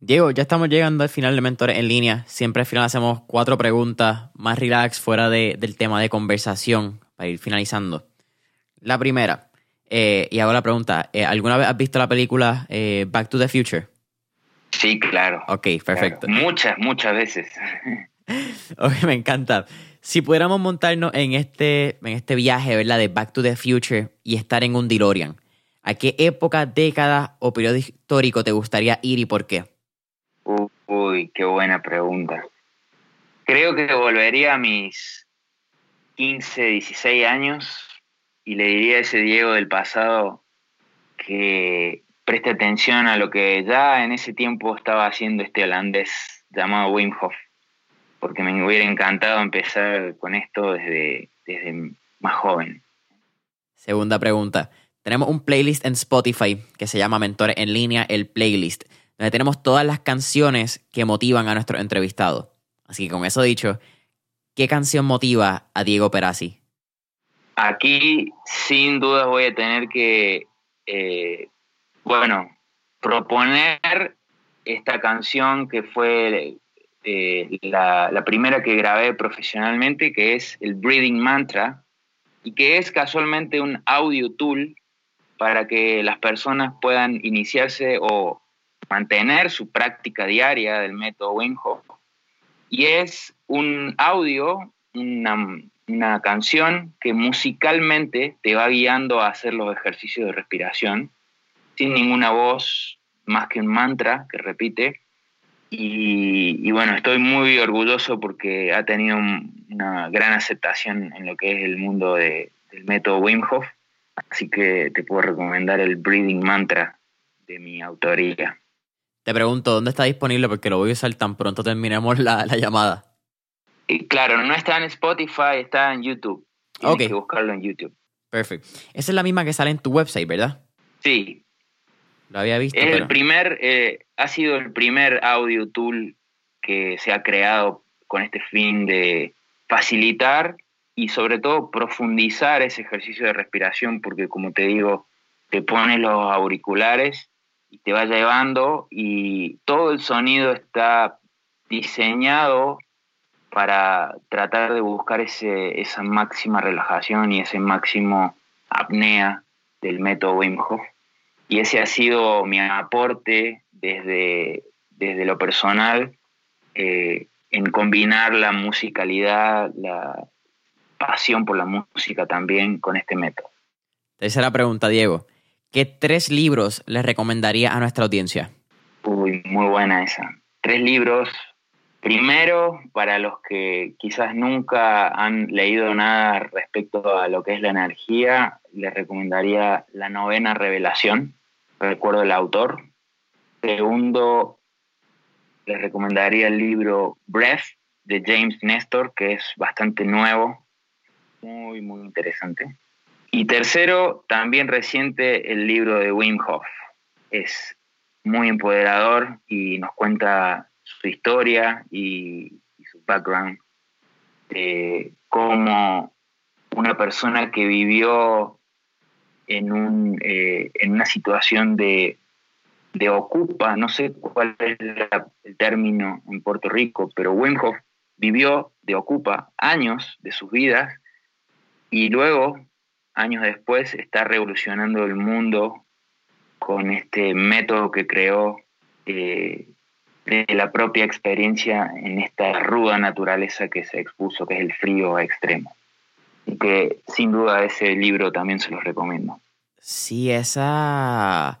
Diego, 0.00 0.30
ya 0.30 0.40
estamos 0.40 0.70
llegando 0.70 1.04
al 1.04 1.10
final 1.10 1.34
de 1.34 1.42
Mentores 1.42 1.76
en 1.76 1.86
línea. 1.86 2.24
Siempre 2.26 2.62
al 2.62 2.66
final 2.66 2.86
hacemos 2.86 3.20
cuatro 3.26 3.58
preguntas 3.58 4.30
más 4.32 4.58
relax 4.58 5.02
fuera 5.02 5.28
del 5.28 5.76
tema 5.76 6.00
de 6.00 6.08
conversación 6.08 7.00
para 7.14 7.28
ir 7.28 7.38
finalizando. 7.38 8.08
La 8.80 8.96
primera, 8.96 9.50
eh, 9.94 10.26
y 10.30 10.38
hago 10.38 10.54
la 10.54 10.62
pregunta, 10.62 11.10
eh, 11.12 11.26
¿alguna 11.26 11.58
vez 11.58 11.66
has 11.66 11.76
visto 11.76 11.98
la 11.98 12.08
película 12.08 12.64
eh, 12.70 13.04
Back 13.06 13.28
to 13.28 13.38
the 13.38 13.46
Future? 13.46 13.88
Sí, 14.70 14.98
claro. 14.98 15.44
Ok, 15.48 15.68
perfecto. 15.84 16.26
Muchas, 16.28 16.78
muchas 16.78 17.14
veces. 17.14 17.46
ok, 18.78 19.02
me 19.04 19.12
encanta. 19.12 19.66
Si 20.00 20.22
pudiéramos 20.22 20.58
montarnos 20.60 21.12
en 21.12 21.34
este, 21.34 21.98
en 22.02 22.14
este 22.14 22.36
viaje, 22.36 22.74
¿verdad? 22.74 22.96
De 22.96 23.08
Back 23.08 23.34
to 23.34 23.42
the 23.42 23.54
Future 23.54 24.08
y 24.24 24.36
estar 24.36 24.64
en 24.64 24.76
un 24.76 24.88
DeLorean, 24.88 25.36
¿a 25.82 25.92
qué 25.92 26.14
época, 26.16 26.64
década 26.64 27.36
o 27.38 27.52
periodo 27.52 27.76
histórico 27.76 28.42
te 28.44 28.52
gustaría 28.52 28.98
ir 29.02 29.18
y 29.18 29.26
por 29.26 29.46
qué? 29.46 29.66
Uy, 30.86 31.30
qué 31.34 31.44
buena 31.44 31.82
pregunta. 31.82 32.42
Creo 33.44 33.74
que 33.74 33.92
volvería 33.92 34.54
a 34.54 34.58
mis 34.58 35.26
15, 36.16 36.62
16 36.62 37.26
años 37.26 37.91
y 38.44 38.54
le 38.54 38.66
diría 38.66 38.96
a 38.96 39.00
ese 39.00 39.18
Diego 39.18 39.52
del 39.52 39.68
pasado 39.68 40.44
que 41.16 42.04
preste 42.24 42.50
atención 42.50 43.06
a 43.06 43.16
lo 43.16 43.30
que 43.30 43.64
ya 43.64 44.04
en 44.04 44.12
ese 44.12 44.32
tiempo 44.32 44.76
estaba 44.76 45.06
haciendo 45.06 45.42
este 45.42 45.64
holandés 45.64 46.10
llamado 46.50 46.92
Wim 46.92 47.12
Hof, 47.20 47.34
porque 48.20 48.42
me 48.42 48.64
hubiera 48.64 48.84
encantado 48.84 49.40
empezar 49.40 50.16
con 50.18 50.34
esto 50.34 50.72
desde, 50.72 51.30
desde 51.46 51.92
más 52.20 52.34
joven. 52.36 52.82
Segunda 53.74 54.18
pregunta. 54.18 54.70
Tenemos 55.02 55.28
un 55.28 55.44
playlist 55.44 55.84
en 55.84 55.94
Spotify 55.94 56.62
que 56.78 56.86
se 56.86 56.98
llama 56.98 57.18
Mentores 57.18 57.56
en 57.58 57.72
línea, 57.72 58.06
el 58.08 58.28
playlist, 58.28 58.84
donde 59.18 59.32
tenemos 59.32 59.62
todas 59.62 59.84
las 59.84 60.00
canciones 60.00 60.86
que 60.92 61.04
motivan 61.04 61.48
a 61.48 61.54
nuestro 61.54 61.78
entrevistado. 61.78 62.54
Así 62.86 63.06
que 63.06 63.10
con 63.10 63.24
eso 63.24 63.42
dicho, 63.42 63.80
¿qué 64.54 64.68
canción 64.68 65.04
motiva 65.04 65.70
a 65.74 65.82
Diego 65.82 66.10
Perazzi? 66.12 66.61
Aquí 67.64 68.32
sin 68.44 68.98
duda 68.98 69.26
voy 69.26 69.44
a 69.44 69.54
tener 69.54 69.88
que, 69.88 70.48
eh, 70.84 71.46
bueno, 72.02 72.50
proponer 73.00 74.16
esta 74.64 75.00
canción 75.00 75.68
que 75.68 75.84
fue 75.84 76.56
eh, 77.04 77.58
la, 77.62 78.10
la, 78.10 78.24
primera 78.24 78.64
que 78.64 78.74
grabé 78.74 79.14
profesionalmente, 79.14 80.12
que 80.12 80.34
es 80.34 80.58
el 80.60 80.74
Breathing 80.74 81.20
Mantra, 81.20 81.84
y 82.42 82.52
que 82.52 82.78
es 82.78 82.90
casualmente 82.90 83.60
un 83.60 83.80
audio 83.86 84.32
tool 84.32 84.74
para 85.38 85.68
que 85.68 86.02
las 86.02 86.18
personas 86.18 86.74
puedan 86.82 87.20
iniciarse 87.22 87.96
o 88.00 88.42
mantener 88.90 89.52
su 89.52 89.70
práctica 89.70 90.26
diaria 90.26 90.80
del 90.80 90.94
método 90.94 91.34
Wim 91.34 91.56
Hof. 91.62 91.84
Y 92.70 92.86
es 92.86 93.32
un 93.46 93.94
audio, 93.98 94.74
una, 94.94 95.62
una 95.88 96.20
canción 96.20 96.94
que 97.00 97.12
musicalmente 97.12 98.36
te 98.42 98.54
va 98.54 98.68
guiando 98.68 99.20
a 99.20 99.28
hacer 99.28 99.54
los 99.54 99.74
ejercicios 99.74 100.26
de 100.26 100.32
respiración, 100.32 101.10
sin 101.76 101.94
ninguna 101.94 102.30
voz 102.30 102.98
más 103.26 103.48
que 103.48 103.60
un 103.60 103.66
mantra 103.66 104.26
que 104.30 104.38
repite. 104.38 105.00
Y, 105.70 106.70
bueno, 106.70 106.94
estoy 106.94 107.18
muy 107.18 107.58
orgulloso 107.58 108.20
porque 108.20 108.74
ha 108.74 108.84
tenido 108.84 109.16
una 109.16 110.10
gran 110.10 110.34
aceptación 110.34 111.14
en 111.16 111.24
lo 111.24 111.34
que 111.36 111.52
es 111.52 111.64
el 111.64 111.78
mundo 111.78 112.14
del 112.16 112.50
método 112.84 113.18
Wim 113.18 113.42
Hof. 113.50 113.66
Así 114.28 114.50
que 114.50 114.90
te 114.94 115.02
puedo 115.02 115.22
recomendar 115.22 115.80
el 115.80 115.96
Breathing 115.96 116.40
Mantra 116.40 116.98
de 117.46 117.58
mi 117.58 117.80
autoría. 117.80 118.58
Te 119.22 119.32
pregunto, 119.32 119.72
¿dónde 119.72 119.90
está 119.90 120.04
disponible? 120.04 120.46
Porque 120.46 120.68
lo 120.68 120.76
voy 120.76 120.90
a 120.90 120.92
usar 120.92 121.14
tan 121.14 121.36
pronto 121.36 121.62
terminemos 121.62 122.18
la 122.18 122.44
llamada 122.44 123.11
claro, 124.08 124.42
no 124.42 124.54
está 124.54 124.78
en 124.78 124.84
Spotify, 124.84 125.58
está 125.60 125.92
en 125.92 126.02
YouTube. 126.02 126.46
Tienes 126.78 127.08
que 127.08 127.14
buscarlo 127.14 127.52
en 127.52 127.62
YouTube. 127.62 127.94
Perfecto. 128.30 128.66
Esa 128.94 129.12
es 129.12 129.14
la 129.14 129.22
misma 129.22 129.44
que 129.44 129.52
sale 129.52 129.70
en 129.70 129.78
tu 129.78 129.90
website, 129.90 130.26
¿verdad? 130.26 130.64
Sí. 131.00 131.44
Lo 132.30 132.40
había 132.40 132.58
visto. 132.58 132.78
Es 132.78 132.96
el 132.96 133.06
primer, 133.06 133.58
eh, 133.60 134.06
ha 134.16 134.26
sido 134.26 134.56
el 134.56 134.72
primer 134.72 135.22
audio 135.22 135.68
tool 135.68 136.16
que 136.62 136.96
se 136.98 137.12
ha 137.12 137.22
creado 137.22 137.84
con 138.06 138.22
este 138.22 138.40
fin 138.40 138.86
de 138.86 139.34
facilitar 139.68 140.56
y 140.94 141.08
sobre 141.08 141.38
todo 141.38 141.70
profundizar 141.70 142.62
ese 142.62 142.82
ejercicio 142.82 143.26
de 143.26 143.32
respiración, 143.32 144.00
porque 144.00 144.28
como 144.28 144.52
te 144.52 144.66
digo, 144.66 145.06
te 145.50 145.62
pones 145.62 145.98
los 145.98 146.32
auriculares 146.32 147.30
y 147.70 147.78
te 147.78 147.92
va 147.92 148.04
llevando 148.04 148.86
y 148.90 149.58
todo 149.64 149.92
el 149.92 150.00
sonido 150.00 150.52
está 150.52 151.18
diseñado 151.68 152.78
para 153.52 154.16
tratar 154.30 154.72
de 154.72 154.80
buscar 154.80 155.20
ese, 155.20 155.80
esa 155.80 156.02
máxima 156.02 156.60
relajación 156.60 157.32
y 157.32 157.40
ese 157.40 157.58
máximo 157.58 158.34
apnea 158.70 159.44
del 159.82 160.00
método 160.00 160.36
Wim 160.36 160.58
Hof. 160.58 160.80
Y 161.48 161.60
ese 161.60 161.78
ha 161.80 161.86
sido 161.86 162.46
mi 162.46 162.58
aporte 162.58 163.62
desde, 163.70 164.62
desde 164.88 165.26
lo 165.26 165.36
personal 165.36 166.16
eh, 166.74 167.26
en 167.50 167.66
combinar 167.66 168.32
la 168.32 168.52
musicalidad, 168.52 169.70
la 169.76 170.28
pasión 170.96 171.44
por 171.44 171.58
la 171.58 171.66
música 171.66 172.24
también 172.24 172.78
con 172.78 172.96
este 172.96 173.16
método. 173.16 173.50
Tercera 174.16 174.50
pregunta, 174.50 174.88
Diego. 174.88 175.26
¿Qué 175.70 175.84
tres 175.84 176.30
libros 176.30 176.82
les 176.86 177.04
recomendaría 177.04 177.74
a 177.74 177.80
nuestra 177.80 178.04
audiencia? 178.04 178.50
Uy, 179.04 179.42
muy 179.44 179.66
buena 179.66 180.04
esa. 180.04 180.38
Tres 180.62 180.80
libros 180.80 181.28
Primero, 182.02 182.80
para 182.92 183.20
los 183.20 183.34
que 183.48 183.94
quizás 183.96 184.34
nunca 184.34 185.06
han 185.06 185.46
leído 185.46 185.94
nada 185.94 186.40
respecto 186.40 187.16
a 187.16 187.28
lo 187.28 187.44
que 187.44 187.54
es 187.54 187.60
la 187.60 187.70
energía, 187.70 188.58
les 188.72 188.92
recomendaría 188.92 189.86
La 189.92 190.08
novena 190.08 190.52
revelación, 190.52 191.34
recuerdo 191.78 192.22
el 192.22 192.32
autor. 192.32 192.82
Segundo, 193.60 194.58
les 195.64 195.80
recomendaría 195.80 196.48
el 196.48 196.58
libro 196.58 197.18
Breath 197.28 197.78
de 198.02 198.20
James 198.26 198.58
Nestor, 198.62 199.14
que 199.14 199.34
es 199.34 199.52
bastante 199.56 200.04
nuevo, 200.04 200.66
muy, 201.40 201.82
muy 201.82 202.00
interesante. 202.00 202.78
Y 203.30 203.44
tercero, 203.44 204.24
también 204.26 204.66
reciente, 204.66 205.52
el 205.52 205.68
libro 205.68 206.00
de 206.00 206.10
Wim 206.10 206.40
Hof. 206.48 206.66
Es 207.30 207.76
muy 208.24 208.48
empoderador 208.48 209.38
y 209.46 209.78
nos 209.78 209.92
cuenta 209.94 210.71
su 211.02 211.08
historia 211.08 211.84
y, 211.90 212.60
su 212.90 213.02
background, 213.06 213.58
como 215.28 216.12
una 216.76 216.96
persona 216.96 217.50
que 217.50 217.66
vivió 217.66 218.58
en, 219.46 219.72
un, 219.72 220.18
eh, 220.22 220.70
en 220.74 220.92
una 220.92 221.06
situación 221.06 221.76
de, 221.76 222.18
de, 222.92 223.08
ocupa, 223.08 223.76
no 223.76 223.88
sé 223.88 224.12
cuál 224.12 224.56
es 224.58 224.78
el 225.44 225.56
término 225.56 226.22
en 226.30 226.40
Puerto 226.42 226.68
Rico, 226.68 227.10
pero 227.14 227.32
Wim 227.32 227.56
Hof 227.62 227.76
vivió 228.16 228.72
de 228.82 228.94
ocupa 228.94 229.50
años 229.56 230.18
de 230.20 230.32
sus 230.32 230.50
vidas 230.50 230.94
y 231.90 232.08
luego, 232.08 232.58
años 233.14 233.42
después, 233.42 233.94
está 233.94 234.24
revolucionando 234.24 235.04
el 235.04 235.16
mundo 235.16 235.84
con 236.58 236.90
este 236.90 237.34
método 237.34 237.90
que 237.90 238.06
creó 238.06 238.56
eh, 239.06 239.68
de 240.26 240.46
la 240.54 240.70
propia 240.70 241.04
experiencia 241.04 241.92
en 241.96 242.20
esta 242.20 242.60
ruda 242.60 242.98
naturaleza 242.98 243.68
que 243.68 243.84
se 243.84 244.00
expuso, 244.00 244.46
que 244.46 244.54
es 244.54 244.60
el 244.60 244.72
frío 244.72 245.18
extremo. 245.18 245.74
Y 246.46 246.56
que 246.56 247.00
sin 247.08 247.32
duda 247.32 247.64
ese 247.64 247.90
libro 247.94 248.32
también 248.32 248.60
se 248.60 248.70
los 248.70 248.82
recomiendo. 248.82 249.40
Sí, 249.80 250.30
esa... 250.30 251.58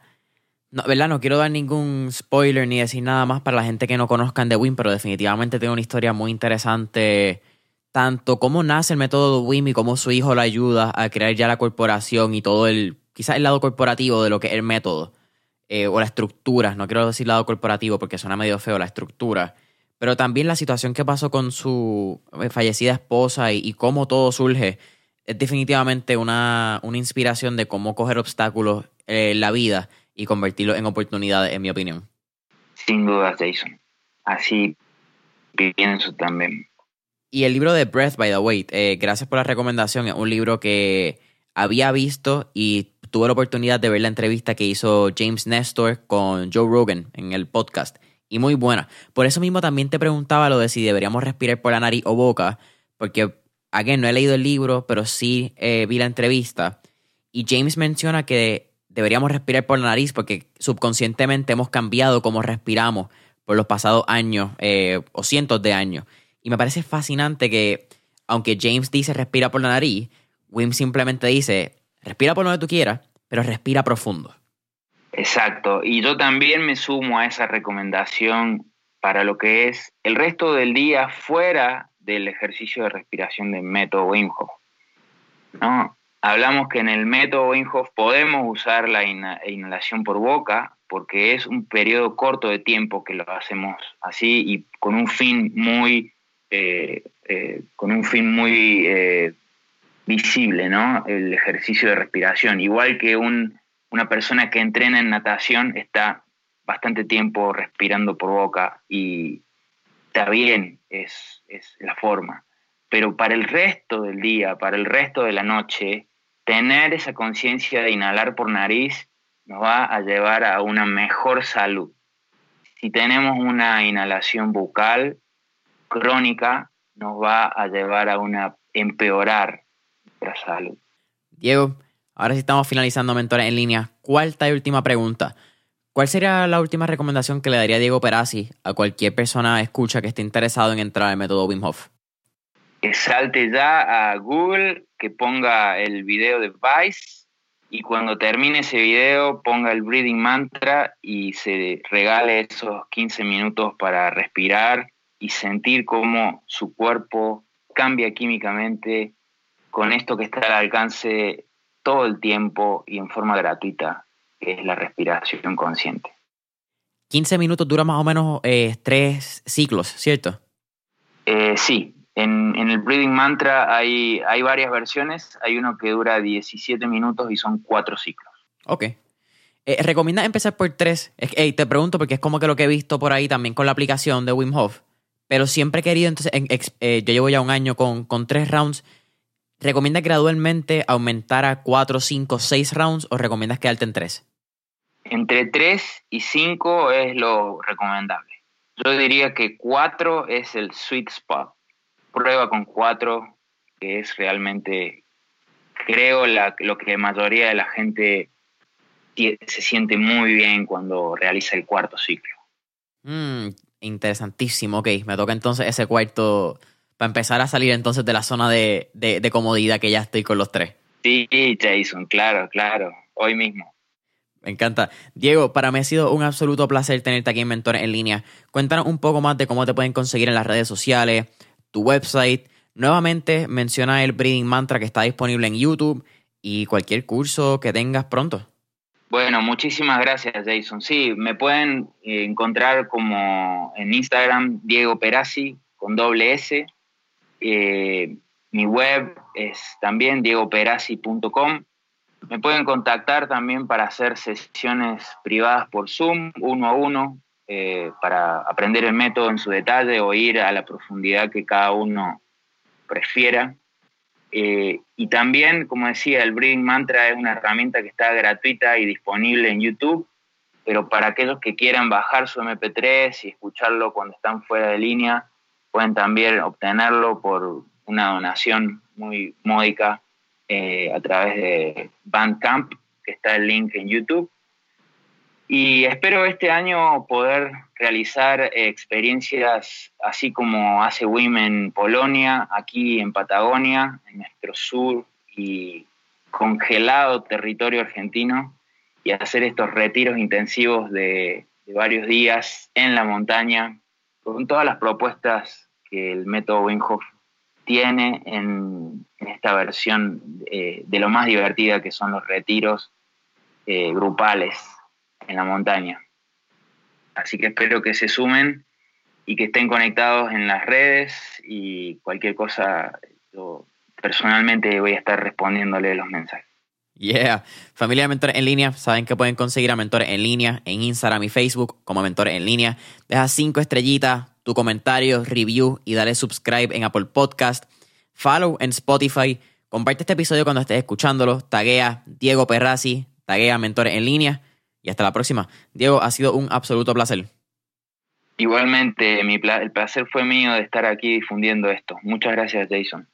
No, 0.70 0.84
¿verdad? 0.84 1.08
No 1.08 1.20
quiero 1.20 1.36
dar 1.36 1.50
ningún 1.50 2.08
spoiler 2.10 2.66
ni 2.66 2.78
decir 2.78 3.02
nada 3.02 3.26
más 3.26 3.42
para 3.42 3.58
la 3.58 3.64
gente 3.64 3.86
que 3.86 3.98
no 3.98 4.08
conozcan 4.08 4.48
de 4.48 4.56
WIM, 4.56 4.74
pero 4.74 4.90
definitivamente 4.90 5.58
tiene 5.58 5.72
una 5.72 5.82
historia 5.82 6.14
muy 6.14 6.30
interesante, 6.30 7.42
tanto 7.90 8.38
cómo 8.38 8.62
nace 8.62 8.94
el 8.94 8.98
método 8.98 9.40
de 9.40 9.46
WIM 9.48 9.68
y 9.68 9.72
cómo 9.74 9.98
su 9.98 10.12
hijo 10.12 10.34
lo 10.34 10.40
ayuda 10.40 10.90
a 10.94 11.10
crear 11.10 11.34
ya 11.34 11.46
la 11.46 11.58
corporación 11.58 12.32
y 12.32 12.40
todo 12.40 12.68
el, 12.68 12.96
quizás 13.12 13.36
el 13.36 13.42
lado 13.42 13.60
corporativo 13.60 14.22
de 14.22 14.30
lo 14.30 14.40
que 14.40 14.46
es 14.46 14.54
el 14.54 14.62
método. 14.62 15.12
Eh, 15.74 15.86
o 15.86 15.98
la 15.98 16.04
estructura, 16.04 16.74
no 16.74 16.86
quiero 16.86 17.06
decir 17.06 17.26
lado 17.26 17.46
corporativo 17.46 17.98
porque 17.98 18.18
suena 18.18 18.36
medio 18.36 18.58
feo 18.58 18.78
la 18.78 18.84
estructura, 18.84 19.54
pero 19.96 20.18
también 20.18 20.46
la 20.46 20.54
situación 20.54 20.92
que 20.92 21.02
pasó 21.02 21.30
con 21.30 21.50
su 21.50 22.20
eh, 22.42 22.50
fallecida 22.50 22.92
esposa 22.92 23.54
y, 23.54 23.72
cómo 23.72 24.06
todo 24.06 24.32
surge, 24.32 24.78
es 25.24 25.38
definitivamente 25.38 26.18
una, 26.18 26.78
una, 26.82 26.98
inspiración 26.98 27.56
de 27.56 27.68
cómo 27.68 27.94
coger 27.94 28.18
obstáculos 28.18 28.84
en 29.06 29.40
la 29.40 29.50
vida 29.50 29.88
y 30.14 30.26
convertirlos 30.26 30.76
en 30.76 30.84
oportunidades, 30.84 31.54
en 31.54 31.62
mi 31.62 31.70
opinión. 31.70 32.06
Sin 32.74 33.06
duda, 33.06 33.34
Jason. 33.38 33.80
Así 34.24 34.76
pienso 35.54 36.14
también. 36.14 36.68
Y 37.30 37.44
el 37.44 37.54
libro 37.54 37.72
de 37.72 37.86
Breath, 37.86 38.16
by 38.16 38.28
the 38.28 38.36
way, 38.36 38.66
eh, 38.72 38.98
gracias 39.00 39.26
por 39.26 39.38
la 39.38 39.44
recomendación. 39.44 40.06
Es 40.06 40.12
un 40.12 40.28
libro 40.28 40.60
que 40.60 41.18
había 41.54 41.92
visto 41.92 42.50
y 42.52 42.90
tuve 43.12 43.28
la 43.28 43.34
oportunidad 43.34 43.78
de 43.78 43.90
ver 43.90 44.00
la 44.00 44.08
entrevista 44.08 44.56
que 44.56 44.64
hizo 44.64 45.10
James 45.16 45.46
Nestor 45.46 46.04
con 46.06 46.50
Joe 46.52 46.66
Rogan 46.66 47.10
en 47.12 47.32
el 47.32 47.46
podcast. 47.46 47.98
Y 48.28 48.40
muy 48.40 48.54
buena. 48.54 48.88
Por 49.12 49.26
eso 49.26 49.38
mismo 49.38 49.60
también 49.60 49.90
te 49.90 49.98
preguntaba 49.98 50.48
lo 50.48 50.58
de 50.58 50.68
si 50.68 50.82
deberíamos 50.82 51.22
respirar 51.22 51.60
por 51.60 51.72
la 51.72 51.80
nariz 51.80 52.02
o 52.06 52.16
boca, 52.16 52.58
porque 52.96 53.34
again, 53.70 54.00
no 54.00 54.08
he 54.08 54.12
leído 54.12 54.34
el 54.34 54.42
libro, 54.42 54.86
pero 54.86 55.04
sí 55.04 55.52
eh, 55.56 55.86
vi 55.88 55.98
la 55.98 56.06
entrevista. 56.06 56.80
Y 57.30 57.44
James 57.48 57.76
menciona 57.76 58.24
que 58.24 58.72
deberíamos 58.88 59.30
respirar 59.30 59.66
por 59.66 59.78
la 59.78 59.86
nariz 59.86 60.12
porque 60.12 60.50
subconscientemente 60.58 61.52
hemos 61.52 61.68
cambiado 61.68 62.22
cómo 62.22 62.40
respiramos 62.40 63.08
por 63.44 63.56
los 63.56 63.66
pasados 63.66 64.04
años 64.08 64.52
eh, 64.58 65.02
o 65.12 65.22
cientos 65.22 65.60
de 65.60 65.74
años. 65.74 66.06
Y 66.42 66.48
me 66.48 66.56
parece 66.56 66.82
fascinante 66.82 67.50
que, 67.50 67.88
aunque 68.26 68.58
James 68.60 68.90
dice 68.90 69.12
respira 69.12 69.50
por 69.50 69.60
la 69.60 69.68
nariz, 69.68 70.08
Wim 70.48 70.72
simplemente 70.72 71.26
dice 71.26 71.81
respira 72.02 72.34
por 72.34 72.44
donde 72.44 72.58
tú 72.58 72.66
quieras, 72.66 73.00
pero 73.28 73.42
respira 73.42 73.82
profundo. 73.82 74.34
Exacto, 75.12 75.82
y 75.84 76.00
yo 76.00 76.16
también 76.16 76.64
me 76.64 76.76
sumo 76.76 77.18
a 77.18 77.26
esa 77.26 77.46
recomendación 77.46 78.72
para 79.00 79.24
lo 79.24 79.36
que 79.36 79.68
es 79.68 79.92
el 80.02 80.14
resto 80.14 80.54
del 80.54 80.74
día 80.74 81.08
fuera 81.08 81.90
del 81.98 82.28
ejercicio 82.28 82.84
de 82.84 82.88
respiración 82.88 83.52
del 83.52 83.62
método 83.62 84.04
Wim. 84.04 84.30
¿no? 85.60 85.96
Hablamos 86.22 86.68
que 86.68 86.78
en 86.78 86.88
el 86.88 87.04
método 87.04 87.48
Wim 87.50 87.68
podemos 87.94 88.44
usar 88.46 88.88
la 88.88 89.04
inhalación 89.04 90.04
por 90.04 90.18
boca 90.18 90.76
porque 90.88 91.34
es 91.34 91.46
un 91.46 91.66
periodo 91.66 92.16
corto 92.16 92.48
de 92.48 92.58
tiempo 92.58 93.02
que 93.02 93.14
lo 93.14 93.28
hacemos 93.30 93.76
así 94.00 94.44
y 94.46 94.66
con 94.78 94.94
un 94.94 95.08
fin 95.08 95.52
muy, 95.54 96.12
eh, 96.50 97.02
eh, 97.24 97.62
con 97.76 97.92
un 97.92 98.04
fin 98.04 98.32
muy 98.32 98.86
eh, 98.86 99.34
visible, 100.06 100.68
¿no? 100.68 101.04
El 101.06 101.32
ejercicio 101.32 101.88
de 101.88 101.94
respiración. 101.94 102.60
Igual 102.60 102.98
que 102.98 103.16
un, 103.16 103.60
una 103.90 104.08
persona 104.08 104.50
que 104.50 104.60
entrena 104.60 105.00
en 105.00 105.10
natación 105.10 105.76
está 105.76 106.24
bastante 106.64 107.04
tiempo 107.04 107.52
respirando 107.52 108.16
por 108.16 108.30
boca 108.30 108.82
y 108.88 109.42
está 110.06 110.28
bien, 110.28 110.80
es, 110.88 111.42
es 111.48 111.76
la 111.80 111.94
forma. 111.96 112.44
Pero 112.88 113.16
para 113.16 113.34
el 113.34 113.44
resto 113.44 114.02
del 114.02 114.20
día, 114.20 114.56
para 114.56 114.76
el 114.76 114.84
resto 114.84 115.24
de 115.24 115.32
la 115.32 115.42
noche, 115.42 116.08
tener 116.44 116.92
esa 116.94 117.14
conciencia 117.14 117.82
de 117.82 117.90
inhalar 117.90 118.34
por 118.34 118.50
nariz 118.50 119.08
nos 119.44 119.62
va 119.62 119.84
a 119.84 120.00
llevar 120.00 120.44
a 120.44 120.62
una 120.62 120.86
mejor 120.86 121.44
salud. 121.44 121.92
Si 122.80 122.90
tenemos 122.90 123.38
una 123.38 123.84
inhalación 123.84 124.52
bucal 124.52 125.18
crónica, 125.88 126.70
nos 126.94 127.20
va 127.20 127.46
a 127.46 127.68
llevar 127.68 128.08
a 128.08 128.18
una 128.18 128.56
empeorar 128.72 129.61
nuestra 130.22 130.34
salud. 130.46 130.78
Diego, 131.30 131.76
ahora 132.14 132.34
sí 132.34 132.40
estamos 132.40 132.68
finalizando 132.68 133.14
Mentores 133.14 133.46
en 133.46 133.56
línea. 133.56 133.90
Cuarta 134.00 134.48
y 134.48 134.52
última 134.52 134.82
pregunta. 134.82 135.34
¿Cuál 135.92 136.08
sería 136.08 136.46
la 136.46 136.60
última 136.60 136.86
recomendación 136.86 137.42
que 137.42 137.50
le 137.50 137.58
daría 137.58 137.78
Diego 137.78 138.00
Perazzi 138.00 138.48
a 138.64 138.72
cualquier 138.72 139.14
persona 139.14 139.60
escucha 139.60 140.00
que 140.00 140.08
esté 140.08 140.22
interesado 140.22 140.72
en 140.72 140.78
entrar 140.78 141.10
al 141.10 141.18
método 141.18 141.46
Wim 141.46 141.62
Hof? 141.62 141.88
Que 142.80 142.94
salte 142.94 143.50
ya 143.52 144.10
a 144.10 144.16
Google, 144.16 144.86
que 144.98 145.10
ponga 145.10 145.78
el 145.78 146.04
video 146.04 146.40
de 146.40 146.48
Vice 146.50 147.26
y 147.68 147.82
cuando 147.82 148.16
termine 148.18 148.60
ese 148.60 148.78
video 148.78 149.42
ponga 149.42 149.72
el 149.72 149.82
breathing 149.82 150.18
mantra 150.18 150.94
y 151.02 151.34
se 151.34 151.80
regale 151.90 152.46
esos 152.50 152.88
15 152.90 153.24
minutos 153.24 153.74
para 153.78 154.10
respirar 154.10 154.88
y 155.18 155.28
sentir 155.28 155.84
cómo 155.84 156.42
su 156.46 156.74
cuerpo 156.74 157.44
cambia 157.74 158.12
químicamente 158.12 159.14
con 159.72 159.92
esto 159.92 160.16
que 160.16 160.24
está 160.24 160.38
al 160.40 160.52
alcance 160.52 161.46
todo 161.82 162.06
el 162.06 162.20
tiempo 162.20 162.84
y 162.86 162.98
en 162.98 163.08
forma 163.08 163.36
gratuita 163.36 164.06
que 164.38 164.52
es 164.52 164.64
la 164.64 164.74
respiración 164.74 165.56
consciente. 165.56 166.10
15 167.08 167.38
minutos 167.38 167.68
dura 167.68 167.84
más 167.84 168.00
o 168.00 168.04
menos 168.04 168.40
eh, 168.42 168.76
tres 168.82 169.42
ciclos, 169.46 169.88
¿cierto? 169.88 170.40
Eh, 171.26 171.54
sí, 171.56 171.94
en, 172.14 172.56
el 172.56 172.78
Breathing 172.78 173.12
Mantra 173.12 173.74
hay, 173.74 174.20
hay 174.26 174.42
varias 174.42 174.70
versiones. 174.70 175.38
Hay 175.42 175.56
uno 175.56 175.76
que 175.78 175.90
dura 175.90 176.20
17 176.20 176.86
minutos 176.86 177.30
y 177.30 177.36
son 177.36 177.58
cuatro 177.58 177.96
ciclos. 177.96 178.32
Ok. 178.66 178.84
Eh, 179.64 179.82
¿Recomiendas 179.82 180.26
empezar 180.26 180.56
por 180.56 180.70
tres? 180.70 181.12
te 181.16 181.66
pregunto 181.66 181.98
porque 181.98 182.14
es 182.14 182.20
como 182.20 182.40
que 182.40 182.46
lo 182.46 182.56
que 182.56 182.64
he 182.64 182.68
visto 182.68 182.98
por 182.98 183.12
ahí 183.12 183.28
también 183.28 183.54
con 183.54 183.66
la 183.66 183.72
aplicación 183.72 184.26
de 184.26 184.32
Wim 184.32 184.54
Hof. 184.54 184.80
Pero 185.28 185.46
siempre 185.46 185.80
he 185.80 185.84
querido, 185.84 186.08
entonces, 186.08 186.32
yo 186.80 187.12
llevo 187.12 187.28
ya 187.28 187.40
un 187.40 187.50
año 187.50 187.74
con, 187.74 188.04
con 188.04 188.26
tres 188.26 188.50
rounds. 188.50 188.84
¿Recomiendas 189.62 190.02
gradualmente 190.02 190.84
aumentar 190.88 191.44
a 191.44 191.62
cuatro, 191.62 192.00
cinco, 192.00 192.40
seis 192.40 192.72
rounds 192.72 193.06
o 193.10 193.16
recomiendas 193.16 193.60
quedarte 193.60 193.84
en 193.84 193.92
tres? 193.92 194.26
Entre 195.04 195.46
3 195.46 196.04
y 196.10 196.20
5 196.20 196.90
es 196.90 197.14
lo 197.14 197.60
recomendable. 197.62 198.42
Yo 198.84 198.90
diría 198.96 199.34
que 199.34 199.56
4 199.56 200.26
es 200.26 200.56
el 200.56 200.72
sweet 200.72 201.08
spot. 201.10 201.52
Prueba 202.12 202.48
con 202.48 202.64
4, 202.64 203.36
que 203.78 204.00
es 204.00 204.16
realmente, 204.16 205.04
creo, 205.86 206.26
lo 206.26 206.78
que 206.78 206.92
la 206.92 206.98
mayoría 206.98 207.48
de 207.48 207.54
la 207.54 207.66
gente 207.66 208.30
se 209.14 209.62
siente 209.62 209.96
muy 209.96 210.34
bien 210.34 210.66
cuando 210.66 211.14
realiza 211.14 211.56
el 211.56 211.66
cuarto 211.66 211.96
ciclo. 211.98 212.34
Mm, 213.04 213.48
interesantísimo, 213.80 214.78
ok. 214.78 214.88
Me 215.06 215.16
toca 215.16 215.32
entonces 215.32 215.68
ese 215.68 215.86
cuarto 215.86 216.58
para 217.02 217.08
empezar 217.08 217.40
a 217.40 217.48
salir 217.48 217.72
entonces 217.72 218.04
de 218.04 218.12
la 218.12 218.22
zona 218.22 218.48
de, 218.48 218.88
de 218.94 219.30
comodidad 219.32 219.80
que 219.80 219.90
ya 219.90 220.02
estoy 220.02 220.22
con 220.22 220.38
los 220.38 220.52
tres. 220.52 220.74
Sí, 221.02 221.28
Jason, 221.60 222.06
claro, 222.06 222.48
claro, 222.48 222.94
hoy 223.14 223.34
mismo. 223.34 223.74
Me 224.40 224.52
encanta. 224.52 224.88
Diego, 225.12 225.52
para 225.52 225.72
mí 225.72 225.80
ha 225.80 225.82
sido 225.82 226.12
un 226.12 226.22
absoluto 226.22 226.68
placer 226.68 227.00
tenerte 227.00 227.28
aquí 227.28 227.40
en 227.40 227.48
Mentores 227.48 227.82
en 227.82 227.90
Línea. 227.90 228.22
Cuéntanos 228.52 228.86
un 228.86 228.98
poco 228.98 229.20
más 229.20 229.36
de 229.36 229.48
cómo 229.48 229.66
te 229.66 229.74
pueden 229.74 229.92
conseguir 229.92 230.28
en 230.28 230.36
las 230.36 230.46
redes 230.46 230.68
sociales, 230.68 231.26
tu 231.72 231.82
website. 231.82 232.46
Nuevamente 232.76 233.48
menciona 233.48 234.04
el 234.04 234.12
Breathing 234.12 234.46
Mantra 234.46 234.78
que 234.78 234.84
está 234.84 235.02
disponible 235.02 235.48
en 235.48 235.58
YouTube 235.58 236.04
y 236.40 236.66
cualquier 236.66 237.04
curso 237.04 237.58
que 237.58 237.72
tengas 237.72 238.04
pronto. 238.04 238.46
Bueno, 239.10 239.42
muchísimas 239.42 239.98
gracias 239.98 240.34
Jason. 240.46 240.80
Sí, 240.80 241.14
me 241.16 241.34
pueden 241.34 241.88
eh, 242.04 242.22
encontrar 242.22 242.86
como 242.86 243.72
en 243.76 243.92
Instagram 243.92 244.60
Diego 244.62 245.00
Perazzi 245.00 245.58
con 245.74 245.96
doble 245.96 246.34
S. 246.34 246.64
Eh, 247.42 248.16
mi 248.50 248.66
web 248.66 249.14
es 249.34 249.76
también 249.80 250.22
diegoperazzi.com 250.22 251.64
me 252.28 252.38
pueden 252.38 252.64
contactar 252.64 253.28
también 253.28 253.66
para 253.66 253.84
hacer 253.84 254.16
sesiones 254.16 255.04
privadas 255.24 255.68
por 255.68 255.88
Zoom, 255.88 256.32
uno 256.40 256.68
a 256.68 256.72
uno, 256.72 257.18
eh, 257.48 257.90
para 258.00 258.38
aprender 258.42 258.84
el 258.84 258.92
método 258.92 259.30
en 259.30 259.38
su 259.38 259.50
detalle 259.50 260.00
o 260.00 260.14
ir 260.14 260.40
a 260.40 260.52
la 260.52 260.64
profundidad 260.64 261.30
que 261.30 261.44
cada 261.44 261.72
uno 261.72 262.22
prefiera. 262.86 263.56
Eh, 264.30 264.80
y 264.96 265.08
también, 265.08 265.66
como 265.66 265.88
decía, 265.88 266.22
el 266.22 266.32
Breathing 266.32 266.62
Mantra 266.62 267.08
es 267.08 267.16
una 267.16 267.32
herramienta 267.32 267.82
que 267.82 267.88
está 267.88 268.12
gratuita 268.12 268.78
y 268.78 268.86
disponible 268.86 269.50
en 269.50 269.60
YouTube, 269.60 270.08
pero 270.64 270.88
para 270.88 271.08
aquellos 271.08 271.40
que 271.40 271.56
quieran 271.56 271.90
bajar 271.90 272.28
su 272.28 272.40
MP3 272.40 273.24
y 273.24 273.28
escucharlo 273.30 273.92
cuando 273.92 274.14
están 274.14 274.42
fuera 274.44 274.68
de 274.68 274.78
línea, 274.78 275.28
pueden 275.72 275.94
también 275.94 276.38
obtenerlo 276.40 277.20
por 277.20 277.64
una 277.86 278.12
donación 278.12 278.82
muy 278.94 279.34
módica 279.42 280.02
eh, 280.46 280.92
a 280.94 281.00
través 281.00 281.34
de 281.36 281.90
Bandcamp, 282.04 282.72
que 283.02 283.12
está 283.12 283.34
el 283.34 283.48
link 283.48 283.74
en 283.74 283.88
YouTube. 283.88 284.30
Y 285.48 285.84
espero 285.84 286.24
este 286.24 286.50
año 286.50 287.06
poder 287.06 287.52
realizar 287.74 288.50
experiencias 288.54 289.92
así 290.02 290.32
como 290.32 290.82
hace 290.82 291.04
WIM 291.04 291.36
en 291.36 291.72
Polonia, 291.72 292.48
aquí 292.50 293.00
en 293.00 293.12
Patagonia, 293.12 294.00
en 294.06 294.18
nuestro 294.18 294.54
sur 294.54 295.04
y 295.34 295.86
congelado 296.30 297.22
territorio 297.22 297.80
argentino, 297.80 298.54
y 299.04 299.10
hacer 299.10 299.42
estos 299.42 299.70
retiros 299.72 300.16
intensivos 300.16 300.90
de, 300.90 301.46
varios 301.66 302.06
días 302.06 302.70
en 302.74 302.94
la 302.94 303.04
montaña, 303.04 303.78
con 304.22 304.46
todas 304.46 304.64
las 304.64 304.76
propuestas 304.76 305.61
que 305.92 306.10
el 306.10 306.24
método 306.24 306.62
Wim 306.62 306.80
Hof 306.80 307.04
tiene 307.66 308.22
en, 308.24 309.06
esta 309.18 309.54
versión 309.54 310.22
eh, 310.50 310.82
de 310.86 310.98
lo 310.98 311.10
más 311.10 311.26
divertida 311.26 311.82
que 311.82 311.92
son 311.92 312.10
los 312.10 312.26
retiros 312.26 312.90
eh, 313.66 313.92
grupales 313.92 314.58
en 315.28 315.36
la 315.36 315.44
montaña. 315.44 316.00
Así 317.14 317.36
que 317.36 317.48
espero 317.48 317.82
que 317.82 317.92
se 317.92 318.08
sumen 318.08 318.64
y 319.26 319.36
que 319.36 319.44
estén 319.44 319.68
conectados 319.68 320.32
en 320.32 320.46
las 320.48 320.64
redes 320.64 321.42
y 321.44 321.96
cualquier 321.96 322.34
cosa, 322.34 322.98
yo 323.30 323.66
personalmente 324.00 324.80
voy 324.80 324.94
a 324.94 324.98
estar 324.98 325.22
respondiéndole 325.22 325.94
los 325.94 326.06
mensajes. 326.06 326.46
Yeah. 326.94 327.44
Familia 327.74 328.04
de 328.04 328.08
Mentores 328.08 328.36
en 328.36 328.44
Línea, 328.44 328.72
saben 328.72 329.04
que 329.04 329.16
pueden 329.16 329.34
conseguir 329.34 329.70
a 329.70 329.76
Mentores 329.76 330.08
en 330.08 330.22
Línea 330.22 330.62
en 330.64 330.82
Instagram 330.82 331.22
y 331.22 331.28
Facebook 331.28 331.76
como 331.84 332.02
Mentores 332.02 332.34
en 332.34 332.44
Línea. 332.44 332.76
Deja 333.08 333.28
cinco 333.28 333.60
estrellitas, 333.60 334.31
tu 334.42 334.54
comentario, 334.54 335.24
review 335.24 335.80
y 335.84 335.94
dale 335.94 336.14
subscribe 336.14 336.76
en 336.76 336.84
Apple 336.84 337.06
Podcast, 337.06 337.64
follow 338.12 338.56
en 338.60 338.70
Spotify, 338.70 339.38
comparte 339.68 340.02
este 340.02 340.12
episodio 340.12 340.44
cuando 340.44 340.60
estés 340.60 340.78
escuchándolo, 340.78 341.40
taguea 341.40 342.02
Diego 342.06 342.46
Perrazzi, 342.46 343.06
taguea 343.24 343.58
Mentores 343.58 343.94
en 343.94 344.04
Línea 344.04 344.42
y 344.82 344.90
hasta 344.90 345.04
la 345.04 345.12
próxima. 345.12 345.48
Diego, 345.72 346.02
ha 346.02 346.10
sido 346.10 346.34
un 346.34 346.48
absoluto 346.50 346.92
placer. 346.94 347.26
Igualmente, 348.36 349.22
mi 349.24 349.34
el 349.34 349.70
placer 349.72 350.06
fue 350.10 350.24
mío 350.24 350.52
de 350.52 350.60
estar 350.60 350.84
aquí 350.84 351.14
difundiendo 351.14 351.70
esto. 351.70 351.96
Muchas 352.02 352.32
gracias, 352.32 352.68
Jason. 352.68 353.06